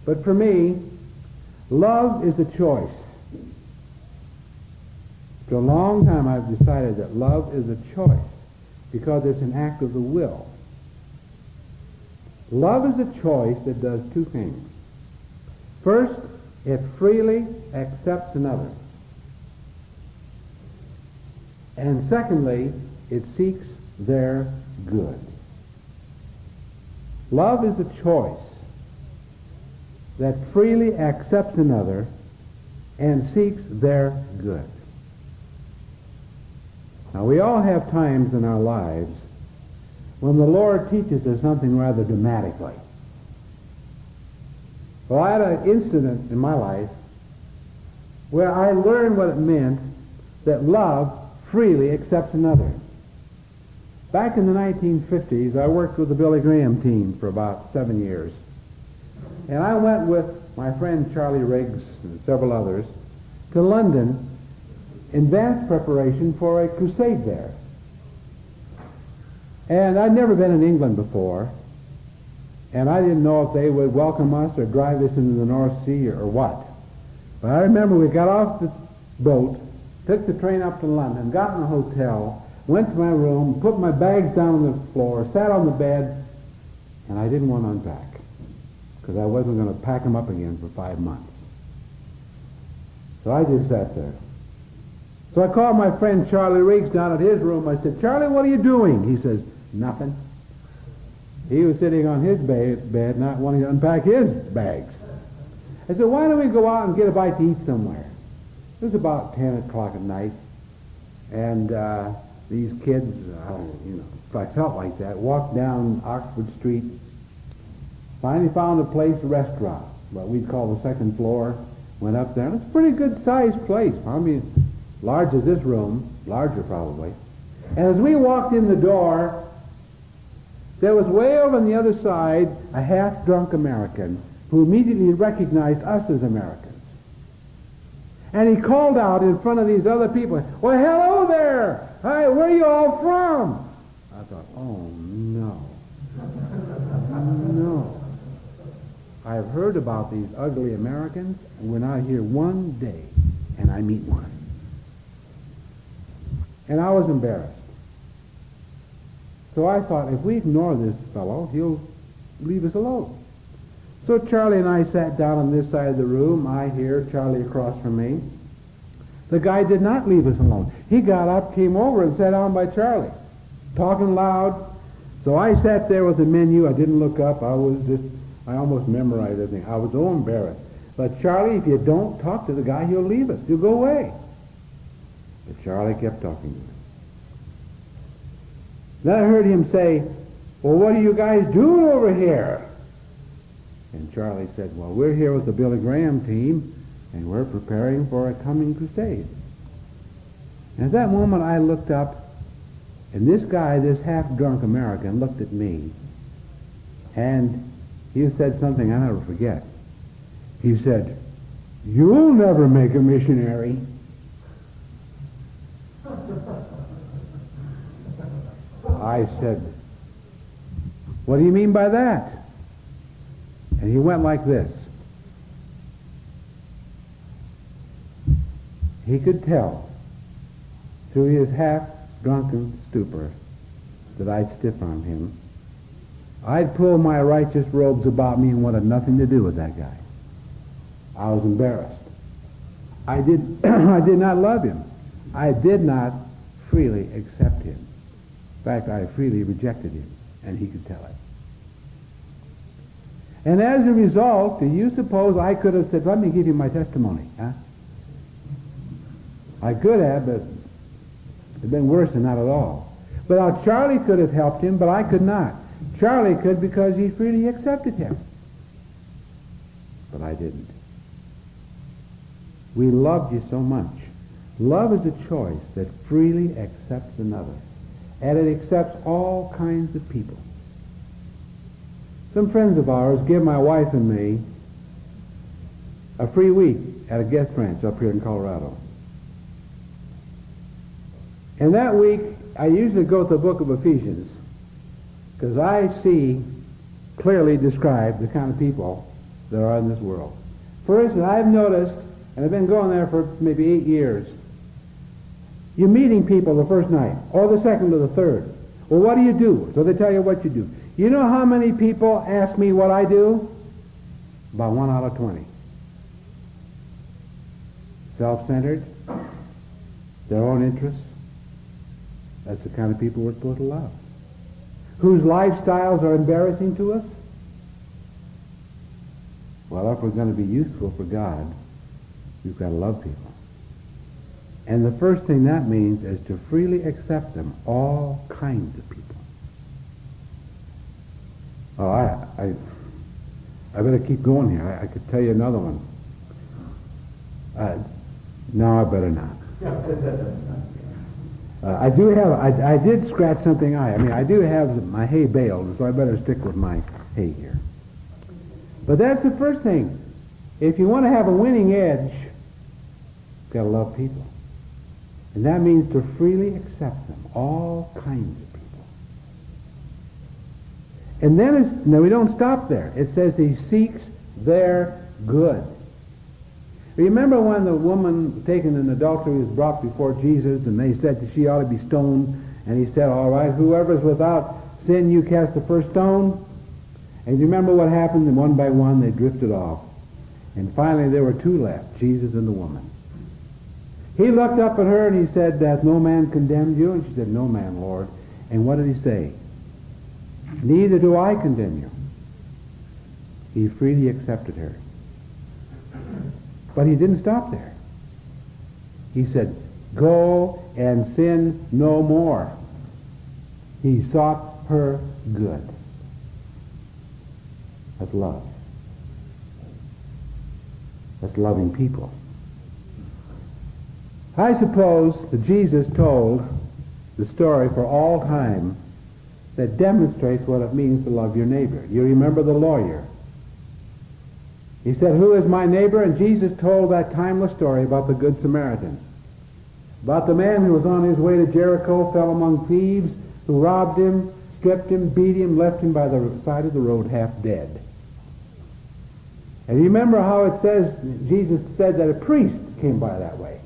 But 0.06 0.24
for 0.24 0.34
me, 0.34 0.80
love 1.70 2.26
is 2.26 2.38
a 2.40 2.46
choice. 2.58 2.92
For 5.48 5.56
a 5.56 5.60
long 5.60 6.06
time 6.06 6.28
I've 6.28 6.58
decided 6.58 6.98
that 6.98 7.16
love 7.16 7.54
is 7.54 7.70
a 7.70 7.78
choice 7.96 8.20
because 8.92 9.26
it's 9.26 9.42
an 9.42 9.54
act 9.54 9.82
of 9.82 9.94
the 9.94 10.00
will. 10.00 10.48
Love 12.52 12.86
is 12.86 13.08
a 13.08 13.22
choice 13.22 13.58
that 13.66 13.82
does 13.82 14.02
two 14.14 14.26
things. 14.26 14.70
First, 15.84 16.20
it 16.66 16.80
freely 16.98 17.46
accepts 17.74 18.36
another. 18.36 18.70
And 21.78 22.08
secondly, 22.10 22.72
it 23.10 23.24
seeks 23.36 23.66
their 24.00 24.52
good. 24.86 25.20
Love 27.32 27.66
is 27.66 27.80
a 27.80 28.02
choice 28.02 28.40
that 30.20 30.36
freely 30.54 30.96
accepts 30.96 31.58
another 31.58 32.08
and 32.98 33.34
seeks 33.34 33.62
their 33.70 34.24
good. 34.42 34.70
Now, 37.14 37.26
we 37.26 37.40
all 37.40 37.62
have 37.62 37.92
times 37.92 38.34
in 38.34 38.44
our 38.44 38.60
lives 38.60 39.16
when 40.20 40.38
the 40.38 40.46
Lord 40.46 40.90
teaches 40.90 41.26
us 41.28 41.42
something 41.42 41.78
rather 41.78 42.04
dramatically. 42.04 42.74
Well, 45.08 45.24
I 45.24 45.32
had 45.32 45.42
an 45.42 45.70
incident 45.70 46.32
in 46.32 46.38
my 46.38 46.54
life 46.54 46.90
where 48.32 48.52
I 48.52 48.72
learned 48.72 49.18
what 49.18 49.30
it 49.30 49.38
meant 49.38 49.80
that 50.46 50.64
love 50.64 51.18
freely 51.52 51.92
accepts 51.92 52.34
another. 52.34 52.72
back 54.12 54.38
in 54.38 54.46
the 54.46 54.58
1950s, 54.58 55.58
I 55.58 55.68
worked 55.68 56.00
with 56.00 56.10
the 56.10 56.16
Billy 56.16 56.40
Graham 56.40 56.82
team 56.82 57.18
for 57.20 57.28
about 57.28 57.72
seven 57.74 58.02
years. 58.02 58.32
And 59.48 59.60
I 59.60 59.76
went 59.76 60.08
with 60.08 60.26
my 60.58 60.72
friend 60.78 61.12
Charlie 61.14 61.44
Riggs 61.44 61.84
and 62.04 62.20
several 62.26 62.52
others 62.52 62.86
to 63.54 63.62
London 63.62 64.30
in 65.14 65.26
advance 65.26 65.68
preparation 65.68 66.34
for 66.34 66.64
a 66.64 66.68
crusade 66.68 67.26
there. 67.26 67.54
And 69.70 70.00
I'd 70.00 70.14
never 70.14 70.36
been 70.36 70.52
in 70.52 70.64
England 70.64 70.96
before, 70.96 71.52
and 72.74 72.90
I 72.90 73.02
didn't 73.02 73.24
know 73.24 73.48
if 73.48 73.54
they 73.54 73.70
would 73.70 73.94
welcome 73.94 74.34
us 74.34 74.58
or 74.58 74.66
drive 74.66 75.02
us 75.02 75.16
into 75.16 75.40
the 75.40 75.46
North 75.46 75.86
Sea 75.86 76.10
or, 76.10 76.22
or 76.22 76.28
what. 76.28 76.66
But 77.42 77.52
I 77.52 77.60
remember 77.62 77.98
we 77.98 78.08
got 78.08 78.28
off 78.28 78.60
the 78.60 78.72
boat, 79.20 79.60
took 80.08 80.26
the 80.26 80.34
train 80.34 80.62
up 80.62 80.80
to 80.82 80.88
London, 80.88 81.32
got 81.32 81.56
in 81.56 81.64
a 81.64 81.68
hotel, 81.68 82.46
went 82.68 82.90
to 82.90 82.96
my 82.96 83.10
room, 83.10 83.60
put 83.62 83.80
my 83.80 83.92
bags 83.92 84.36
down 84.36 84.56
on 84.56 84.72
the 84.72 84.94
floor, 84.94 85.28
sat 85.34 85.52
on 85.52 85.66
the 85.66 85.72
bed, 85.72 86.26
and 87.10 87.20
I 87.20 87.28
didn't 87.28 87.48
want 87.48 87.64
to 87.64 87.70
unpack 87.70 88.16
because 89.06 89.22
I 89.22 89.26
wasn't 89.26 89.58
going 89.58 89.72
to 89.72 89.86
pack 89.86 90.04
them 90.04 90.16
up 90.16 90.30
again 90.30 90.58
for 90.58 90.68
five 90.70 91.00
months. 91.00 91.32
So 93.24 93.32
I 93.32 93.44
just 93.44 93.70
sat 93.70 93.94
there. 93.94 94.16
So 95.36 95.44
I 95.44 95.54
called 95.54 95.78
my 95.78 95.96
friend 96.00 96.28
Charlie 96.28 96.64
Riggs 96.64 96.90
down 96.90 97.14
at 97.14 97.20
his 97.20 97.40
room. 97.40 97.68
I 97.68 97.80
said, 97.84 98.02
Charlie, 98.02 98.30
what 98.30 98.46
are 98.46 98.48
you 98.48 98.58
doing? 98.58 99.16
He 99.16 99.22
says, 99.22 99.42
nothing. 99.74 100.16
He 101.50 101.64
was 101.66 101.78
sitting 101.78 102.08
on 102.08 102.24
his 102.24 102.40
ba- 102.40 102.82
bed, 102.82 103.20
not 103.20 103.38
wanting 103.38 103.62
to 103.62 103.70
unpack 103.70 104.06
his 104.06 104.28
bags. 104.28 104.92
I 105.84 105.94
said, 105.94 106.06
why 106.06 106.28
don't 106.28 106.40
we 106.40 106.48
go 106.48 106.68
out 106.68 106.88
and 106.88 106.98
get 106.98 107.08
a 107.08 107.12
bite 107.12 107.38
to 107.38 107.52
eat 107.52 107.64
somewhere? 107.68 108.10
It 108.82 108.86
was 108.86 108.96
about 108.96 109.36
10 109.36 109.58
o'clock 109.70 109.94
at 109.94 110.02
night, 110.02 110.32
and 111.32 111.72
uh, 111.72 112.14
these 112.50 112.72
kids, 112.84 113.06
uh, 113.30 113.58
you 113.86 113.98
know, 113.98 114.06
if 114.30 114.36
I 114.36 114.48
felt 114.48 114.76
like 114.76 114.98
that, 114.98 115.16
walked 115.16 115.56
down 115.56 116.02
Oxford 116.04 116.48
Street, 116.58 116.84
finally 118.26 118.52
found 118.56 118.82
a 118.82 118.84
place, 118.84 119.16
restaurant, 119.22 119.86
what 120.10 120.28
we'd 120.28 120.50
call 120.50 120.74
the 120.74 120.82
second 120.82 121.16
floor, 121.16 121.56
went 122.00 122.18
up 122.18 122.34
there, 122.34 122.52
it's 122.56 122.66
a 122.66 122.70
pretty 122.70 122.90
good 122.90 123.24
sized 123.24 123.64
place, 123.68 123.94
probably 124.04 124.42
large 125.04 125.32
as 125.36 125.46
this 125.46 125.62
room, 125.62 126.12
larger 126.26 126.64
probably. 126.64 127.14
And 127.78 127.86
as 127.86 127.98
we 127.98 128.16
walked 128.16 128.56
in 128.56 128.68
the 128.68 128.76
door, 128.76 129.48
there 130.80 130.96
was 130.96 131.06
way 131.06 131.38
over 131.38 131.58
on 131.58 131.68
the 131.68 131.76
other 131.76 132.02
side 132.02 132.50
a 132.74 132.82
half-drunk 132.82 133.54
American 133.54 134.20
who 134.50 134.64
immediately 134.64 135.14
recognized 135.14 135.84
us 135.84 136.10
as 136.10 136.24
Americans. 136.24 136.82
And 138.34 138.58
he 138.58 138.60
called 138.60 138.98
out 138.98 139.22
in 139.22 139.38
front 139.38 139.60
of 139.60 139.68
these 139.68 139.86
other 139.86 140.10
people, 140.10 140.38
well, 140.62 140.76
hello 140.76 141.28
there! 141.28 141.88
Hi, 142.02 142.28
where 142.30 142.50
are 142.50 142.58
you 142.58 142.66
all 142.66 142.98
from? 143.04 143.72
I 144.16 144.24
thought, 144.24 144.46
oh, 144.58 144.90
no. 144.98 145.70
no. 147.54 147.95
I've 149.26 149.48
heard 149.48 149.76
about 149.76 150.12
these 150.12 150.28
ugly 150.38 150.74
Americans, 150.76 151.40
and 151.60 151.72
we're 151.72 151.80
not 151.80 152.02
here 152.02 152.22
one 152.22 152.74
day, 152.74 153.02
and 153.58 153.72
I 153.72 153.82
meet 153.82 154.04
one. 154.04 154.32
And 156.68 156.80
I 156.80 156.92
was 156.92 157.10
embarrassed. 157.10 157.54
So 159.56 159.68
I 159.68 159.82
thought, 159.82 160.14
if 160.14 160.20
we 160.20 160.38
ignore 160.38 160.76
this 160.76 160.96
fellow, 161.14 161.50
he'll 161.52 161.82
leave 162.42 162.66
us 162.66 162.76
alone. 162.76 163.18
So 164.06 164.20
Charlie 164.20 164.60
and 164.60 164.70
I 164.70 164.84
sat 164.92 165.18
down 165.18 165.40
on 165.40 165.52
this 165.52 165.72
side 165.72 165.90
of 165.90 165.98
the 165.98 166.06
room, 166.06 166.46
I 166.46 166.70
here, 166.70 167.08
Charlie 167.12 167.42
across 167.42 167.82
from 167.82 167.98
me. 167.98 168.22
The 169.30 169.40
guy 169.40 169.64
did 169.64 169.82
not 169.82 170.08
leave 170.08 170.28
us 170.28 170.38
alone. 170.38 170.72
He 170.90 171.02
got 171.02 171.28
up, 171.28 171.56
came 171.56 171.76
over, 171.76 172.04
and 172.04 172.16
sat 172.16 172.32
down 172.32 172.54
by 172.54 172.68
Charlie, 172.68 173.12
talking 173.76 174.14
loud. 174.14 174.76
So 175.24 175.36
I 175.36 175.60
sat 175.64 175.90
there 175.90 176.06
with 176.06 176.18
the 176.18 176.26
menu. 176.26 176.70
I 176.70 176.74
didn't 176.74 177.00
look 177.00 177.20
up. 177.20 177.42
I 177.42 177.56
was 177.56 177.84
just, 177.88 178.04
I 178.48 178.56
almost 178.56 178.88
memorized 178.88 179.40
everything. 179.40 179.66
I 179.68 179.76
was 179.76 179.92
so 179.92 180.12
embarrassed. 180.12 180.60
But 180.98 181.22
Charlie, 181.22 181.58
if 181.58 181.68
you 181.68 181.78
don't 181.78 182.22
talk 182.22 182.46
to 182.48 182.54
the 182.54 182.62
guy, 182.62 182.86
he'll 182.86 183.02
leave 183.02 183.30
us. 183.30 183.40
He'll 183.48 183.58
go 183.58 183.74
away. 183.74 184.14
But 185.48 185.64
Charlie 185.64 186.00
kept 186.00 186.22
talking 186.22 186.54
to. 186.54 186.60
Then 189.04 189.24
I 189.24 189.28
heard 189.28 189.46
him 189.46 189.72
say, 189.72 190.04
well, 190.62 190.76
what 190.78 190.94
are 190.96 191.02
you 191.02 191.14
guys 191.14 191.46
doing 191.54 191.88
over 191.88 192.14
here? 192.14 192.68
And 193.94 194.14
Charlie 194.14 194.48
said, 194.56 194.76
well, 194.78 194.92
we're 194.92 195.14
here 195.14 195.34
with 195.34 195.46
the 195.46 195.52
Billy 195.52 195.78
Graham 195.78 196.26
team, 196.26 196.74
and 197.14 197.30
we're 197.30 197.46
preparing 197.46 198.08
for 198.10 198.30
a 198.30 198.34
coming 198.34 198.74
crusade. 198.76 199.28
And 200.78 200.88
at 200.88 200.92
that 200.92 201.10
moment, 201.10 201.44
I 201.44 201.60
looked 201.60 201.92
up, 201.92 202.30
and 203.14 203.28
this 203.28 203.44
guy, 203.44 203.80
this 203.80 204.02
half-drunk 204.02 204.64
American, 204.64 205.20
looked 205.20 205.40
at 205.40 205.52
me, 205.52 205.92
and 207.16 207.72
he 208.16 208.28
said 208.38 208.60
something 208.62 208.92
I 208.94 208.98
never 208.98 209.20
forget. 209.20 209.64
He 210.62 210.82
said, 210.82 211.20
you'll 211.86 212.32
never 212.32 212.68
make 212.68 212.96
a 212.96 213.00
missionary. 213.00 213.78
I 218.88 219.28
said, 219.42 219.62
what 221.26 221.38
do 221.40 221.44
you 221.44 221.52
mean 221.52 221.74
by 221.74 221.90
that? 221.90 222.32
And 223.82 223.92
he 223.92 223.98
went 224.00 224.24
like 224.24 224.46
this. 224.46 224.72
He 229.06 229.20
could 229.20 229.44
tell 229.46 229.90
through 231.12 231.38
his 231.38 231.50
half-drunken 231.50 232.80
stupor 232.90 233.32
that 234.18 234.30
I'd 234.30 234.58
stiff-arm 234.60 235.04
him. 235.04 235.38
I'd 236.46 236.76
pull 236.76 236.98
my 236.98 237.22
righteous 237.22 237.68
robes 237.74 238.06
about 238.06 238.40
me 238.40 238.50
and 238.50 238.62
wanted 238.64 238.84
nothing 238.84 239.18
to 239.18 239.26
do 239.26 239.44
with 239.44 239.56
that 239.56 239.78
guy. 239.78 239.98
I 241.18 241.32
was 241.32 241.44
embarrassed. 241.44 242.02
I 243.08 243.22
did, 243.22 243.60
I 243.66 244.00
did 244.02 244.20
not 244.20 244.38
love 244.38 244.64
him. 244.64 244.84
I 245.34 245.52
did 245.54 245.82
not 245.82 246.14
freely 246.70 247.10
accept 247.14 247.64
him. 247.64 247.76
In 247.78 248.64
fact, 248.64 248.90
I 248.90 249.06
freely 249.08 249.44
rejected 249.44 249.92
him, 249.92 250.10
and 250.44 250.58
he 250.60 250.68
could 250.68 250.86
tell 250.86 251.04
it. 251.04 251.16
And 253.46 253.62
as 253.62 253.86
a 253.86 253.92
result, 253.92 254.60
do 254.60 254.66
you 254.66 254.94
suppose 254.96 255.38
I 255.38 255.56
could 255.56 255.74
have 255.74 255.90
said, 255.92 256.06
let 256.06 256.20
me 256.20 256.30
give 256.30 256.48
you 256.48 256.54
my 256.54 256.70
testimony, 256.70 257.28
huh? 257.40 257.52
I 259.62 259.74
could 259.74 260.00
have, 260.00 260.26
but 260.26 260.42
it'd 261.58 261.72
been 261.72 261.88
worse 261.88 262.12
than 262.12 262.24
that 262.24 262.38
at 262.38 262.48
all. 262.48 262.94
But 263.28 263.64
Charlie 263.64 264.00
could 264.06 264.20
have 264.20 264.32
helped 264.32 264.64
him, 264.64 264.78
but 264.78 264.90
I 264.90 265.04
could 265.04 265.22
not. 265.22 265.56
Charlie 266.00 266.42
could 266.42 266.60
because 266.60 266.96
he 266.96 267.10
freely 267.10 267.48
accepted 267.48 267.96
him. 267.96 268.18
But 270.12 270.22
I 270.22 270.34
didn't. 270.34 270.70
We 272.76 272.88
loved 272.88 273.34
you 273.34 273.44
so 273.50 273.60
much. 273.60 273.92
Love 274.60 274.94
is 274.94 275.14
a 275.14 275.28
choice 275.28 275.62
that 275.76 275.88
freely 276.08 276.58
accepts 276.58 277.20
another. 277.20 277.54
And 278.22 278.38
it 278.38 278.60
accepts 278.60 278.98
all 279.06 279.54
kinds 279.58 279.96
of 279.96 280.08
people. 280.10 280.38
Some 282.34 282.52
friends 282.52 282.78
of 282.78 282.90
ours 282.90 283.26
give 283.28 283.44
my 283.44 283.58
wife 283.58 283.94
and 283.94 284.10
me 284.10 284.42
a 286.20 286.28
free 286.28 286.52
week 286.52 286.78
at 287.10 287.22
a 287.22 287.24
guest 287.24 287.52
ranch 287.56 287.84
up 287.84 288.00
here 288.00 288.12
in 288.12 288.20
Colorado. 288.20 288.78
And 291.60 291.74
that 291.74 291.96
week, 291.96 292.22
I 292.58 292.68
usually 292.68 293.06
go 293.06 293.24
to 293.24 293.30
the 293.30 293.38
book 293.38 293.62
of 293.62 293.72
Ephesians 293.72 294.35
because 295.36 295.58
I 295.58 296.02
see 296.02 296.42
clearly 297.18 297.58
described 297.58 298.20
the 298.20 298.28
kind 298.28 298.52
of 298.52 298.60
people 298.60 299.12
that 299.52 299.62
are 299.62 299.78
in 299.78 299.90
this 299.90 300.00
world. 300.00 300.36
For 300.86 301.02
instance, 301.02 301.24
I've 301.24 301.48
noticed, 301.48 301.94
and 302.36 302.46
I've 302.46 302.52
been 302.52 302.68
going 302.68 302.90
there 302.90 303.08
for 303.08 303.24
maybe 303.40 303.72
eight 303.72 303.84
years, 303.84 304.28
you're 305.78 305.90
meeting 305.90 306.26
people 306.26 306.56
the 306.56 306.66
first 306.66 306.90
night, 306.90 307.16
or 307.32 307.48
the 307.48 307.62
second 307.64 307.94
or 307.94 308.00
the 308.00 308.08
third. 308.10 308.54
Well, 308.90 309.02
what 309.02 309.16
do 309.16 309.24
you 309.24 309.34
do? 309.34 309.72
So 309.76 309.84
they 309.84 309.94
tell 309.94 310.12
you 310.12 310.22
what 310.22 310.44
you 310.44 310.50
do. 310.50 310.70
You 310.96 311.10
know 311.10 311.28
how 311.28 311.44
many 311.44 311.72
people 311.74 312.24
ask 312.28 312.58
me 312.58 312.72
what 312.72 312.92
I 312.92 313.04
do? 313.04 313.50
About 314.54 314.72
one 314.72 314.90
out 314.90 315.04
of 315.04 315.18
twenty. 315.18 315.44
Self-centered, 318.18 318.86
their 320.30 320.42
own 320.42 320.64
interests. 320.64 321.02
That's 322.46 322.62
the 322.64 322.70
kind 322.70 322.94
of 322.94 323.00
people 323.00 323.24
we're 323.24 323.34
supposed 323.34 323.58
to 323.58 323.64
love. 323.64 323.92
Whose 325.00 325.24
lifestyles 325.24 326.02
are 326.04 326.16
embarrassing 326.16 326.78
to 326.78 326.94
us? 326.94 327.04
Well, 329.70 329.92
if 329.94 330.00
we're 330.00 330.10
going 330.10 330.36
to 330.36 330.42
be 330.42 330.48
useful 330.48 330.92
for 330.92 331.04
God, 331.04 331.54
we've 332.44 332.58
got 332.58 332.70
to 332.70 332.74
love 332.74 333.04
people. 333.04 333.34
And 334.68 334.86
the 334.86 334.92
first 334.98 335.26
thing 335.26 335.44
that 335.46 335.68
means 335.68 336.04
is 336.04 336.26
to 336.28 336.38
freely 336.50 336.84
accept 336.84 337.36
them, 337.36 337.56
all 337.66 338.26
kinds 338.30 338.78
of 338.78 338.90
people. 338.90 339.16
Oh, 341.78 341.90
I, 341.90 342.26
I, 342.38 342.54
I 343.78 343.82
better 343.82 344.00
keep 344.00 344.24
going 344.24 344.50
here. 344.50 344.66
I, 344.66 344.86
I 344.86 344.88
could 344.88 345.08
tell 345.10 345.20
you 345.20 345.32
another 345.32 345.58
one. 345.58 345.86
Uh, 347.58 347.84
no, 348.54 348.80
I 348.80 348.84
better 348.86 349.12
not. 349.12 349.36
Uh, 351.66 351.78
I 351.82 351.90
do 351.90 352.10
have, 352.10 352.32
I, 352.32 352.76
I 352.76 352.78
did 352.78 353.10
scratch 353.10 353.44
something 353.44 353.76
I, 353.76 353.96
I 353.96 353.98
mean, 353.98 354.12
I 354.12 354.24
do 354.24 354.42
have 354.42 354.86
my 354.86 355.08
hay 355.08 355.26
baled, 355.26 355.78
so 355.80 355.86
I 355.86 355.92
better 355.92 356.22
stick 356.22 356.44
with 356.46 356.56
my 356.56 356.80
hay 357.16 357.32
here. 357.32 357.60
But 358.86 359.00
that's 359.00 359.24
the 359.24 359.32
first 359.32 359.62
thing. 359.62 360.00
If 360.60 360.78
you 360.78 360.88
want 360.88 361.06
to 361.06 361.10
have 361.10 361.28
a 361.28 361.32
winning 361.32 361.74
edge, 361.74 362.14
you've 362.14 363.50
got 363.50 363.64
to 363.64 363.70
love 363.70 363.98
people. 363.98 364.26
And 365.34 365.44
that 365.48 365.60
means 365.60 365.92
to 365.94 366.04
freely 366.18 366.56
accept 366.56 367.08
them, 367.08 367.26
all 367.34 367.92
kinds 367.96 368.40
of 368.42 368.54
people. 368.54 368.86
And 371.22 371.40
then 371.40 371.64
it's, 371.64 371.86
no, 371.88 372.04
we 372.04 372.10
don't 372.10 372.36
stop 372.36 372.70
there. 372.70 372.94
It 372.96 373.16
says 373.16 373.36
he 373.38 373.56
seeks 373.70 374.02
their 374.38 375.04
good. 375.26 375.66
Remember 376.96 377.42
when 377.42 377.66
the 377.66 377.76
woman 377.76 378.44
taken 378.46 378.76
in 378.76 378.90
adultery 378.90 379.40
was 379.40 379.50
brought 379.50 379.82
before 379.82 380.14
Jesus 380.14 380.66
and 380.66 380.80
they 380.80 381.00
said 381.02 381.20
that 381.20 381.34
she 381.34 381.48
ought 381.48 381.60
to 381.60 381.66
be 381.66 381.78
stoned 381.88 382.42
and 382.66 382.86
he 382.86 382.92
said, 382.94 383.10
all 383.10 383.30
right, 383.30 383.52
whoever's 383.52 384.04
without 384.04 384.56
sin, 384.86 385.12
you 385.12 385.22
cast 385.22 385.54
the 385.54 385.62
first 385.62 385.90
stone. 385.92 386.44
And 387.26 387.40
you 387.40 387.46
remember 387.46 387.74
what 387.74 387.90
happened? 387.90 388.28
And 388.28 388.38
one 388.38 388.56
by 388.56 388.70
one 388.70 389.02
they 389.02 389.12
drifted 389.12 389.52
off. 389.52 389.82
And 390.56 390.74
finally 390.74 391.10
there 391.10 391.24
were 391.24 391.34
two 391.34 391.62
left, 391.62 392.00
Jesus 392.00 392.34
and 392.34 392.48
the 392.48 392.52
woman. 392.52 392.90
He 394.16 394.32
looked 394.32 394.60
up 394.60 394.80
at 394.80 394.86
her 394.86 395.08
and 395.08 395.28
he 395.28 395.34
said, 395.34 395.62
Hath 395.62 395.84
no 395.84 396.00
man 396.00 396.32
condemned 396.32 396.78
you? 396.78 396.94
And 396.94 397.06
she 397.06 397.16
said, 397.16 397.28
No 397.28 397.48
man, 397.48 397.82
Lord. 397.82 398.08
And 398.50 398.66
what 398.66 398.78
did 398.78 398.96
he 398.96 399.02
say? 399.02 399.34
Neither 400.64 401.00
do 401.00 401.18
I 401.18 401.36
condemn 401.36 401.80
you. 401.80 401.92
He 403.54 403.68
freely 403.68 404.08
accepted 404.08 404.56
her. 404.56 404.78
But 406.76 406.88
he 406.88 406.96
didn't 406.96 407.22
stop 407.22 407.52
there. 407.52 407.74
He 409.14 409.26
said, 409.26 409.56
Go 409.96 410.62
and 410.76 411.16
sin 411.16 411.66
no 411.72 412.04
more. 412.04 412.52
He 413.82 414.04
sought 414.12 414.66
her 414.68 415.00
good. 415.34 415.70
That's 418.00 418.14
love. 418.14 418.46
That's 421.22 421.38
loving 421.38 421.74
people. 421.74 422.12
I 424.38 424.60
suppose 424.60 425.16
that 425.32 425.46
Jesus 425.46 425.88
told 425.96 426.46
the 427.18 427.26
story 427.28 427.70
for 427.70 427.86
all 427.86 428.20
time 428.28 428.76
that 429.56 429.78
demonstrates 429.78 430.46
what 430.46 430.62
it 430.62 430.74
means 430.74 431.06
to 431.06 431.10
love 431.10 431.38
your 431.38 431.46
neighbor. 431.46 431.86
You 431.90 432.04
remember 432.04 432.44
the 432.44 432.54
lawyer. 432.54 433.06
He 434.86 434.94
said, 434.94 435.18
Who 435.18 435.34
is 435.34 435.46
my 435.46 435.66
neighbor? 435.66 436.04
And 436.04 436.18
Jesus 436.18 436.58
told 436.60 436.92
that 436.92 437.12
timeless 437.12 437.54
story 437.58 437.84
about 437.84 438.08
the 438.08 438.14
Good 438.14 438.40
Samaritan. 438.42 439.00
About 440.04 440.28
the 440.28 440.36
man 440.36 440.64
who 440.64 440.74
was 440.74 440.86
on 440.86 441.04
his 441.04 441.18
way 441.18 441.38
to 441.38 441.48
Jericho, 441.48 442.14
fell 442.14 442.30
among 442.30 442.68
thieves, 442.68 443.12
who 443.48 443.60
robbed 443.60 443.98
him, 443.98 444.32
stripped 444.60 444.90
him, 444.90 445.10
beat 445.10 445.36
him, 445.36 445.58
left 445.58 445.82
him 445.82 445.92
by 445.92 446.08
the 446.08 446.32
side 446.46 446.66
of 446.66 446.74
the 446.74 446.80
road 446.80 447.08
half 447.08 447.32
dead. 447.42 447.82
And 449.68 449.80
you 449.80 449.86
remember 449.86 450.22
how 450.22 450.46
it 450.46 450.62
says, 450.62 450.94
Jesus 451.28 451.60
said 451.78 451.98
that 451.98 452.08
a 452.08 452.14
priest 452.14 452.56
came 452.80 453.00
by 453.00 453.18
that 453.18 453.40
way. 453.40 453.60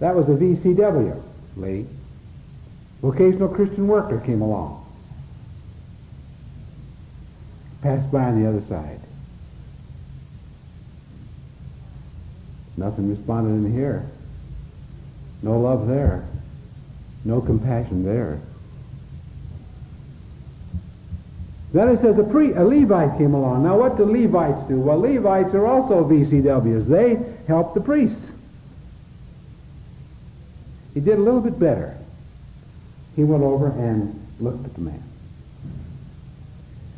That 0.00 0.14
was 0.14 0.28
a 0.28 0.32
VCW 0.32 1.22
lady. 1.56 1.86
Vocational 3.00 3.48
Christian 3.48 3.88
worker 3.88 4.20
came 4.20 4.42
along. 4.42 4.76
Passed 7.80 8.12
by 8.12 8.24
on 8.24 8.42
the 8.42 8.46
other 8.46 8.62
side. 8.68 9.00
Nothing 12.76 13.10
responded 13.10 13.66
in 13.66 13.72
here. 13.72 14.06
No 15.42 15.58
love 15.58 15.86
there. 15.86 16.24
No 17.24 17.40
compassion 17.40 18.04
there. 18.04 18.40
Then 21.72 21.88
it 21.88 22.00
says 22.00 22.18
a, 22.18 22.24
pre, 22.24 22.52
a 22.54 22.64
Levite 22.64 23.16
came 23.16 23.34
along. 23.34 23.62
Now 23.62 23.78
what 23.78 23.96
do 23.96 24.04
Levites 24.04 24.68
do? 24.68 24.80
Well, 24.80 24.98
Levites 24.98 25.54
are 25.54 25.66
also 25.66 26.04
VCWs. 26.04 26.86
They 26.88 27.18
help 27.46 27.74
the 27.74 27.80
priests. 27.80 28.26
He 30.94 31.00
did 31.00 31.18
a 31.18 31.22
little 31.22 31.40
bit 31.40 31.58
better. 31.58 31.96
He 33.14 33.22
went 33.22 33.44
over 33.44 33.68
and 33.68 34.26
looked 34.40 34.64
at 34.64 34.74
the 34.74 34.80
man. 34.80 35.02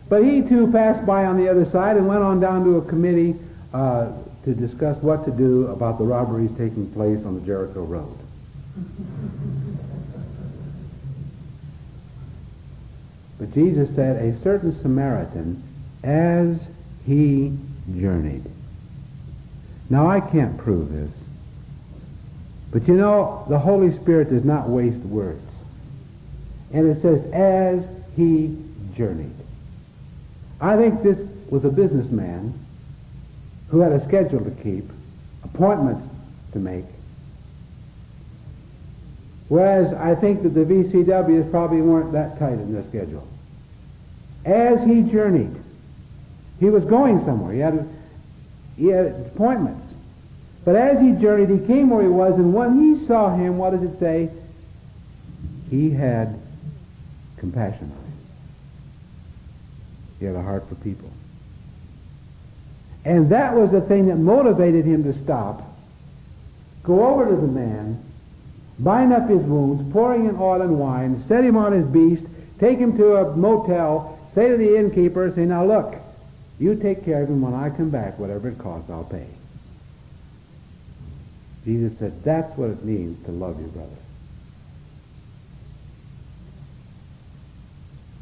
But 0.09 0.25
he 0.25 0.43
too 0.43 0.71
passed 0.73 1.05
by 1.05 1.27
on 1.27 1.37
the 1.37 1.49
other 1.49 1.71
side 1.71 1.97
and 1.97 2.07
went 2.07 2.23
on 2.23 2.41
down 2.41 2.65
to 2.65 2.79
a 2.79 2.83
committee 2.83 3.37
uh, 3.75 4.13
to 4.45 4.55
discuss 4.55 4.97
what 5.03 5.25
to 5.25 5.31
do 5.31 5.69
about 5.69 5.99
the 5.99 6.05
robberies 6.05 6.51
taking 6.59 6.91
place 6.93 7.25
on 7.25 7.35
the 7.35 7.41
Jericho 7.43 7.85
Road. 7.85 8.19
But 13.39 13.55
Jesus 13.55 13.95
said, 13.95 14.17
a 14.17 14.41
certain 14.43 14.81
Samaritan, 14.83 15.63
as 16.03 16.61
he 17.07 17.57
journeyed. 17.97 18.45
Now 19.91 20.09
I 20.09 20.21
can't 20.21 20.57
prove 20.59 20.93
this. 20.93 21.11
But 22.71 22.89
you 22.89 22.95
know, 22.95 23.45
the 23.49 23.59
Holy 23.59 23.97
Spirit 23.99 24.31
does 24.31 24.45
not 24.45 24.69
waste 24.69 24.99
words. 24.99 25.43
And 26.73 26.89
it 26.89 27.03
says, 27.03 27.25
as 27.33 27.85
he 28.17 28.57
journeyed. 28.97 29.35
I 30.61 30.77
think 30.77 31.03
this 31.03 31.19
was 31.51 31.65
a 31.65 31.71
businessman 31.71 32.55
who 33.73 33.81
had 33.81 33.93
a 33.93 34.05
schedule 34.05 34.45
to 34.45 34.51
keep, 34.63 34.85
appointments 35.45 36.07
to 36.53 36.59
make. 36.59 36.85
Whereas 39.49 39.95
I 39.95 40.15
think 40.15 40.43
that 40.43 40.51
the 40.51 40.61
VCWs 40.61 41.51
probably 41.51 41.81
weren't 41.81 42.13
that 42.13 42.39
tight 42.39 42.53
in 42.53 42.75
their 42.75 42.85
schedule. 42.85 43.27
As 44.45 44.87
he 44.87 45.03
journeyed, 45.03 45.57
he 46.61 46.69
was 46.69 46.85
going 46.85 47.25
somewhere. 47.25 47.55
He 47.55 47.61
had, 47.61 47.89
he 48.77 48.89
had 48.89 49.07
appointments. 49.35 49.87
But 50.67 50.77
as 50.77 51.01
he 51.01 51.13
journeyed, 51.13 51.49
he 51.49 51.67
came 51.67 51.89
where 51.89 52.03
he 52.03 52.09
was, 52.09 52.35
and 52.35 52.53
when 52.53 52.79
he 52.79 53.07
saw 53.07 53.35
him, 53.35 53.57
what 53.57 53.71
does 53.71 53.83
it 53.83 53.99
say? 53.99 54.31
He 55.71 55.91
had 55.91 56.39
compassion 57.39 57.91
on 57.91 58.05
him. 58.05 58.19
He 60.21 60.27
had 60.27 60.37
a 60.37 60.43
heart 60.43 60.69
for 60.69 60.75
people. 60.75 61.11
And 63.05 63.31
that 63.31 63.55
was 63.55 63.71
the 63.71 63.81
thing 63.81 64.07
that 64.07 64.17
motivated 64.17 64.85
him 64.85 65.03
to 65.05 65.25
stop, 65.25 65.63
go 66.85 67.07
over 67.07 67.29
to 67.29 67.37
the 67.37 67.49
man, 67.49 68.03
bind 68.79 69.13
up 69.13 69.29
his 69.29 69.43
wounds, 69.43 69.93
pouring 69.93 70.27
in 70.29 70.37
oil 70.37 70.63
and 70.63 70.79
wine, 70.79 71.25
set 71.27 71.45
him 71.45 71.57
on 71.57 71.73
his 71.73 71.87
beast, 71.87 72.23
take 72.61 72.79
him 72.79 72.97
to 72.97 73.17
a 73.17 73.37
motel, 73.37 74.19
say 74.35 74.49
to 74.49 74.57
the 74.57 74.77
innkeeper, 74.77 75.33
say, 75.35 75.45
now 75.45 75.65
look, 75.65 75.97
you 76.61 76.77
take 76.77 77.05
care 77.05 77.23
of 77.23 77.29
him 77.29 77.43
when 77.43 77.55
I 77.55 77.71
come 77.71 77.91
back, 77.91 78.19
whatever 78.19 78.49
it 78.49 78.59
costs, 78.59 78.89
I'll 78.89 79.05
pay. 79.05 79.27
Jesus 81.65 81.99
said, 81.99 82.23
that's 82.23 82.57
what 82.57 82.71
it 82.71 82.85
means 82.85 83.25
to 83.27 83.33
love 83.33 83.59
your 83.59 83.69
brother. 83.69 83.91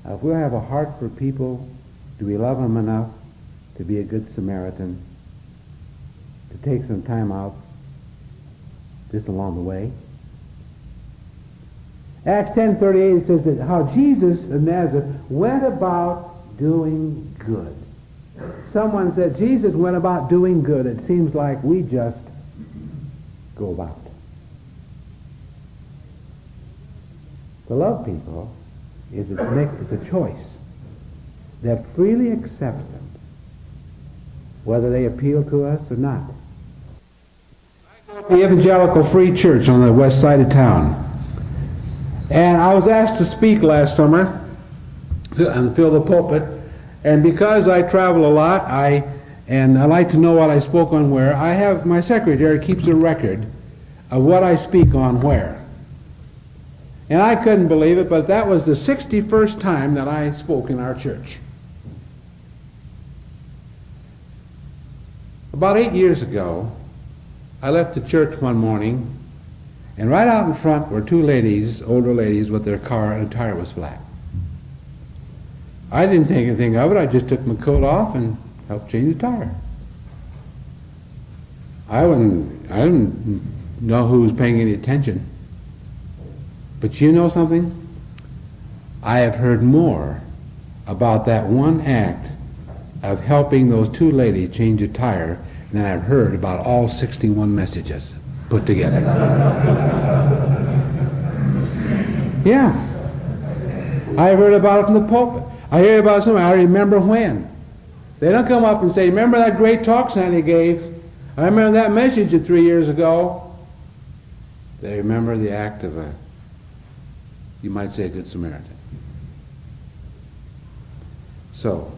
Now, 0.04 0.14
if 0.14 0.22
we 0.22 0.32
have 0.32 0.54
a 0.54 0.60
heart 0.60 0.98
for 0.98 1.10
people, 1.10 1.68
do 2.18 2.26
we 2.26 2.38
love 2.38 2.58
them 2.58 2.78
enough 2.78 3.10
to 3.80 3.84
be 3.86 3.98
a 3.98 4.02
good 4.02 4.34
Samaritan, 4.34 5.00
to 6.50 6.58
take 6.58 6.86
some 6.86 7.02
time 7.02 7.32
out 7.32 7.54
just 9.10 9.26
along 9.26 9.54
the 9.54 9.62
way? 9.62 9.90
Acts 12.26 12.50
10.38 12.50 13.26
says 13.26 13.44
that 13.44 13.64
how 13.64 13.84
Jesus 13.94 14.38
of 14.52 14.60
Nazareth 14.60 15.06
went 15.30 15.64
about 15.64 16.58
doing 16.58 17.34
good. 17.38 17.74
Someone 18.70 19.14
said 19.14 19.38
Jesus 19.38 19.72
went 19.72 19.96
about 19.96 20.28
doing 20.28 20.62
good. 20.62 20.84
It 20.84 21.06
seems 21.06 21.34
like 21.34 21.62
we 21.62 21.80
just 21.80 22.18
go 23.56 23.70
about. 23.70 23.98
To 27.68 27.74
love 27.74 28.04
people 28.04 28.54
is 29.10 29.30
a, 29.30 29.58
is 29.80 29.92
a 30.06 30.10
choice 30.10 30.36
that 31.62 31.86
freely 31.94 32.30
accepts 32.32 32.86
them, 32.90 33.09
whether 34.64 34.90
they 34.90 35.06
appeal 35.06 35.42
to 35.44 35.64
us 35.64 35.80
or 35.90 35.96
not. 35.96 36.22
The 38.28 38.44
Evangelical 38.44 39.04
Free 39.10 39.36
Church 39.36 39.68
on 39.68 39.84
the 39.84 39.92
west 39.92 40.20
side 40.20 40.40
of 40.40 40.50
town. 40.50 41.06
And 42.30 42.56
I 42.56 42.74
was 42.74 42.86
asked 42.86 43.18
to 43.18 43.24
speak 43.24 43.62
last 43.62 43.96
summer 43.96 44.48
and 45.36 45.74
fill 45.74 45.90
the 45.90 46.00
pulpit. 46.00 46.42
And 47.02 47.22
because 47.22 47.66
I 47.66 47.82
travel 47.82 48.26
a 48.26 48.32
lot, 48.32 48.62
I 48.62 49.04
and 49.50 49.76
I 49.78 49.84
like 49.84 50.10
to 50.10 50.16
know 50.16 50.34
what 50.34 50.48
I 50.48 50.60
spoke 50.60 50.92
on 50.92 51.10
where. 51.10 51.34
I 51.34 51.52
have 51.54 51.84
my 51.84 52.00
secretary 52.00 52.64
keeps 52.64 52.86
a 52.86 52.94
record 52.94 53.44
of 54.12 54.22
what 54.22 54.44
I 54.44 54.54
speak 54.54 54.94
on 54.94 55.20
where. 55.20 55.60
And 57.08 57.20
I 57.20 57.34
couldn't 57.34 57.66
believe 57.66 57.98
it, 57.98 58.08
but 58.08 58.28
that 58.28 58.46
was 58.46 58.64
the 58.64 58.72
61st 58.72 59.60
time 59.60 59.94
that 59.94 60.06
I 60.06 60.30
spoke 60.30 60.70
in 60.70 60.78
our 60.78 60.94
church. 60.94 61.40
About 65.52 65.76
eight 65.76 65.92
years 65.92 66.22
ago, 66.22 66.70
I 67.62 67.70
left 67.70 67.94
the 67.94 68.00
church 68.00 68.40
one 68.40 68.56
morning, 68.56 69.16
And 69.98 70.08
right 70.08 70.26
out 70.26 70.48
in 70.48 70.54
front 70.54 70.90
were 70.90 71.02
two 71.02 71.22
ladies, 71.22 71.82
older 71.82 72.14
ladies, 72.14 72.50
with 72.50 72.64
their 72.64 72.78
car, 72.78 73.12
and 73.12 73.30
tire 73.30 73.54
was 73.54 73.72
flat. 73.72 74.00
I 75.92 76.06
didn't 76.06 76.26
think 76.26 76.46
anything 76.46 76.76
of 76.76 76.92
it. 76.92 76.96
I 76.96 77.04
just 77.04 77.28
took 77.28 77.44
my 77.44 77.56
coat 77.56 77.82
off 77.82 78.14
and 78.14 78.38
helped 78.68 78.90
change 78.90 79.14
the 79.14 79.20
tire. 79.20 79.54
I 81.88 82.06
wouldn't, 82.06 82.70
I 82.70 82.84
didn't 82.84 83.42
know 83.80 84.06
who 84.06 84.22
was 84.22 84.32
paying 84.32 84.60
any 84.60 84.72
attention. 84.72 85.26
But 86.80 87.00
you 87.00 87.12
know 87.12 87.28
something? 87.28 87.76
I 89.02 89.18
have 89.18 89.34
heard 89.34 89.62
more 89.62 90.22
about 90.86 91.26
that 91.26 91.46
one 91.46 91.80
act 91.82 92.28
of 93.02 93.20
helping 93.20 93.70
those 93.70 93.88
two 93.96 94.10
ladies 94.10 94.54
change 94.54 94.82
a 94.82 94.88
tire 94.88 95.38
than 95.72 95.84
I've 95.84 96.02
heard 96.02 96.34
about 96.34 96.66
all 96.66 96.88
61 96.88 97.54
messages 97.54 98.12
put 98.48 98.66
together. 98.66 99.00
yeah. 102.44 102.86
I 104.18 104.34
heard 104.34 104.54
about 104.54 104.80
it 104.80 104.84
from 104.86 104.94
the 104.94 105.08
pulpit. 105.08 105.44
I 105.70 105.80
hear 105.80 106.00
about 106.00 106.24
something. 106.24 106.42
I 106.42 106.54
remember 106.54 106.98
when. 107.00 107.48
They 108.18 108.30
don't 108.30 108.46
come 108.46 108.64
up 108.64 108.82
and 108.82 108.92
say, 108.92 109.08
remember 109.08 109.38
that 109.38 109.56
great 109.56 109.84
talk 109.84 110.10
Sanny 110.10 110.42
gave? 110.42 110.82
I 111.36 111.44
remember 111.46 111.72
that 111.72 111.92
message 111.92 112.34
of 112.34 112.44
three 112.44 112.62
years 112.62 112.88
ago. 112.88 113.56
They 114.82 114.96
remember 114.96 115.38
the 115.38 115.50
act 115.52 115.84
of 115.84 115.96
a, 115.96 116.12
you 117.62 117.70
might 117.70 117.92
say, 117.92 118.04
a 118.04 118.08
good 118.08 118.26
Samaritan. 118.26 118.76
So, 121.52 121.92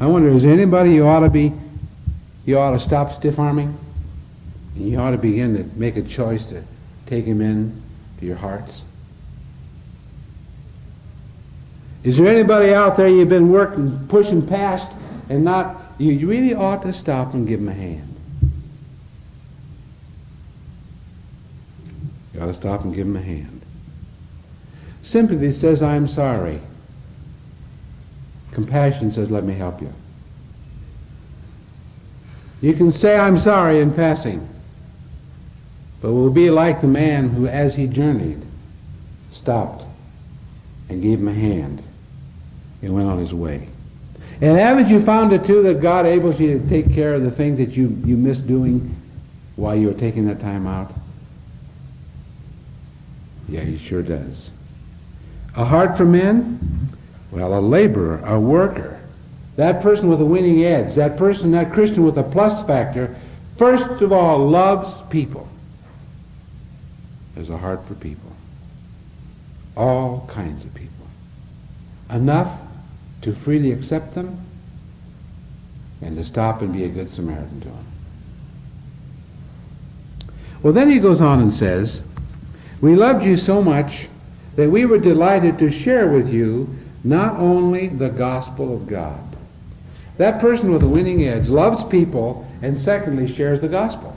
I 0.00 0.06
wonder, 0.06 0.28
is 0.28 0.44
there 0.44 0.52
anybody 0.52 0.92
you 0.92 1.06
ought 1.06 1.20
to 1.20 1.30
be, 1.30 1.52
you 2.46 2.58
ought 2.58 2.70
to 2.70 2.80
stop 2.80 3.14
stiff 3.14 3.38
arming? 3.38 3.76
And 4.76 4.88
you 4.88 4.98
ought 4.98 5.10
to 5.10 5.18
begin 5.18 5.56
to 5.56 5.78
make 5.78 5.96
a 5.96 6.02
choice 6.02 6.44
to 6.46 6.62
take 7.06 7.24
him 7.24 7.40
in 7.40 7.82
to 8.20 8.26
your 8.26 8.36
hearts? 8.36 8.82
Is 12.04 12.16
there 12.16 12.28
anybody 12.28 12.72
out 12.72 12.96
there 12.96 13.08
you've 13.08 13.28
been 13.28 13.50
working, 13.50 14.06
pushing 14.06 14.46
past, 14.46 14.88
and 15.28 15.44
not, 15.44 15.76
you, 15.98 16.12
you 16.12 16.28
really 16.28 16.54
ought 16.54 16.82
to 16.82 16.92
stop 16.92 17.34
and 17.34 17.46
give 17.46 17.58
him 17.58 17.68
a 17.68 17.74
hand? 17.74 18.14
You 22.32 22.40
ought 22.40 22.46
to 22.46 22.54
stop 22.54 22.84
and 22.84 22.94
give 22.94 23.06
him 23.06 23.16
a 23.16 23.20
hand. 23.20 23.62
Sympathy 25.02 25.50
says, 25.52 25.82
I'm 25.82 26.06
sorry. 26.06 26.60
Compassion 28.52 29.12
says, 29.12 29.30
let 29.30 29.44
me 29.44 29.54
help 29.54 29.80
you. 29.80 29.92
You 32.60 32.74
can 32.74 32.90
say, 32.90 33.18
I'm 33.18 33.38
sorry 33.38 33.80
in 33.80 33.94
passing, 33.94 34.48
but 36.00 36.12
we'll 36.12 36.30
be 36.30 36.50
like 36.50 36.80
the 36.80 36.88
man 36.88 37.28
who, 37.28 37.46
as 37.46 37.74
he 37.76 37.86
journeyed, 37.86 38.42
stopped 39.32 39.84
and 40.88 41.02
gave 41.02 41.20
him 41.20 41.28
a 41.28 41.32
hand 41.32 41.82
and 42.82 42.94
went 42.94 43.08
on 43.08 43.18
his 43.18 43.32
way. 43.32 43.68
And 44.40 44.56
haven't 44.56 44.88
you 44.88 45.04
found 45.04 45.32
it 45.32 45.44
too 45.44 45.62
that 45.64 45.80
God 45.80 46.06
enables 46.06 46.40
you 46.40 46.58
to 46.58 46.68
take 46.68 46.92
care 46.92 47.14
of 47.14 47.22
the 47.22 47.30
things 47.30 47.58
that 47.58 47.76
you, 47.76 47.88
you 48.04 48.16
missed 48.16 48.46
doing 48.46 48.94
while 49.56 49.74
you're 49.74 49.94
taking 49.94 50.26
that 50.26 50.40
time 50.40 50.66
out? 50.66 50.92
Yeah, 53.48 53.62
he 53.62 53.78
sure 53.78 54.02
does. 54.02 54.50
A 55.56 55.64
heart 55.64 55.96
for 55.96 56.04
men? 56.04 56.88
Well, 57.30 57.58
a 57.58 57.60
laborer, 57.60 58.22
a 58.24 58.40
worker. 58.40 59.00
That 59.56 59.82
person 59.82 60.08
with 60.08 60.20
a 60.20 60.24
winning 60.24 60.64
edge, 60.64 60.94
that 60.94 61.16
person, 61.16 61.50
that 61.52 61.72
Christian 61.72 62.04
with 62.04 62.16
a 62.16 62.22
plus 62.22 62.66
factor, 62.66 63.16
first 63.56 64.02
of 64.02 64.12
all 64.12 64.48
loves 64.48 65.02
people. 65.10 65.48
There's 67.34 67.50
a 67.50 67.56
heart 67.56 67.86
for 67.86 67.94
people. 67.94 68.32
All 69.76 70.28
kinds 70.28 70.64
of 70.64 70.74
people. 70.74 71.06
Enough 72.10 72.60
to 73.22 73.32
freely 73.34 73.72
accept 73.72 74.14
them 74.14 74.44
and 76.00 76.16
to 76.16 76.24
stop 76.24 76.62
and 76.62 76.72
be 76.72 76.84
a 76.84 76.88
good 76.88 77.10
Samaritan 77.10 77.60
to 77.60 77.68
them. 77.68 77.86
Well, 80.62 80.72
then 80.72 80.90
he 80.90 80.98
goes 80.98 81.20
on 81.20 81.40
and 81.40 81.52
says, 81.52 82.02
We 82.80 82.96
loved 82.96 83.24
you 83.24 83.36
so 83.36 83.62
much 83.62 84.08
that 84.56 84.70
we 84.70 84.84
were 84.84 84.98
delighted 84.98 85.58
to 85.58 85.70
share 85.70 86.08
with 86.08 86.28
you 86.28 86.77
not 87.04 87.38
only 87.38 87.88
the 87.88 88.08
gospel 88.08 88.74
of 88.74 88.86
God. 88.86 89.36
That 90.16 90.40
person 90.40 90.72
with 90.72 90.82
a 90.82 90.88
winning 90.88 91.24
edge 91.24 91.48
loves 91.48 91.84
people 91.84 92.48
and 92.60 92.78
secondly 92.78 93.32
shares 93.32 93.60
the 93.60 93.68
gospel. 93.68 94.16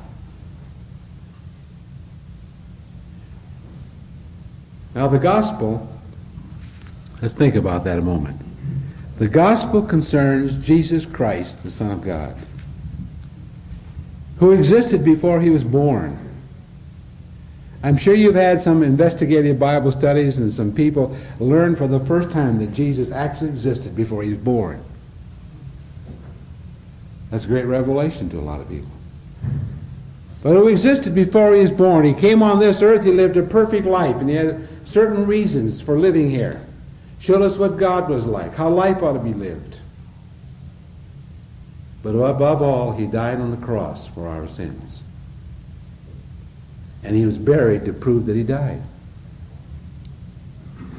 Now 4.96 5.08
the 5.08 5.20
gospel, 5.20 5.88
let's 7.22 7.36
think 7.36 7.56
about 7.56 7.84
that 7.86 7.98
a 7.98 8.02
moment. 8.02 8.42
The 9.20 9.28
gospel 9.28 9.84
concerns 9.84 10.58
Jesus 10.66 11.06
Christ, 11.06 11.62
the 11.64 11.72
Son 11.72 11.92
of 11.92 12.02
God, 12.02 12.36
who 14.38 14.52
existed 14.52 15.06
before 15.06 15.40
he 15.40 15.52
was 15.52 15.64
born. 15.64 16.18
I'm 17.84 17.98
sure 17.98 18.14
you've 18.14 18.36
had 18.36 18.62
some 18.62 18.84
investigative 18.84 19.58
Bible 19.58 19.92
studies 19.92 20.38
and 20.38 20.52
some 20.52 20.72
people 20.72 21.18
learn 21.40 21.76
for 21.76 21.88
the 21.88 22.00
first 22.02 22.32
time 22.32 22.60
that 22.60 22.74
Jesus 22.74 23.12
actually 23.12 23.50
existed 23.50 23.96
before 23.96 24.22
he 24.22 24.30
was 24.30 24.40
born. 24.40 24.84
That's 27.32 27.46
a 27.46 27.48
great 27.48 27.66
revelation 27.66 28.30
to 28.32 28.40
a 28.40 28.42
lot 28.42 28.62
of 28.62 28.70
people. 28.70 28.92
But 30.44 30.54
who 30.54 30.68
existed 30.68 31.16
before 31.16 31.56
he 31.56 31.62
was 31.62 31.72
born. 31.72 32.04
He 32.04 32.14
came 32.14 32.44
on 32.44 32.60
this 32.60 32.82
earth, 32.82 33.04
he 33.04 33.12
lived 33.12 33.38
a 33.38 33.44
perfect 33.44 33.86
life, 33.86 34.16
and 34.18 34.30
he 34.30 34.36
had 34.36 34.68
certain 34.86 35.26
reasons 35.26 35.82
for 35.82 35.98
living 35.98 36.30
here. 36.30 36.62
Showed 37.20 37.42
us 37.42 37.58
what 37.58 37.78
God 37.78 38.10
was 38.10 38.26
like, 38.26 38.56
how 38.56 38.70
life 38.70 39.02
ought 39.02 39.14
to 39.14 39.20
be 39.20 39.34
lived. 39.34 39.78
But 42.04 42.10
above 42.10 42.62
all, 42.62 42.92
he 42.92 43.06
died 43.06 43.40
on 43.40 43.52
the 43.52 43.66
cross 43.66 44.08
for 44.08 44.28
our 44.28 44.48
sins. 44.48 45.04
And 47.04 47.16
he 47.16 47.26
was 47.26 47.38
buried 47.38 47.86
to 47.86 47.94
prove 47.94 48.26
that 48.28 48.36
he 48.36 48.44
died. 48.44 48.82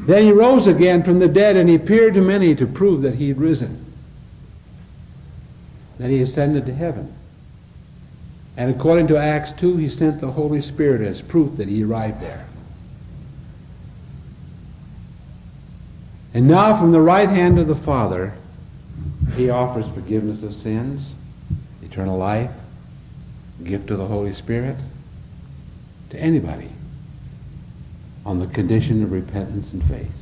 Then 0.07 0.25
he 0.25 0.33
rose 0.33 0.67
again 0.67 1.05
from 1.05 1.21
the 1.21 1.29
dead 1.29 1.57
and 1.57 1.69
he 1.69 1.77
appeared 1.77 2.15
to 2.15 2.21
many 2.21 2.57
to 2.57 2.67
prove 2.67 3.03
that 3.03 3.15
he 3.15 3.29
had 3.29 3.39
risen. 3.39 3.85
Then 5.99 6.11
he 6.11 6.21
ascended 6.21 6.67
to 6.67 6.75
heaven. 6.75 7.15
And 8.57 8.75
according 8.75 9.07
to 9.09 9.17
Acts 9.17 9.53
2, 9.53 9.77
he 9.77 9.89
sent 9.89 10.21
the 10.21 10.33
Holy 10.33 10.61
Spirit 10.61 11.03
as 11.03 11.23
proof 11.23 11.57
that 11.57 11.69
he 11.69 11.85
arrived 11.85 12.21
there. 12.21 12.47
And 16.35 16.49
now 16.49 16.79
from 16.79 16.93
the 16.93 17.01
right 17.01 17.29
hand 17.29 17.59
of 17.59 17.69
the 17.69 17.77
Father, 17.77 18.35
he 19.37 19.51
offers 19.51 19.87
forgiveness 19.95 20.43
of 20.43 20.55
sins, 20.55 21.15
eternal 21.83 22.19
life, 22.19 22.51
gift 23.63 23.91
of 23.91 23.99
the 23.99 24.07
Holy 24.07 24.35
Spirit 24.35 24.77
to 26.13 26.19
anybody 26.19 26.69
on 28.27 28.39
the 28.39 28.47
condition 28.47 29.03
of 29.03 29.11
repentance 29.13 29.73
and 29.73 29.83
faith. 29.85 30.13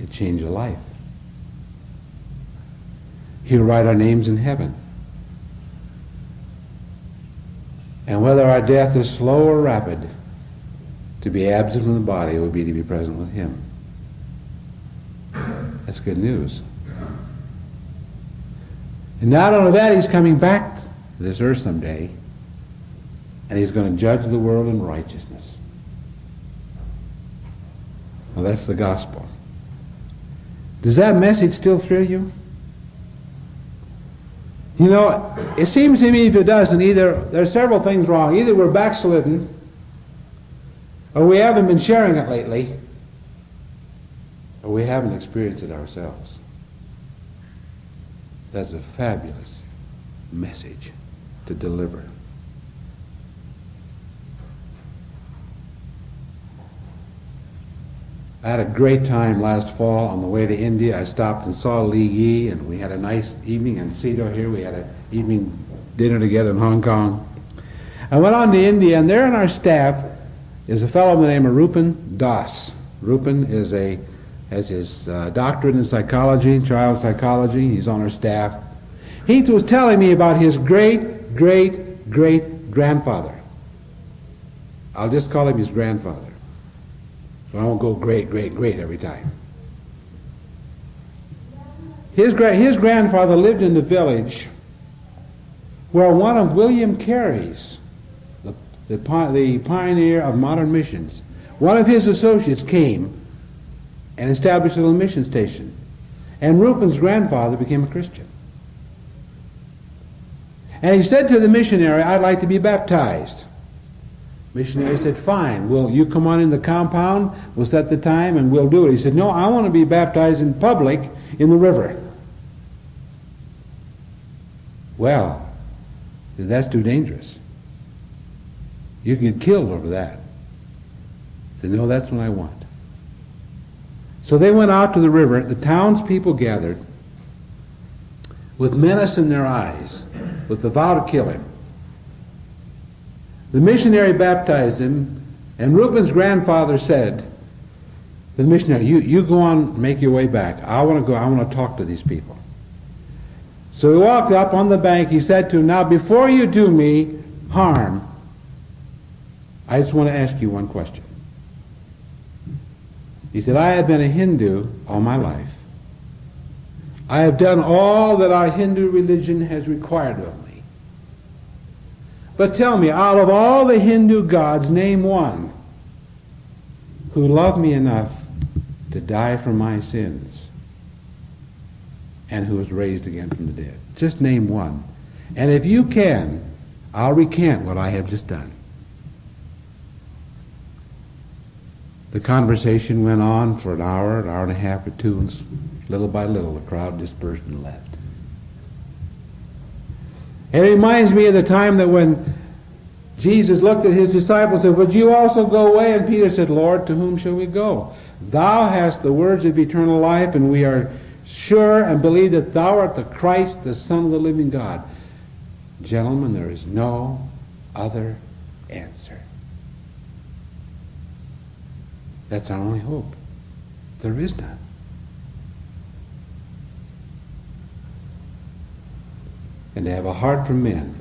It 0.00 0.10
changed 0.10 0.42
a 0.42 0.48
life. 0.48 0.78
He'll 3.44 3.62
write 3.62 3.84
our 3.84 3.94
names 3.94 4.28
in 4.28 4.38
heaven. 4.38 4.74
And 8.06 8.22
whether 8.22 8.44
our 8.44 8.62
death 8.62 8.96
is 8.96 9.10
slow 9.10 9.46
or 9.46 9.60
rapid, 9.60 10.08
to 11.20 11.30
be 11.30 11.50
absent 11.50 11.84
from 11.84 11.94
the 11.94 12.00
body 12.00 12.38
would 12.38 12.52
be 12.52 12.64
to 12.64 12.72
be 12.72 12.82
present 12.82 13.18
with 13.18 13.32
him. 13.32 13.60
That's 15.84 16.00
good 16.00 16.18
news. 16.18 16.62
And 19.20 19.30
not 19.30 19.52
only 19.52 19.72
that, 19.72 19.94
he's 19.94 20.08
coming 20.08 20.38
back 20.38 20.76
to 20.76 21.22
this 21.22 21.40
earth 21.40 21.58
someday, 21.58 22.10
and 23.48 23.58
he's 23.58 23.70
going 23.70 23.94
to 23.94 24.00
judge 24.00 24.24
the 24.26 24.38
world 24.38 24.66
in 24.66 24.82
righteousness. 24.82 25.56
Well, 28.34 28.44
that's 28.44 28.66
the 28.66 28.74
gospel. 28.74 29.28
Does 30.82 30.96
that 30.96 31.16
message 31.16 31.54
still 31.54 31.78
thrill 31.78 32.04
you? 32.04 32.32
You 34.78 34.88
know, 34.90 35.34
it 35.56 35.66
seems 35.66 36.00
to 36.00 36.10
me 36.10 36.26
if 36.26 36.36
it 36.36 36.44
doesn't, 36.44 36.82
either 36.82 37.24
there's 37.30 37.50
several 37.50 37.80
things 37.80 38.06
wrong. 38.08 38.36
Either 38.36 38.54
we're 38.54 38.70
backslidden, 38.70 39.48
or 41.14 41.26
we 41.26 41.38
haven't 41.38 41.66
been 41.66 41.78
sharing 41.78 42.16
it 42.16 42.28
lately, 42.28 42.74
or 44.62 44.70
we 44.70 44.84
haven't 44.84 45.14
experienced 45.14 45.62
it 45.62 45.70
ourselves. 45.70 46.38
That's 48.52 48.74
a 48.74 48.80
fabulous 48.80 49.60
message 50.30 50.90
to 51.46 51.54
deliver. 51.54 52.04
I 58.46 58.50
had 58.50 58.60
a 58.60 58.64
great 58.64 59.04
time 59.04 59.42
last 59.42 59.76
fall 59.76 60.06
on 60.06 60.20
the 60.20 60.28
way 60.28 60.46
to 60.46 60.56
India. 60.56 60.96
I 60.96 61.02
stopped 61.02 61.46
and 61.46 61.54
saw 61.54 61.82
Lee 61.82 62.06
Yi, 62.06 62.50
and 62.50 62.68
we 62.68 62.78
had 62.78 62.92
a 62.92 62.96
nice 62.96 63.34
evening 63.44 63.78
in 63.78 63.90
Cito 63.90 64.32
here. 64.32 64.48
We 64.48 64.60
had 64.60 64.74
an 64.74 64.88
evening 65.10 65.58
dinner 65.96 66.20
together 66.20 66.50
in 66.50 66.58
Hong 66.58 66.80
Kong. 66.80 67.28
I 68.08 68.20
went 68.20 68.36
on 68.36 68.52
to 68.52 68.56
India, 68.64 69.00
and 69.00 69.10
there 69.10 69.26
in 69.26 69.34
our 69.34 69.48
staff 69.48 69.96
is 70.68 70.84
a 70.84 70.86
fellow 70.86 71.16
by 71.16 71.22
the 71.22 71.26
name 71.26 71.44
of 71.44 71.56
Rupen 71.56 72.18
Das. 72.18 72.70
Rupin 73.02 73.46
is 73.46 73.74
a 73.74 73.98
has 74.50 74.68
his 74.68 75.08
uh, 75.08 75.30
doctorate 75.30 75.74
in 75.74 75.84
psychology, 75.84 76.60
child 76.60 77.00
psychology. 77.00 77.68
He's 77.70 77.88
on 77.88 78.00
our 78.00 78.10
staff. 78.10 78.62
He 79.26 79.42
was 79.42 79.64
telling 79.64 79.98
me 79.98 80.12
about 80.12 80.40
his 80.40 80.56
great, 80.56 81.34
great, 81.34 82.08
great 82.08 82.70
grandfather. 82.70 83.34
I'll 84.94 85.10
just 85.10 85.32
call 85.32 85.48
him 85.48 85.58
his 85.58 85.66
grandfather. 85.66 86.25
So 87.56 87.62
I 87.62 87.64
won't 87.64 87.80
go 87.80 87.94
great, 87.94 88.28
great, 88.28 88.54
great 88.54 88.78
every 88.78 88.98
time. 88.98 89.32
His, 92.14 92.34
his 92.34 92.76
grandfather 92.76 93.34
lived 93.34 93.62
in 93.62 93.72
the 93.72 93.80
village 93.80 94.46
where 95.90 96.12
one 96.12 96.36
of 96.36 96.52
William 96.52 96.98
Carey's, 96.98 97.78
the, 98.44 98.52
the, 98.88 98.98
the 98.98 99.58
pioneer 99.60 100.20
of 100.20 100.36
modern 100.36 100.70
missions, 100.70 101.22
one 101.58 101.78
of 101.78 101.86
his 101.86 102.06
associates 102.06 102.60
came 102.60 103.18
and 104.18 104.30
established 104.30 104.76
a 104.76 104.80
little 104.80 104.92
mission 104.92 105.24
station. 105.24 105.74
And 106.42 106.60
Rupen's 106.60 106.98
grandfather 106.98 107.56
became 107.56 107.84
a 107.84 107.86
Christian. 107.86 108.28
And 110.82 111.02
he 111.02 111.08
said 111.08 111.28
to 111.30 111.40
the 111.40 111.48
missionary, 111.48 112.02
I'd 112.02 112.20
like 112.20 112.40
to 112.40 112.46
be 112.46 112.58
baptized. 112.58 113.44
Missionary 114.56 114.96
said, 114.96 115.18
fine, 115.18 115.68
will 115.68 115.90
you 115.90 116.06
come 116.06 116.26
on 116.26 116.40
in 116.40 116.48
the 116.48 116.58
compound? 116.58 117.30
We'll 117.54 117.66
set 117.66 117.90
the 117.90 117.98
time 117.98 118.38
and 118.38 118.50
we'll 118.50 118.70
do 118.70 118.86
it. 118.86 118.92
He 118.92 118.96
said, 118.96 119.14
no, 119.14 119.28
I 119.28 119.48
want 119.48 119.66
to 119.66 119.70
be 119.70 119.84
baptized 119.84 120.40
in 120.40 120.54
public 120.54 121.10
in 121.38 121.50
the 121.50 121.56
river. 121.56 122.02
Well, 124.96 125.46
that's 126.38 126.68
too 126.68 126.82
dangerous. 126.82 127.38
You 129.04 129.16
can 129.16 129.32
get 129.32 129.42
killed 129.42 129.70
over 129.70 129.88
that. 129.88 130.20
He 131.56 131.60
said, 131.60 131.70
no, 131.72 131.86
that's 131.86 132.10
what 132.10 132.22
I 132.22 132.30
want. 132.30 132.64
So 134.22 134.38
they 134.38 134.52
went 134.52 134.70
out 134.70 134.94
to 134.94 135.00
the 135.00 135.10
river. 135.10 135.42
The 135.42 135.54
townspeople 135.54 136.32
gathered 136.32 136.78
with 138.56 138.72
menace 138.72 139.18
in 139.18 139.28
their 139.28 139.44
eyes, 139.44 140.02
with 140.48 140.62
the 140.62 140.70
vow 140.70 141.04
to 141.04 141.10
kill 141.12 141.28
him. 141.28 141.44
The 143.56 143.62
missionary 143.62 144.12
baptized 144.12 144.78
him, 144.78 145.22
and 145.58 145.74
Rupen's 145.74 146.10
grandfather 146.10 146.76
said, 146.76 147.24
the 148.36 148.42
missionary, 148.42 148.84
you, 148.84 148.98
you 148.98 149.22
go 149.22 149.38
on, 149.38 149.80
make 149.80 150.02
your 150.02 150.10
way 150.10 150.26
back. 150.26 150.62
I 150.62 150.82
want 150.82 151.02
to 151.02 151.06
go, 151.06 151.14
I 151.14 151.26
want 151.26 151.48
to 151.48 151.56
talk 151.56 151.78
to 151.78 151.84
these 151.86 152.02
people. 152.02 152.36
So 153.72 153.94
he 153.94 153.98
walked 153.98 154.30
up 154.30 154.52
on 154.52 154.68
the 154.68 154.76
bank. 154.76 155.08
He 155.08 155.20
said 155.20 155.48
to 155.48 155.60
him, 155.60 155.66
Now, 155.66 155.84
before 155.84 156.28
you 156.28 156.44
do 156.46 156.70
me 156.70 157.18
harm, 157.50 158.06
I 159.66 159.80
just 159.80 159.94
want 159.94 160.10
to 160.10 160.14
ask 160.14 160.38
you 160.42 160.50
one 160.50 160.68
question. 160.68 161.02
He 163.32 163.40
said, 163.40 163.56
I 163.56 163.70
have 163.70 163.86
been 163.86 164.02
a 164.02 164.08
Hindu 164.08 164.66
all 164.86 165.00
my 165.00 165.16
life. 165.16 165.48
I 167.08 167.20
have 167.20 167.38
done 167.38 167.64
all 167.64 168.18
that 168.18 168.30
our 168.30 168.50
Hindu 168.50 168.90
religion 168.90 169.40
has 169.46 169.66
required 169.66 170.20
of 170.20 170.45
me. 170.45 170.45
But 172.36 172.54
tell 172.54 172.76
me, 172.76 172.90
out 172.90 173.18
of 173.18 173.30
all 173.30 173.64
the 173.64 173.78
Hindu 173.78 174.26
gods, 174.26 174.68
name 174.68 175.02
one 175.02 175.52
who 177.12 177.26
loved 177.26 177.58
me 177.58 177.72
enough 177.72 178.12
to 178.90 179.00
die 179.00 179.36
for 179.38 179.52
my 179.52 179.80
sins 179.80 180.46
and 182.30 182.46
who 182.46 182.56
was 182.56 182.70
raised 182.70 183.06
again 183.06 183.30
from 183.30 183.46
the 183.46 183.62
dead. 183.62 183.78
Just 183.96 184.20
name 184.20 184.48
one. 184.48 184.84
And 185.34 185.50
if 185.50 185.64
you 185.64 185.84
can, 185.84 186.44
I'll 186.92 187.12
recant 187.12 187.62
what 187.64 187.78
I 187.78 187.90
have 187.90 188.08
just 188.08 188.26
done. 188.26 188.52
The 192.12 192.20
conversation 192.20 193.04
went 193.04 193.20
on 193.20 193.58
for 193.60 193.74
an 193.74 193.80
hour, 193.80 194.20
an 194.20 194.28
hour 194.28 194.42
and 194.42 194.52
a 194.52 194.54
half 194.54 194.86
or 194.86 194.90
two, 194.90 195.18
and 195.18 195.86
little 195.88 196.08
by 196.08 196.24
little 196.24 196.54
the 196.54 196.66
crowd 196.66 196.98
dispersed 196.98 197.42
and 197.44 197.62
left. 197.62 197.85
It 200.52 200.60
reminds 200.60 201.12
me 201.12 201.26
of 201.26 201.34
the 201.34 201.42
time 201.42 201.76
that 201.78 201.88
when 201.88 202.34
Jesus 203.18 203.60
looked 203.60 203.86
at 203.86 203.92
his 203.92 204.12
disciples 204.12 204.64
and 204.64 204.74
said, 204.74 204.78
Would 204.78 204.94
you 204.94 205.14
also 205.14 205.46
go 205.46 205.72
away? 205.72 205.94
And 205.94 206.06
Peter 206.06 206.30
said, 206.30 206.50
Lord, 206.50 206.86
to 206.86 206.94
whom 206.94 207.16
shall 207.16 207.34
we 207.34 207.46
go? 207.46 207.94
Thou 208.30 208.68
hast 208.68 209.02
the 209.02 209.12
words 209.12 209.44
of 209.44 209.58
eternal 209.58 209.98
life, 209.98 210.34
and 210.34 210.50
we 210.50 210.64
are 210.64 210.92
sure 211.26 211.84
and 211.84 212.00
believe 212.00 212.32
that 212.32 212.54
thou 212.54 212.78
art 212.78 212.96
the 212.96 213.04
Christ, 213.04 213.64
the 213.64 213.74
Son 213.74 214.06
of 214.06 214.10
the 214.10 214.18
living 214.18 214.50
God. 214.50 214.82
Gentlemen, 215.82 216.34
there 216.34 216.50
is 216.50 216.66
no 216.66 217.28
other 217.74 218.16
answer. 218.70 219.20
That's 222.28 222.50
our 222.50 222.58
only 222.58 222.80
hope. 222.80 223.14
There 224.00 224.18
is 224.18 224.36
none. 224.36 224.58
And 229.76 229.84
to 229.84 229.92
have 229.92 230.06
a 230.06 230.12
heart 230.14 230.46
for 230.46 230.54
men 230.54 230.98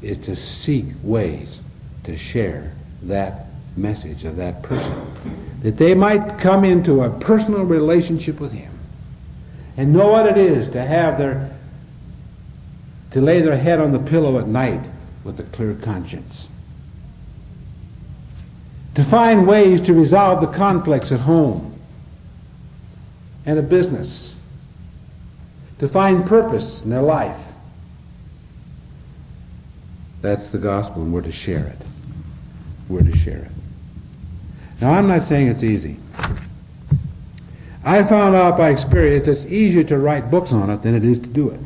is 0.00 0.18
to 0.18 0.36
seek 0.36 0.86
ways 1.02 1.60
to 2.04 2.16
share 2.16 2.72
that 3.02 3.46
message 3.76 4.24
of 4.24 4.36
that 4.36 4.62
person. 4.62 4.94
That 5.62 5.76
they 5.76 5.94
might 5.94 6.38
come 6.38 6.64
into 6.64 7.02
a 7.02 7.10
personal 7.10 7.64
relationship 7.64 8.40
with 8.40 8.52
Him 8.52 8.72
and 9.76 9.92
know 9.92 10.08
what 10.08 10.26
it 10.26 10.38
is 10.38 10.68
to 10.70 10.82
have 10.82 11.18
their, 11.18 11.50
to 13.10 13.20
lay 13.20 13.40
their 13.40 13.58
head 13.58 13.80
on 13.80 13.92
the 13.92 13.98
pillow 13.98 14.38
at 14.38 14.46
night 14.46 14.80
with 15.24 15.40
a 15.40 15.44
clear 15.44 15.74
conscience. 15.74 16.48
To 18.94 19.04
find 19.04 19.46
ways 19.46 19.80
to 19.82 19.94
resolve 19.94 20.40
the 20.40 20.46
conflicts 20.46 21.10
at 21.10 21.20
home 21.20 21.78
and 23.46 23.58
at 23.58 23.68
business. 23.68 24.34
To 25.78 25.88
find 25.88 26.26
purpose 26.26 26.82
in 26.82 26.90
their 26.90 27.02
life. 27.02 27.49
That's 30.22 30.50
the 30.50 30.58
gospel, 30.58 31.02
and 31.02 31.12
we're 31.12 31.22
to 31.22 31.32
share 31.32 31.66
it. 31.66 31.78
We're 32.88 33.02
to 33.02 33.16
share 33.16 33.38
it. 33.38 33.50
Now, 34.80 34.92
I'm 34.92 35.08
not 35.08 35.26
saying 35.26 35.48
it's 35.48 35.62
easy. 35.62 35.96
I 37.84 38.02
found 38.04 38.34
out 38.34 38.58
by 38.58 38.70
experience 38.70 39.26
it's 39.26 39.44
easier 39.46 39.84
to 39.84 39.98
write 39.98 40.30
books 40.30 40.52
on 40.52 40.68
it 40.70 40.82
than 40.82 40.94
it 40.94 41.04
is 41.04 41.18
to 41.20 41.26
do 41.26 41.50
it. 41.50 41.60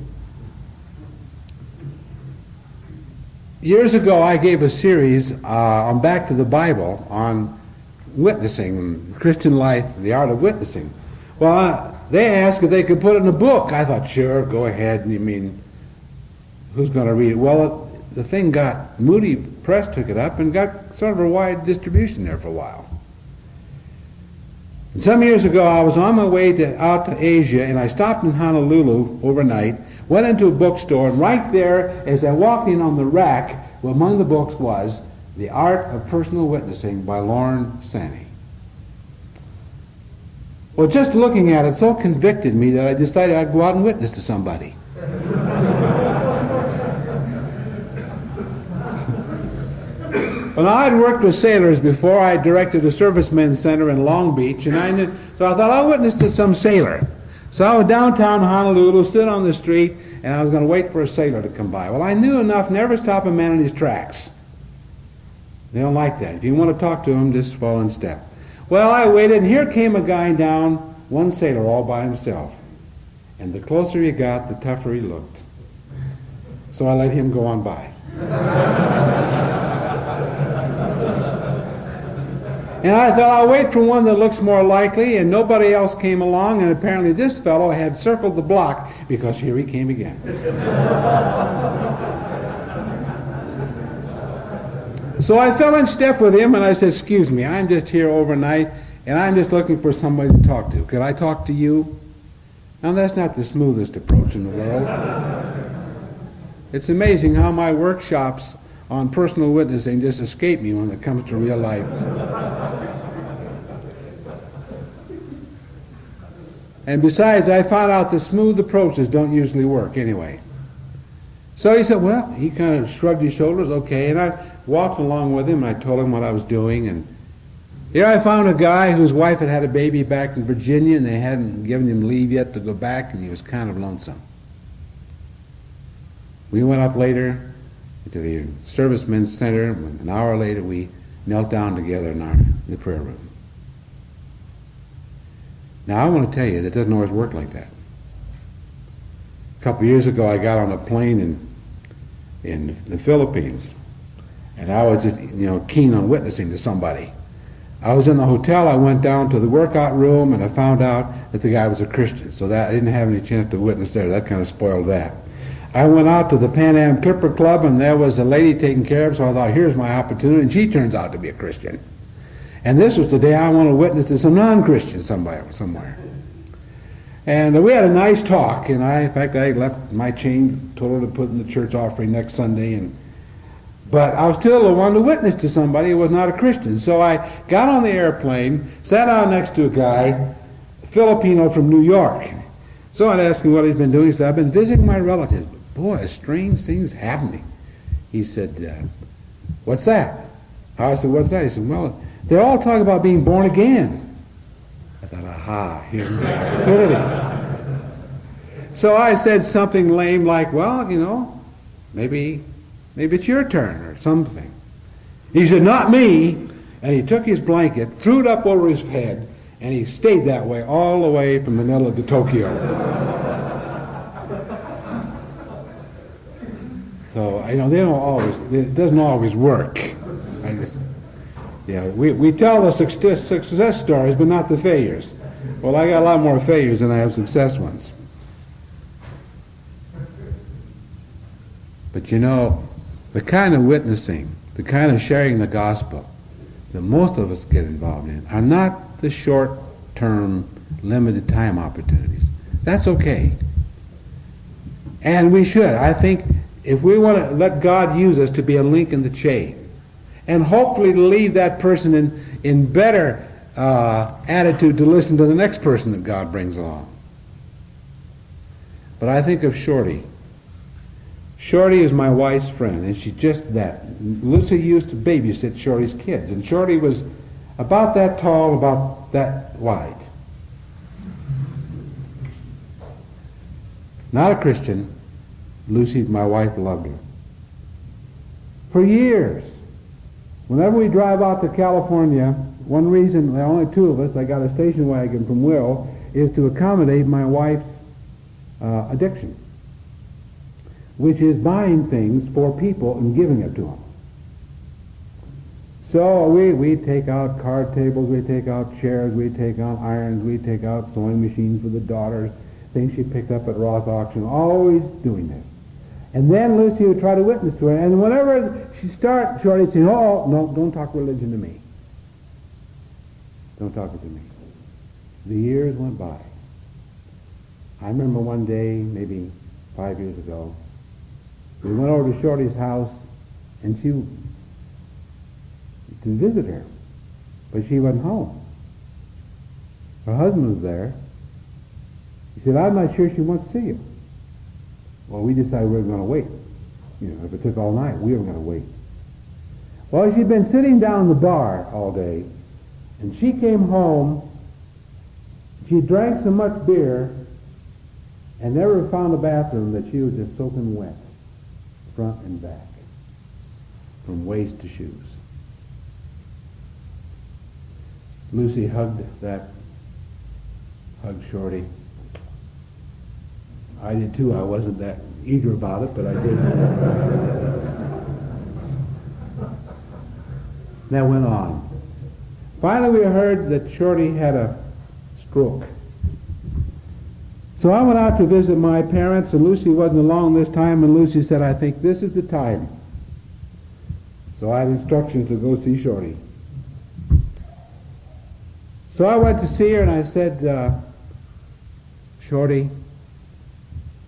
Years 3.61 3.95
ago, 3.95 4.23
I 4.23 4.37
gave 4.37 4.63
a 4.63 4.71
series 4.71 5.33
uh, 5.33 5.47
on 5.47 6.01
Back 6.01 6.29
to 6.29 6.35
the 6.35 6.45
Bible 6.45 7.07
on 7.09 7.59
witnessing, 8.15 9.15
Christian 9.15 9.57
life, 9.57 9.87
the 9.99 10.13
art 10.13 10.31
of 10.31 10.43
witnessing. 10.43 10.93
Well, 11.39 11.59
uh, 11.59 11.95
they 12.11 12.27
asked 12.27 12.63
if 12.63 12.71
they 12.71 12.83
could 12.83 13.01
put 13.01 13.17
it 13.17 13.23
in 13.23 13.29
a 13.29 13.33
book. 13.33 13.73
I 13.73 13.85
thought, 13.85 14.09
sure, 14.09 14.45
go 14.45 14.67
ahead. 14.67 15.09
You 15.09 15.19
mean, 15.19 15.61
who's 16.75 16.91
going 16.91 17.07
to 17.07 17.15
read 17.15 17.33
it? 17.33 17.39
Well, 17.39 17.84
the 18.15 18.25
thing 18.25 18.51
got, 18.51 18.99
Moody 19.01 19.37
Press 19.37 19.93
took 19.95 20.09
it 20.09 20.17
up 20.17 20.39
and 20.39 20.53
got 20.53 20.95
sort 20.97 21.13
of 21.13 21.21
a 21.21 21.29
wide 21.29 21.67
distribution 21.67 22.25
there 22.25 22.39
for 22.39 22.49
a 22.49 22.53
while. 22.53 22.89
Some 25.01 25.25
years 25.25 25.45
ago, 25.45 25.67
I 25.67 25.83
was 25.83 25.97
on 25.97 26.15
my 26.15 26.25
way 26.25 26.53
to, 26.53 26.81
out 26.81 27.07
to 27.07 27.25
Asia, 27.25 27.65
and 27.65 27.77
I 27.79 27.89
stopped 27.89 28.23
in 28.23 28.33
Honolulu 28.33 29.19
overnight, 29.25 29.77
went 30.09 30.29
into 30.29 30.47
a 30.47 30.53
bookstore, 30.53 31.09
and 31.09 31.19
right 31.19 31.51
there, 31.51 31.89
as 32.07 32.23
I 32.23 32.31
walked 32.31 32.69
in 32.69 32.81
on 32.81 32.97
the 32.97 33.05
rack, 33.05 33.67
among 33.83 34.19
the 34.19 34.25
books 34.25 34.55
was 34.55 35.01
The 35.37 35.51
Art 35.51 35.87
of 35.87 36.07
Personal 36.09 36.47
Witnessing 36.47 37.03
by 37.03 37.19
Lorne 37.19 37.83
Sanny. 37.83 38.27
Well, 40.77 40.87
just 40.87 41.15
looking 41.15 41.53
at 41.53 41.65
it 41.65 41.77
so 41.77 41.95
convicted 41.95 42.55
me 42.55 42.71
that 42.71 42.87
I 42.87 42.95
decided 42.95 43.35
I'd 43.35 43.53
go 43.53 43.63
out 43.63 43.75
and 43.75 43.85
witness 43.85 44.13
to 44.13 44.23
somebody. 44.23 44.77
Well, 50.57 50.69
I'd 50.69 50.95
worked 50.95 51.25
with 51.25 51.35
sailors 51.35 51.81
before. 51.81 52.21
I 52.21 52.37
directed 52.37 52.85
a 52.85 52.93
servicemen's 52.93 53.59
center 53.59 53.91
in 53.91 54.05
Long 54.05 54.37
Beach, 54.37 54.67
and 54.67 54.79
I 54.79 54.93
knew, 54.93 55.13
so 55.37 55.47
I 55.47 55.57
thought 55.57 55.71
I'll 55.71 55.89
witness 55.89 56.15
to 56.19 56.31
some 56.31 56.55
sailor. 56.55 57.09
So 57.51 57.65
I 57.65 57.77
was 57.77 57.89
downtown 57.89 58.41
Honolulu, 58.41 59.05
stood 59.05 59.27
on 59.27 59.43
the 59.43 59.53
street, 59.53 59.95
and 60.23 60.33
I 60.33 60.43
was 60.43 60.53
going 60.53 60.63
to 60.63 60.69
wait 60.69 60.93
for 60.93 61.03
a 61.03 61.09
sailor 61.09 61.43
to 61.43 61.49
come 61.49 61.73
by. 61.73 61.91
Well, 61.91 62.03
I 62.03 62.15
knew 62.15 62.39
enough 62.39 62.71
never 62.71 62.97
stop 62.97 63.27
a 63.27 63.33
man 63.33 63.53
in 63.53 63.59
his 63.65 63.73
tracks. 63.73 64.31
They 65.73 65.81
don't 65.81 65.95
like 65.95 66.21
that. 66.21 66.37
If 66.37 66.45
you 66.45 66.55
want 66.55 66.73
to 66.73 66.81
talk 66.81 67.05
to 67.05 67.11
him, 67.11 67.33
just 67.33 67.57
fall 67.57 67.81
in 67.81 67.91
step. 67.91 68.25
Well, 68.69 68.93
I 68.93 69.09
waited, 69.09 69.39
and 69.39 69.47
here 69.47 69.67
came 69.67 69.97
a 69.97 70.01
guy 70.01 70.33
down, 70.35 70.77
one 71.09 71.33
sailor 71.33 71.65
all 71.65 71.83
by 71.83 72.05
himself. 72.05 72.55
And 73.41 73.53
the 73.53 73.61
closer 73.61 74.01
he 74.01 74.13
got, 74.13 74.49
the 74.49 74.55
tougher 74.65 74.95
he 74.95 75.01
looked. 75.01 75.39
So 76.71 76.87
I 76.87 76.95
let 76.95 77.11
him 77.11 77.33
go 77.33 77.45
on 77.45 77.63
by. 77.63 77.91
And 82.85 82.93
I 82.93 83.11
thought 83.13 83.31
I'll 83.31 83.49
wait 83.49 83.73
for 83.73 83.83
one 83.83 84.05
that 84.05 84.19
looks 84.19 84.43
more 84.43 84.63
likely, 84.63 85.17
and 85.17 85.31
nobody 85.31 85.73
else 85.73 85.95
came 85.95 86.21
along, 86.21 86.61
and 86.61 86.71
apparently 86.71 87.15
this 87.15 87.39
fellow 87.39 87.71
had 87.71 87.99
circled 87.99 88.37
the 88.37 88.43
block 88.43 88.93
because 89.09 89.39
here 89.39 89.57
he 89.57 89.65
came 89.65 89.89
again. 89.89 90.21
So 95.23 95.39
I 95.39 95.57
fell 95.57 95.77
in 95.77 95.87
step 95.87 96.21
with 96.21 96.35
him 96.35 96.55
and 96.55 96.63
I 96.63 96.75
said, 96.75 96.91
excuse 96.91 97.31
me, 97.31 97.47
I'm 97.47 97.69
just 97.69 97.89
here 97.89 98.11
overnight 98.11 98.71
and 99.07 99.19
I'm 99.19 99.35
just 99.35 99.51
looking 99.51 99.81
for 99.81 99.95
somebody 99.95 100.29
to 100.29 100.43
talk 100.47 100.71
to. 100.73 100.85
Could 100.85 101.01
I 101.01 101.15
talk 101.15 101.47
to 101.47 101.55
you? 101.55 101.99
Now 102.83 102.93
that's 102.93 103.17
not 103.17 103.35
the 103.35 103.47
smoothest 103.47 103.97
approach 103.97 104.35
in 104.35 104.45
the 104.45 104.51
world. 104.51 104.87
It's 106.75 106.91
amazing 106.91 107.35
how 107.37 107.51
my 107.51 107.73
workshops 107.73 108.57
on 108.91 109.09
personal 109.09 109.53
witnessing 109.53 110.01
just 110.01 110.21
escape 110.21 110.61
me 110.61 110.75
when 110.75 110.91
it 110.91 111.03
comes 111.03 111.29
to 111.29 111.37
real 111.37 111.57
life. 111.57 111.87
And 116.87 117.01
besides, 117.01 117.49
I 117.49 117.63
found 117.63 117.91
out 117.91 118.11
the 118.11 118.21
smooth 118.21 118.61
approaches 118.61 119.09
don't 119.09 119.33
usually 119.33 119.65
work 119.65 119.97
anyway. 119.97 120.39
So 121.57 121.77
he 121.77 121.83
said, 121.83 122.03
well, 122.03 122.31
he 122.33 122.51
kind 122.51 122.85
of 122.85 122.91
shrugged 122.91 123.23
his 123.23 123.33
shoulders, 123.33 123.71
okay, 123.71 124.11
and 124.11 124.21
I 124.21 124.51
walked 124.67 124.99
along 124.99 125.35
with 125.35 125.49
him 125.49 125.63
and 125.63 125.77
I 125.77 125.81
told 125.81 126.01
him 126.01 126.13
what 126.13 126.23
I 126.23 126.31
was 126.31 126.43
doing 126.45 126.89
and 126.89 127.07
here 127.95 128.07
I 128.07 128.19
found 128.19 128.49
a 128.49 128.55
guy 128.55 128.91
whose 128.91 129.13
wife 129.13 129.39
had 129.39 129.49
had 129.49 129.63
a 129.63 129.69
baby 129.69 130.03
back 130.03 130.37
in 130.37 130.45
Virginia 130.45 130.97
and 130.97 131.07
they 131.07 131.21
hadn't 131.21 131.63
given 131.63 131.89
him 131.89 132.09
leave 132.09 132.33
yet 132.33 132.53
to 132.55 132.61
go 132.61 132.75
back 132.75 133.13
and 133.13 133.23
he 133.23 133.29
was 133.29 133.41
kind 133.41 133.71
of 133.71 133.77
lonesome. 133.77 134.21
We 136.51 136.65
went 136.65 136.81
up 136.83 136.97
later 136.97 137.54
to 138.13 138.21
the 138.21 138.47
servicemen's 138.65 139.37
center. 139.37 139.65
And 139.73 140.01
an 140.01 140.09
hour 140.09 140.37
later, 140.37 140.63
we 140.63 140.89
knelt 141.27 141.51
down 141.51 141.75
together 141.77 142.11
in, 142.11 142.23
our, 142.23 142.33
in 142.33 142.63
the 142.69 142.77
prayer 142.77 143.01
room. 143.01 143.19
Now, 145.87 146.05
I 146.05 146.09
want 146.09 146.31
to 146.31 146.35
tell 146.35 146.47
you, 146.47 146.63
that 146.63 146.73
doesn't 146.73 146.93
always 146.93 147.11
work 147.11 147.35
like 147.35 147.53
that. 147.53 147.69
A 149.61 149.65
couple 149.65 149.85
years 149.85 150.07
ago, 150.07 150.31
I 150.31 150.39
got 150.39 150.59
on 150.59 150.73
a 150.73 150.79
plane 150.79 151.21
in, 151.21 151.55
in 152.43 152.77
the 152.87 152.99
Philippines, 152.99 153.71
and 154.57 154.73
I 154.73 154.85
was 154.85 155.03
just, 155.03 155.21
you 155.21 155.47
know, 155.47 155.61
keen 155.61 155.95
on 155.95 156.09
witnessing 156.09 156.51
to 156.51 156.59
somebody. 156.59 157.13
I 157.83 157.93
was 157.93 158.09
in 158.09 158.17
the 158.17 158.25
hotel, 158.25 158.67
I 158.67 158.77
went 158.77 159.03
down 159.03 159.29
to 159.31 159.39
the 159.39 159.49
workout 159.49 159.95
room, 159.95 160.33
and 160.33 160.43
I 160.43 160.49
found 160.49 160.81
out 160.83 161.13
that 161.33 161.43
the 161.43 161.51
guy 161.51 161.69
was 161.69 161.83
a 161.83 161.87
Christian, 161.87 162.33
so 162.33 162.49
that 162.49 162.71
I 162.71 162.73
didn't 162.73 162.93
have 162.93 163.09
any 163.09 163.21
chance 163.21 163.51
to 163.51 163.59
witness 163.59 163.93
there. 163.93 164.09
That 164.09 164.25
kind 164.25 164.41
of 164.41 164.47
spoiled 164.47 164.87
that. 164.89 165.15
I 165.75 165.87
went 165.87 166.07
out 166.07 166.31
to 166.31 166.39
the 166.39 166.49
Pan 166.49 166.77
Am 166.77 167.03
Clipper 167.03 167.31
Club 167.31 167.65
and 167.65 167.81
there 167.81 167.97
was 167.97 168.21
a 168.21 168.25
lady 168.25 168.59
taking 168.59 168.87
care 168.87 169.09
of, 169.09 169.17
so 169.17 169.29
I 169.29 169.33
thought, 169.33 169.53
here's 169.53 169.75
my 169.75 169.93
opportunity, 169.97 170.43
and 170.43 170.53
she 170.53 170.69
turns 170.69 170.95
out 170.95 171.11
to 171.13 171.19
be 171.19 171.31
a 171.31 171.33
Christian. 171.33 171.81
And 172.65 172.81
this 172.81 172.97
was 172.97 173.11
the 173.11 173.19
day 173.19 173.35
I 173.35 173.49
want 173.51 173.69
to 173.69 173.75
witness 173.75 174.07
to 174.07 174.19
some 174.19 174.35
non-Christian 174.35 175.03
somewhere. 175.03 175.45
somewhere. 175.53 175.99
And 177.27 177.63
we 177.65 177.73
had 177.73 177.85
a 177.85 177.93
nice 177.93 178.23
talk, 178.23 178.69
and 178.69 178.85
I, 178.85 179.01
in 179.01 179.13
fact, 179.13 179.35
I 179.35 179.51
left 179.51 179.93
my 179.93 180.13
chain, 180.13 180.73
told 180.77 181.01
her 181.01 181.07
to 181.09 181.13
put 181.13 181.29
in 181.29 181.45
the 181.45 181.53
church 181.53 181.75
offering 181.75 182.13
next 182.13 182.35
Sunday, 182.35 182.75
and 182.75 182.97
but 183.91 184.15
I 184.15 184.27
was 184.27 184.37
still 184.39 184.63
the 184.63 184.73
one 184.73 184.95
to 184.95 185.01
witness 185.01 185.35
to 185.37 185.49
somebody 185.49 185.91
who 185.91 185.99
was 185.99 186.11
not 186.11 186.29
a 186.29 186.33
Christian. 186.33 186.81
So 186.81 187.01
I 187.01 187.31
got 187.49 187.69
on 187.69 187.83
the 187.83 187.91
airplane, 187.91 188.73
sat 188.83 189.07
down 189.07 189.31
next 189.31 189.55
to 189.57 189.67
a 189.67 189.69
guy, 189.69 190.35
Filipino 190.91 191.51
from 191.51 191.69
New 191.69 191.83
York. 191.83 192.29
So 192.95 193.09
I'd 193.09 193.21
ask 193.21 193.43
him 193.43 193.53
what 193.53 193.65
he's 193.65 193.77
been 193.77 193.93
doing. 193.93 194.07
He 194.11 194.17
said, 194.17 194.29
I've 194.29 194.37
been 194.37 194.51
visiting 194.51 194.87
my 194.87 194.99
relatives 194.99 195.54
boy, 195.75 195.97
a 195.97 196.09
strange 196.09 196.61
things 196.63 196.93
happening. 196.93 197.45
He 198.13 198.25
said, 198.25 198.65
uh, 198.65 198.87
what's 199.65 199.85
that? 199.85 200.27
I 200.79 200.95
said, 200.95 201.11
what's 201.11 201.31
that? 201.31 201.43
He 201.43 201.51
said, 201.51 201.69
well, 201.69 202.01
they're 202.25 202.41
all 202.41 202.59
talking 202.59 202.83
about 202.83 203.03
being 203.03 203.25
born 203.25 203.47
again. 203.47 204.17
I 205.03 205.07
thought, 205.07 205.25
aha, 205.25 205.81
here's 205.91 206.09
the 206.21 206.39
opportunity. 206.39 206.95
so 208.75 208.97
I 208.97 209.15
said 209.17 209.45
something 209.45 209.91
lame 209.91 210.25
like, 210.25 210.53
well, 210.53 210.91
you 210.91 210.99
know, 210.99 211.41
maybe, 211.93 212.43
maybe 212.97 213.17
it's 213.17 213.29
your 213.29 213.49
turn 213.49 213.83
or 213.85 213.97
something. 213.99 214.51
He 215.33 215.47
said, 215.49 215.63
not 215.63 215.91
me. 215.91 216.49
And 216.83 216.93
he 216.93 217.03
took 217.03 217.25
his 217.25 217.41
blanket, 217.41 217.89
threw 218.01 218.21
it 218.21 218.27
up 218.27 218.45
over 218.45 218.69
his 218.69 218.83
head, 218.83 219.27
and 219.63 219.73
he 219.73 219.87
stayed 219.87 220.27
that 220.27 220.45
way 220.45 220.63
all 220.63 221.01
the 221.03 221.11
way 221.11 221.43
from 221.43 221.57
Manila 221.57 221.95
to 221.95 222.03
Tokyo. 222.03 222.51
So 227.15 227.47
you 227.47 227.57
know 227.57 227.71
they 227.71 227.77
don't 227.77 227.93
always. 227.93 228.35
It 228.53 228.75
doesn't 228.75 228.99
always 228.99 229.37
work. 229.37 229.79
I 230.43 230.55
just, 230.55 230.75
yeah, 231.69 231.87
we 231.91 232.11
we 232.13 232.33
tell 232.33 232.63
the 232.63 232.73
success 232.73 233.27
success 233.27 233.81
stories, 233.81 234.17
but 234.17 234.27
not 234.27 234.49
the 234.49 234.59
failures. 234.59 235.15
Well, 235.63 235.77
I 235.77 235.89
got 235.89 236.03
a 236.03 236.05
lot 236.05 236.21
more 236.21 236.41
failures 236.41 236.81
than 236.81 236.91
I 236.91 236.97
have 236.97 237.15
success 237.15 237.57
ones. 237.57 237.93
But 241.93 242.11
you 242.11 242.19
know, 242.19 242.69
the 243.13 243.21
kind 243.21 243.55
of 243.55 243.63
witnessing, 243.63 244.35
the 244.57 244.65
kind 244.65 244.91
of 244.91 245.01
sharing 245.01 245.39
the 245.39 245.47
gospel 245.47 246.11
that 246.73 246.81
most 246.81 247.17
of 247.17 247.31
us 247.31 247.45
get 247.45 247.65
involved 247.65 248.09
in 248.09 248.27
are 248.27 248.43
not 248.43 249.01
the 249.01 249.09
short-term, 249.09 250.49
limited 250.83 251.29
time 251.29 251.61
opportunities. 251.61 252.25
That's 252.65 252.89
okay. 252.89 253.31
And 255.03 255.33
we 255.33 255.45
should. 255.45 255.75
I 255.75 255.93
think 255.93 256.25
if 256.65 256.81
we 256.81 256.99
want 256.99 257.19
to 257.19 257.31
let 257.31 257.61
God 257.61 257.99
use 257.99 258.19
us 258.19 258.31
to 258.31 258.43
be 258.43 258.57
a 258.57 258.63
link 258.63 258.93
in 258.93 259.03
the 259.03 259.11
chain, 259.11 259.71
and 260.27 260.43
hopefully 260.43 260.93
to 260.93 261.01
leave 261.01 261.35
that 261.35 261.59
person 261.59 261.95
in, 261.95 262.41
in 262.43 262.73
better 262.73 263.29
uh, 263.57 264.15
attitude 264.27 264.79
to 264.79 264.87
listen 264.87 265.17
to 265.19 265.27
the 265.27 265.35
next 265.35 265.63
person 265.63 265.93
that 265.93 266.03
God 266.03 266.33
brings 266.33 266.57
along. 266.57 266.91
But 268.99 269.11
I 269.11 269.23
think 269.23 269.43
of 269.43 269.55
Shorty. 269.55 270.03
Shorty 271.39 271.83
is 271.83 271.93
my 271.93 272.09
wife's 272.09 272.49
friend, 272.49 272.85
and 272.87 272.97
she's 272.97 273.15
just 273.15 273.53
that. 273.53 273.85
Lucy 274.01 274.59
used 274.59 274.89
to 274.89 274.97
babysit 274.97 275.59
Shorty's 275.59 275.93
kids, 275.93 276.31
and 276.31 276.45
Shorty 276.45 276.79
was 276.79 277.03
about 277.59 277.95
that 277.97 278.19
tall, 278.19 278.57
about 278.57 279.13
that 279.13 279.55
wide. 279.57 279.95
Not 284.11 284.33
a 284.33 284.37
Christian, 284.37 284.91
Lucy, 285.69 286.03
my 286.03 286.27
wife, 286.27 286.57
loved 286.59 286.87
her. 286.87 286.99
For 288.73 288.85
years, 288.85 289.45
whenever 290.49 290.77
we 290.77 290.89
drive 290.89 291.23
out 291.23 291.43
to 291.43 291.49
California, 291.49 292.33
one 292.67 292.91
reason, 292.91 293.35
there 293.35 293.45
only 293.45 293.73
two 293.75 293.91
of 293.91 294.01
us, 294.01 294.17
I 294.17 294.25
got 294.25 294.43
a 294.43 294.53
station 294.55 294.89
wagon 294.89 295.27
from 295.27 295.43
Will, 295.43 295.89
is 296.13 296.35
to 296.35 296.47
accommodate 296.47 297.07
my 297.07 297.25
wife's 297.25 297.67
uh, 298.61 298.89
addiction, 298.91 299.37
which 300.97 301.19
is 301.19 301.37
buying 301.37 301.89
things 301.89 302.33
for 302.35 302.59
people 302.59 302.99
and 302.99 303.15
giving 303.15 303.41
it 303.41 303.55
to 303.55 303.63
them. 303.63 303.85
So 305.93 306.29
we, 306.29 306.53
we 306.53 306.77
take 306.77 307.07
out 307.07 307.41
card 307.41 307.73
tables, 307.75 308.09
we 308.09 308.21
take 308.21 308.49
out 308.49 308.81
chairs, 308.81 309.15
we 309.15 309.31
take 309.31 309.61
out 309.61 309.79
irons, 309.79 310.25
we 310.25 310.39
take 310.39 310.65
out 310.65 310.93
sewing 310.93 311.23
machines 311.23 311.63
for 311.63 311.69
the 311.69 311.79
daughters, 311.79 312.33
things 312.73 312.95
she 312.97 313.05
picked 313.05 313.31
up 313.31 313.47
at 313.47 313.57
Ross 313.57 313.87
auction, 313.87 314.25
always 314.25 314.83
doing 315.05 315.29
this. 315.29 315.45
And 316.15 316.33
then 316.33 316.57
Lucy 316.57 316.85
would 316.85 317.01
try 317.01 317.17
to 317.17 317.23
witness 317.23 317.59
to 317.59 317.67
her. 317.67 317.77
And 317.77 318.01
whenever 318.01 318.69
she'd 318.81 318.97
start, 318.97 319.43
Shorty 319.43 319.67
say, 319.73 319.81
oh, 319.81 320.27
no, 320.29 320.53
don't 320.55 320.71
talk 320.71 320.95
religion 320.95 321.33
to 321.33 321.37
me. 321.37 321.61
Don't 323.59 323.75
talk 323.75 323.93
it 323.93 323.99
to 323.99 324.07
me. 324.07 324.21
The 325.27 325.35
years 325.35 325.77
went 325.77 325.99
by. 325.99 326.21
I 327.83 327.89
remember 327.89 328.21
one 328.21 328.47
day, 328.47 328.77
maybe 328.77 329.31
five 329.77 329.99
years 329.99 330.17
ago, 330.19 330.55
we 331.65 331.75
went 331.75 331.91
over 331.91 332.13
to 332.13 332.21
Shorty's 332.23 332.55
house, 332.55 332.93
and 333.63 333.77
she 333.83 333.91
to 336.05 336.17
visit 336.17 336.45
her, 336.47 336.65
but 337.51 337.67
she 337.67 337.81
wasn't 337.81 338.03
home. 338.03 338.41
Her 340.07 340.15
husband 340.15 340.55
was 340.55 340.63
there. 340.63 340.95
He 342.35 342.43
said, 342.43 342.57
I'm 342.57 342.75
not 342.75 342.95
sure 342.95 343.09
she 343.09 343.23
wants 343.23 343.51
to 343.51 343.59
see 343.59 343.67
you. 343.69 343.81
Well, 345.09 345.23
we 345.23 345.35
decided 345.35 345.69
we 345.69 345.77
were 345.77 345.83
going 345.83 345.99
to 345.99 346.05
wait. 346.05 346.27
You 347.01 347.09
know, 347.09 347.27
if 347.27 347.33
it 347.33 347.43
took 347.43 347.57
all 347.57 347.73
night, 347.73 347.99
we 347.99 348.13
were 348.13 348.23
going 348.23 348.35
to 348.35 348.41
wait. 348.41 348.63
Well, 349.91 350.13
she'd 350.15 350.29
been 350.29 350.51
sitting 350.51 350.81
down 350.81 351.09
the 351.09 351.15
bar 351.15 351.67
all 351.73 351.93
day, 351.93 352.25
and 353.01 353.17
she 353.19 353.33
came 353.33 353.69
home. 353.69 354.29
She 355.69 355.81
drank 355.81 356.25
so 356.25 356.31
much 356.31 356.67
beer 356.67 357.15
and 358.41 358.55
never 358.55 358.89
found 358.89 359.15
a 359.15 359.17
bathroom 359.17 359.73
that 359.73 359.91
she 359.91 360.01
was 360.01 360.15
just 360.15 360.37
soaking 360.37 360.75
wet, 360.75 360.97
front 361.95 362.21
and 362.23 362.41
back, 362.41 362.67
from 364.05 364.27
waist 364.27 364.61
to 364.61 364.69
shoes. 364.69 365.07
Lucy 368.33 368.67
hugged 368.67 369.21
that, 369.21 369.49
hugged 371.03 371.25
Shorty. 371.31 371.65
I 373.85 373.95
did 373.95 374.15
too. 374.15 374.33
I 374.35 374.43
wasn't 374.43 374.79
that 374.79 374.99
eager 375.27 375.53
about 375.53 375.83
it, 375.83 375.95
but 375.95 376.07
I 376.07 376.15
did. 376.15 376.39
that 380.91 381.03
went 381.03 381.27
on. 381.27 381.69
Finally, 382.63 383.01
we 383.01 383.05
heard 383.05 383.51
that 383.51 383.71
Shorty 383.73 384.15
had 384.15 384.35
a 384.35 384.59
stroke. 385.29 385.65
So 387.61 387.73
I 387.73 387.83
went 387.83 387.99
out 387.99 388.17
to 388.19 388.27
visit 388.27 388.57
my 388.57 388.81
parents, 388.83 389.33
and 389.33 389.43
Lucy 389.45 389.71
wasn't 389.71 390.01
along 390.01 390.35
this 390.35 390.49
time, 390.51 390.83
and 390.85 390.95
Lucy 390.95 391.23
said, 391.23 391.43
I 391.43 391.53
think 391.53 391.83
this 391.83 392.03
is 392.03 392.13
the 392.13 392.23
time 392.23 392.69
So 394.41 394.53
I 394.53 394.61
had 394.61 394.69
instructions 394.69 395.29
to 395.29 395.37
go 395.37 395.57
see 395.63 395.83
Shorty. 395.83 396.17
So 398.97 399.07
I 399.07 399.17
went 399.17 399.41
to 399.41 399.49
see 399.49 399.73
her 399.73 399.83
and 399.83 399.91
I 399.91 400.05
said, 400.05 400.45
uh, 400.45 400.73
Shorty, 402.29 402.71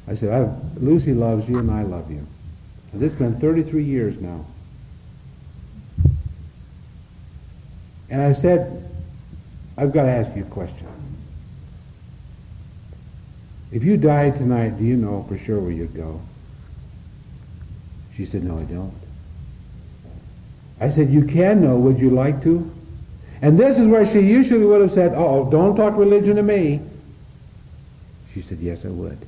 I 0.09 0.14
said, 0.14 0.80
Lucy 0.80 1.12
loves 1.12 1.48
you 1.48 1.59
and 1.59 1.70
I 1.70 1.82
love 1.82 2.11
you. 2.11 2.26
And 2.92 3.00
this 3.00 3.12
has 3.12 3.18
been 3.18 3.40
33 3.40 3.82
years 3.82 4.20
now. 4.20 4.44
And 8.09 8.22
I 8.22 8.32
said, 8.34 8.88
I've 9.76 9.92
got 9.92 10.04
to 10.04 10.11
ask 10.11 10.36
you 10.36 10.42
a 10.42 10.46
question. 10.46 10.86
If 13.72 13.82
you 13.82 13.96
died 13.96 14.36
tonight, 14.36 14.78
do 14.78 14.84
you 14.84 14.96
know 14.96 15.24
for 15.28 15.36
sure 15.36 15.61
where 15.61 15.72
you'd 15.72 15.94
go? 15.94 16.20
She 18.14 18.24
said, 18.24 18.44
no, 18.44 18.59
I 18.59 18.62
don't. 18.62 18.94
I 20.80 20.90
said, 20.90 21.11
you 21.11 21.24
can 21.24 21.62
know. 21.62 21.76
Would 21.76 21.98
you 21.98 22.11
like 22.11 22.42
to? 22.44 22.70
And 23.42 23.59
this 23.59 23.78
is 23.78 23.86
where 23.86 24.11
she 24.11 24.20
usually 24.20 24.64
would 24.64 24.80
have 24.80 24.92
said, 24.92 25.12
oh, 25.14 25.50
don't 25.50 25.76
talk 25.76 25.96
religion 25.96 26.36
to 26.36 26.42
me. 26.42 26.80
She 28.32 28.42
said, 28.42 28.59
yes, 28.59 28.84
I 28.84 28.88
would. 28.88 29.18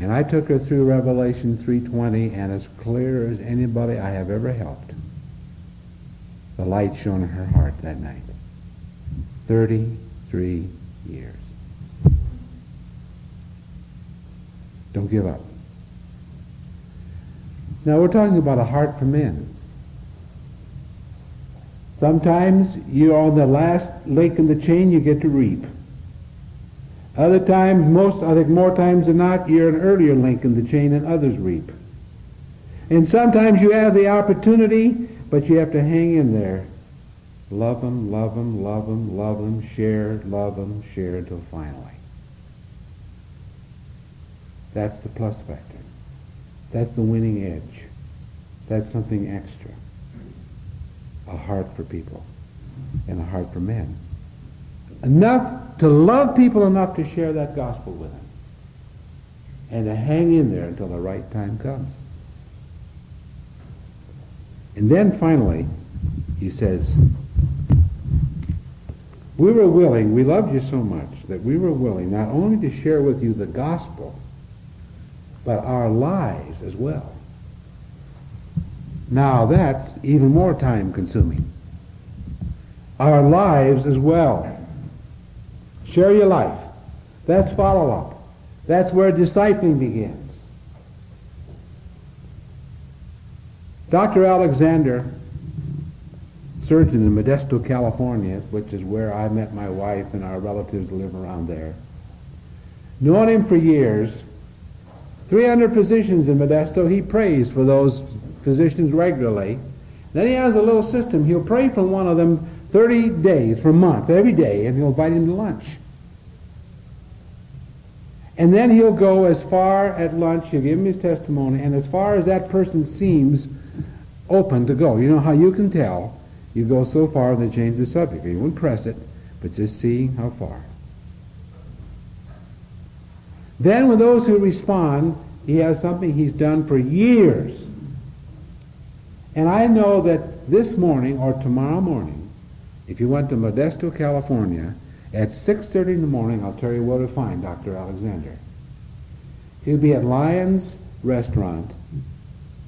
And 0.00 0.10
I 0.10 0.22
took 0.22 0.48
her 0.48 0.58
through 0.58 0.86
Revelation 0.86 1.58
3.20, 1.58 2.32
and 2.34 2.52
as 2.52 2.66
clear 2.78 3.30
as 3.30 3.38
anybody 3.40 3.98
I 3.98 4.10
have 4.10 4.30
ever 4.30 4.50
helped, 4.50 4.92
the 6.56 6.64
light 6.64 6.96
shone 6.96 7.22
in 7.22 7.28
her 7.28 7.44
heart 7.46 7.74
that 7.82 7.98
night. 7.98 8.22
33 9.46 10.68
years. 11.06 11.36
Don't 14.94 15.10
give 15.10 15.26
up. 15.26 15.40
Now 17.84 17.98
we're 17.98 18.08
talking 18.08 18.38
about 18.38 18.58
a 18.58 18.64
heart 18.64 18.98
for 18.98 19.04
men. 19.04 19.54
Sometimes 21.98 22.74
you're 22.88 23.16
on 23.16 23.36
the 23.36 23.46
last 23.46 23.88
link 24.06 24.38
in 24.38 24.48
the 24.48 24.56
chain 24.66 24.90
you 24.90 25.00
get 25.00 25.20
to 25.20 25.28
reap. 25.28 25.64
Other 27.16 27.44
times, 27.44 27.86
most, 27.86 28.22
I 28.22 28.34
think 28.34 28.48
more 28.48 28.74
times 28.74 29.06
than 29.06 29.18
not, 29.18 29.48
you're 29.48 29.68
an 29.68 29.80
earlier 29.80 30.14
link 30.14 30.44
in 30.44 30.54
the 30.54 30.68
chain 30.70 30.92
and 30.92 31.06
others 31.06 31.36
reap. 31.36 31.70
And 32.88 33.08
sometimes 33.08 33.60
you 33.60 33.70
have 33.72 33.94
the 33.94 34.08
opportunity, 34.08 34.90
but 35.30 35.46
you 35.46 35.56
have 35.56 35.72
to 35.72 35.82
hang 35.82 36.14
in 36.14 36.32
there. 36.32 36.66
Love 37.50 37.80
them, 37.80 38.12
love 38.12 38.36
them, 38.36 38.62
love 38.62 38.86
them, 38.86 39.16
love 39.16 39.38
them, 39.38 39.68
share, 39.74 40.20
love 40.24 40.56
them, 40.56 40.84
share 40.94 41.16
until 41.16 41.40
finally. 41.50 41.94
That's 44.72 44.96
the 44.98 45.08
plus 45.08 45.36
factor. 45.42 45.78
That's 46.72 46.90
the 46.92 47.02
winning 47.02 47.44
edge. 47.44 47.84
That's 48.68 48.90
something 48.92 49.28
extra. 49.28 49.72
A 51.26 51.36
heart 51.36 51.66
for 51.74 51.82
people 51.82 52.24
and 53.08 53.20
a 53.20 53.24
heart 53.24 53.52
for 53.52 53.58
men. 53.58 53.96
Enough 55.02 55.59
to 55.80 55.88
love 55.88 56.36
people 56.36 56.66
enough 56.66 56.94
to 56.96 57.08
share 57.08 57.32
that 57.32 57.56
gospel 57.56 57.94
with 57.94 58.10
them. 58.10 58.20
And 59.70 59.86
to 59.86 59.94
hang 59.96 60.34
in 60.34 60.54
there 60.54 60.66
until 60.66 60.88
the 60.88 60.98
right 60.98 61.28
time 61.32 61.58
comes. 61.58 61.92
And 64.76 64.90
then 64.90 65.18
finally, 65.18 65.66
he 66.38 66.50
says, 66.50 66.94
we 69.38 69.52
were 69.52 69.68
willing, 69.68 70.14
we 70.14 70.22
loved 70.22 70.52
you 70.52 70.60
so 70.60 70.76
much 70.76 71.08
that 71.28 71.42
we 71.42 71.56
were 71.56 71.72
willing 71.72 72.10
not 72.10 72.28
only 72.28 72.68
to 72.68 72.82
share 72.82 73.00
with 73.00 73.22
you 73.22 73.32
the 73.32 73.46
gospel, 73.46 74.18
but 75.46 75.64
our 75.64 75.88
lives 75.88 76.62
as 76.62 76.76
well. 76.76 77.10
Now 79.10 79.46
that's 79.46 79.90
even 80.02 80.28
more 80.28 80.52
time 80.52 80.92
consuming. 80.92 81.50
Our 82.98 83.22
lives 83.22 83.86
as 83.86 83.96
well. 83.96 84.59
Share 85.92 86.12
your 86.12 86.26
life. 86.26 86.58
That's 87.26 87.52
follow 87.54 87.90
up. 87.90 88.22
That's 88.66 88.92
where 88.92 89.12
discipling 89.12 89.78
begins. 89.78 90.30
Dr. 93.90 94.24
Alexander, 94.24 95.04
surgeon 96.66 97.06
in 97.06 97.14
Modesto, 97.16 97.66
California, 97.66 98.38
which 98.52 98.72
is 98.72 98.82
where 98.82 99.12
I 99.12 99.28
met 99.28 99.52
my 99.52 99.68
wife 99.68 100.14
and 100.14 100.22
our 100.22 100.38
relatives 100.38 100.92
live 100.92 101.14
around 101.16 101.48
there, 101.48 101.74
known 103.00 103.28
him 103.28 103.44
for 103.46 103.56
years, 103.56 104.22
300 105.28 105.74
physicians 105.74 106.28
in 106.28 106.38
Modesto, 106.38 106.88
he 106.88 107.02
prays 107.02 107.50
for 107.50 107.64
those 107.64 108.02
physicians 108.44 108.92
regularly. 108.92 109.58
Then 110.12 110.26
he 110.26 110.32
has 110.34 110.54
a 110.54 110.62
little 110.62 110.82
system. 110.82 111.24
He'll 111.24 111.44
pray 111.44 111.68
for 111.68 111.82
one 111.82 112.06
of 112.06 112.16
them 112.16 112.48
30 112.72 113.10
days 113.22 113.60
for 113.60 113.70
a 113.70 113.74
month, 113.74 114.10
every 114.10 114.32
day, 114.32 114.66
and 114.66 114.76
he'll 114.76 114.88
invite 114.88 115.12
him 115.12 115.26
to 115.26 115.32
lunch. 115.32 115.64
And 118.36 118.54
then 118.54 118.70
he'll 118.70 118.92
go 118.92 119.24
as 119.24 119.42
far 119.44 119.88
at 119.88 120.14
lunch, 120.14 120.48
he'll 120.48 120.62
give 120.62 120.78
him 120.78 120.86
his 120.86 121.00
testimony, 121.00 121.62
and 121.62 121.74
as 121.74 121.86
far 121.86 122.16
as 122.16 122.24
that 122.26 122.48
person 122.48 122.86
seems 122.98 123.48
open 124.30 124.66
to 124.66 124.74
go. 124.74 124.96
You 124.96 125.10
know 125.10 125.20
how 125.20 125.32
you 125.32 125.52
can 125.52 125.70
tell? 125.70 126.16
You 126.54 126.64
go 126.64 126.84
so 126.84 127.08
far 127.08 127.32
and 127.32 127.42
they 127.42 127.54
change 127.54 127.78
the 127.78 127.86
subject. 127.86 128.24
You 128.24 128.38
won't 128.38 128.56
press 128.56 128.86
it, 128.86 128.96
but 129.42 129.54
just 129.54 129.78
see 129.80 130.06
how 130.06 130.30
far. 130.30 130.62
Then 133.58 133.88
with 133.88 133.98
those 133.98 134.26
who 134.26 134.38
respond, 134.38 135.16
he 135.46 135.56
has 135.56 135.80
something 135.80 136.14
he's 136.14 136.32
done 136.32 136.66
for 136.66 136.78
years. 136.78 137.60
And 139.34 139.48
I 139.48 139.66
know 139.66 140.00
that 140.02 140.50
this 140.50 140.76
morning 140.76 141.18
or 141.18 141.34
tomorrow 141.34 141.80
morning, 141.80 142.19
if 142.90 142.98
you 142.98 143.08
went 143.08 143.30
to 143.30 143.36
Modesto, 143.36 143.96
California, 143.96 144.74
at 145.14 145.28
6.30 145.30 145.74
in 145.94 146.00
the 146.00 146.08
morning, 146.08 146.44
I'll 146.44 146.54
tell 146.54 146.72
you 146.72 146.82
where 146.82 146.98
to 146.98 147.06
find 147.14 147.40
Dr. 147.40 147.76
Alexander. 147.76 148.36
He'll 149.64 149.78
be 149.78 149.94
at 149.94 150.04
Lyons 150.04 150.74
Restaurant 151.04 151.70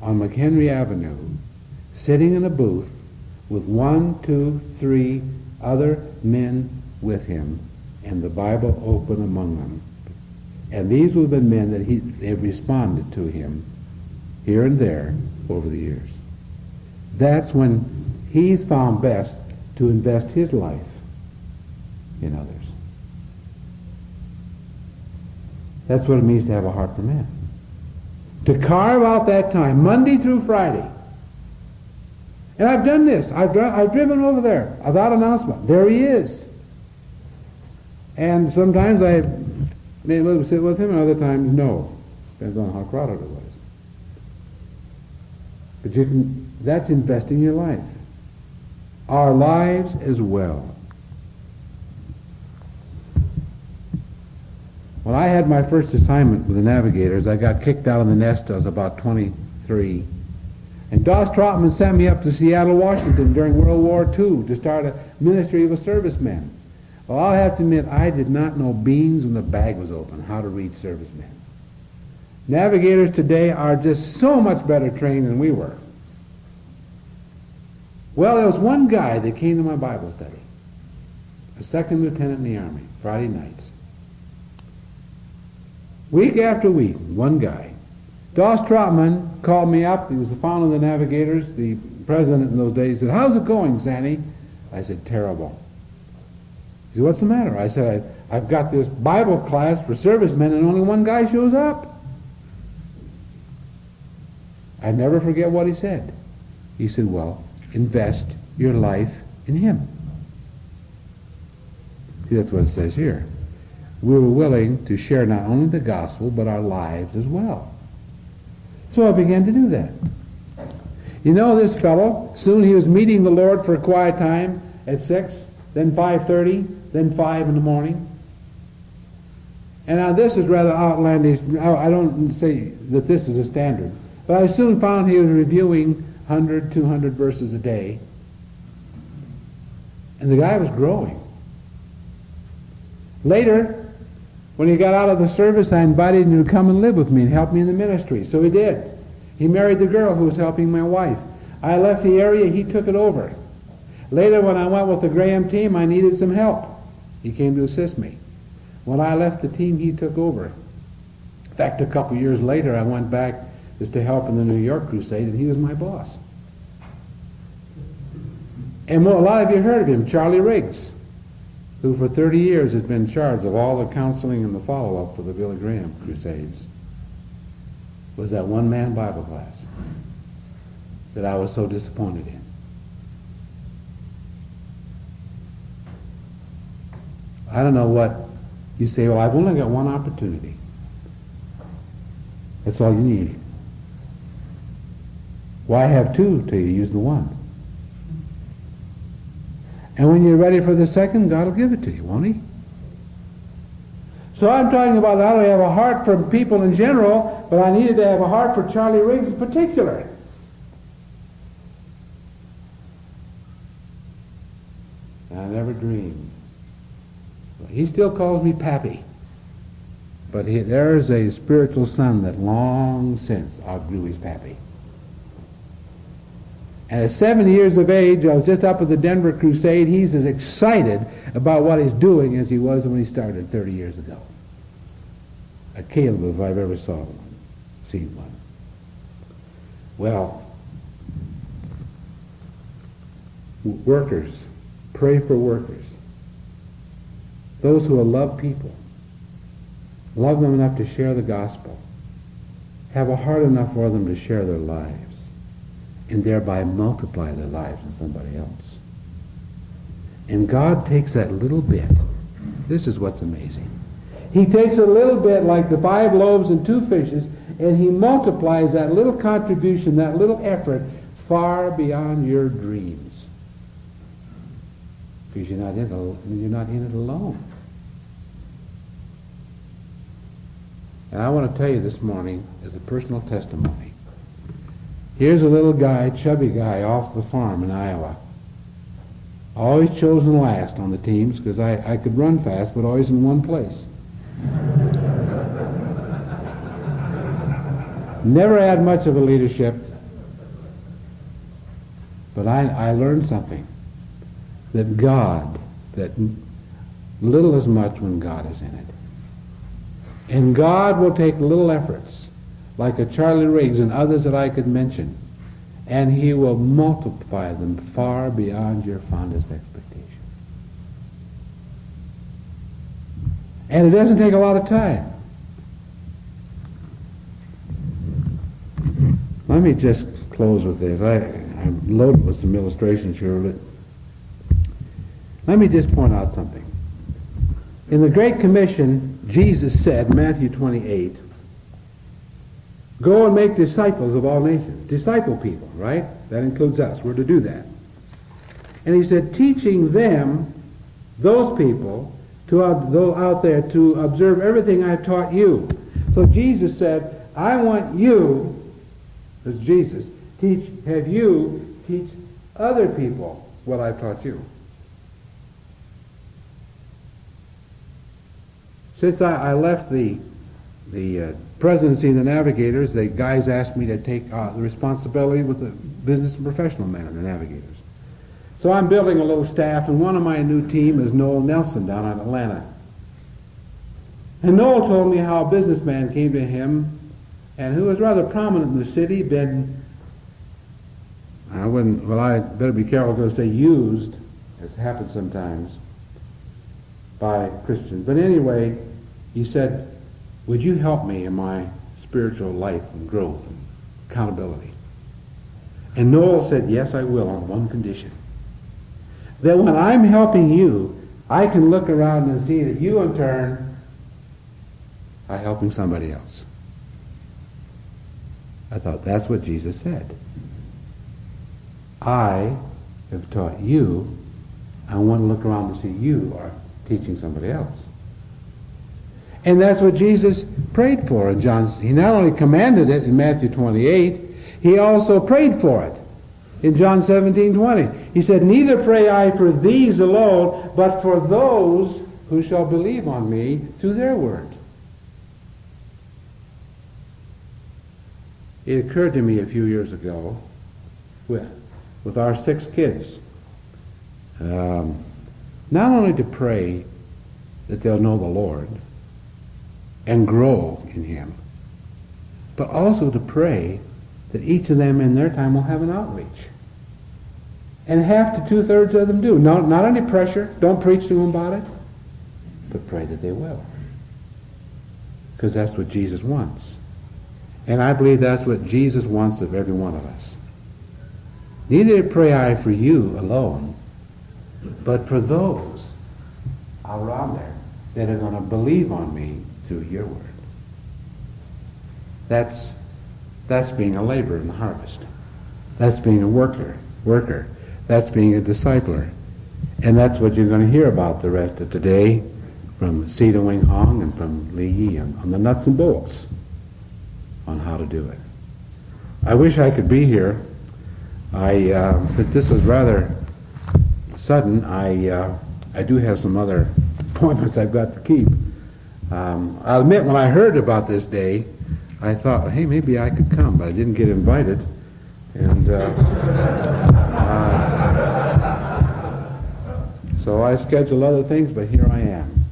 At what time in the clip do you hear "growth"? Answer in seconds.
403.08-403.46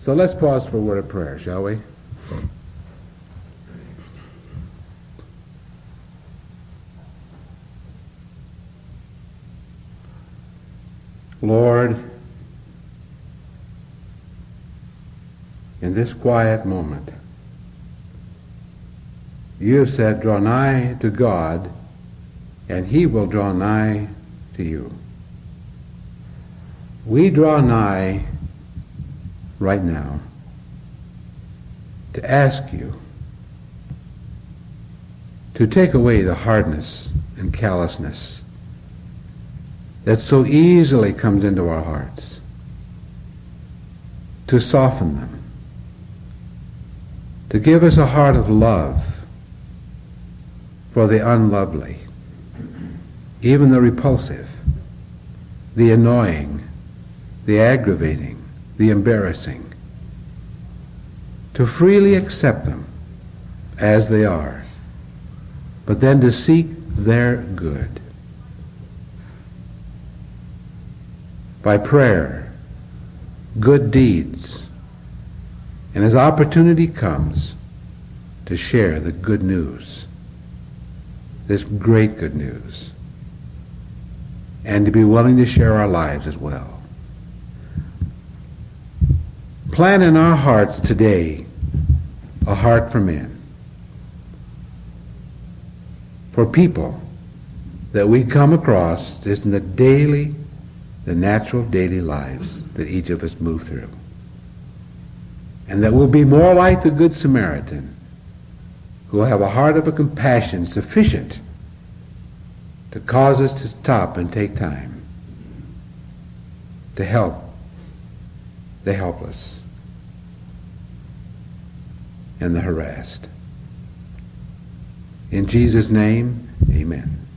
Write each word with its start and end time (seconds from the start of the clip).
So 0.00 0.14
let's 0.14 0.32
pause 0.32 0.66
for 0.66 0.78
a 0.78 0.80
word 0.80 0.96
of 0.96 1.08
prayer, 1.10 1.38
shall 1.38 1.64
we? 1.64 1.78
Lord, 11.42 12.02
in 15.80 15.94
this 15.94 16.12
quiet 16.12 16.66
moment, 16.66 17.10
you 19.60 19.86
said, 19.86 20.20
draw 20.20 20.38
nigh 20.38 20.96
to 21.00 21.10
God, 21.10 21.70
and 22.68 22.86
he 22.86 23.06
will 23.06 23.26
draw 23.26 23.52
nigh 23.52 24.08
to 24.54 24.62
you. 24.62 24.92
We 27.06 27.30
draw 27.30 27.60
nigh 27.60 28.24
right 29.58 29.82
now 29.82 30.20
to 32.12 32.30
ask 32.30 32.72
you 32.72 33.00
to 35.54 35.66
take 35.66 35.94
away 35.94 36.22
the 36.22 36.34
hardness 36.34 37.10
and 37.36 37.52
callousness 37.52 38.42
that 40.04 40.20
so 40.20 40.46
easily 40.46 41.12
comes 41.12 41.44
into 41.44 41.68
our 41.68 41.82
hearts, 41.82 42.40
to 44.46 44.60
soften 44.60 45.16
them, 45.16 45.37
to 47.50 47.58
give 47.58 47.82
us 47.82 47.96
a 47.96 48.06
heart 48.06 48.36
of 48.36 48.50
love 48.50 49.02
for 50.92 51.06
the 51.06 51.26
unlovely, 51.26 51.96
even 53.40 53.70
the 53.70 53.80
repulsive, 53.80 54.48
the 55.74 55.90
annoying, 55.90 56.62
the 57.46 57.60
aggravating, 57.60 58.42
the 58.76 58.90
embarrassing, 58.90 59.64
to 61.54 61.66
freely 61.66 62.14
accept 62.14 62.64
them 62.64 62.84
as 63.78 64.08
they 64.08 64.24
are, 64.24 64.64
but 65.86 66.00
then 66.00 66.20
to 66.20 66.30
seek 66.30 66.66
their 66.96 67.36
good. 67.36 68.00
By 71.62 71.78
prayer, 71.78 72.52
good 73.58 73.90
deeds, 73.90 74.64
and 75.94 76.04
as 76.04 76.14
opportunity 76.14 76.86
comes, 76.86 77.54
to 78.46 78.56
share 78.56 78.98
the 78.98 79.12
good 79.12 79.42
news 79.42 80.06
this 81.48 81.64
great 81.64 82.18
good 82.18 82.36
news 82.36 82.90
and 84.64 84.84
to 84.84 84.92
be 84.92 85.02
willing 85.02 85.38
to 85.38 85.46
share 85.46 85.74
our 85.74 85.88
lives 85.88 86.26
as 86.26 86.36
well. 86.36 86.80
Plan 89.72 90.02
in 90.02 90.16
our 90.16 90.36
hearts 90.36 90.78
today 90.80 91.46
a 92.46 92.54
heart 92.54 92.92
for 92.92 93.00
men, 93.00 93.40
for 96.32 96.44
people 96.44 97.00
that 97.92 98.08
we 98.08 98.24
come 98.24 98.52
across 98.52 99.18
just 99.18 99.44
in 99.44 99.50
the 99.50 99.60
daily, 99.60 100.34
the 101.06 101.14
natural 101.14 101.64
daily 101.64 102.02
lives 102.02 102.68
that 102.74 102.88
each 102.88 103.08
of 103.08 103.22
us 103.22 103.40
move 103.40 103.62
through. 103.62 103.88
And 105.68 105.82
that 105.82 105.92
we'll 105.92 106.08
be 106.08 106.24
more 106.24 106.54
like 106.54 106.82
the 106.82 106.90
Good 106.90 107.12
Samaritan 107.12 107.94
who 109.08 109.18
will 109.18 109.26
have 109.26 109.40
a 109.40 109.50
heart 109.50 109.76
of 109.76 109.88
a 109.88 109.92
compassion 109.92 110.66
sufficient 110.66 111.38
to 112.90 113.00
cause 113.00 113.40
us 113.40 113.60
to 113.62 113.68
stop 113.68 114.16
and 114.16 114.32
take 114.32 114.56
time 114.56 115.02
to 116.96 117.04
help 117.04 117.36
the 118.84 118.92
helpless 118.92 119.60
and 122.40 122.54
the 122.54 122.60
harassed. 122.60 123.28
In 125.30 125.46
Jesus' 125.46 125.88
name, 125.88 126.48
amen. 126.70 127.27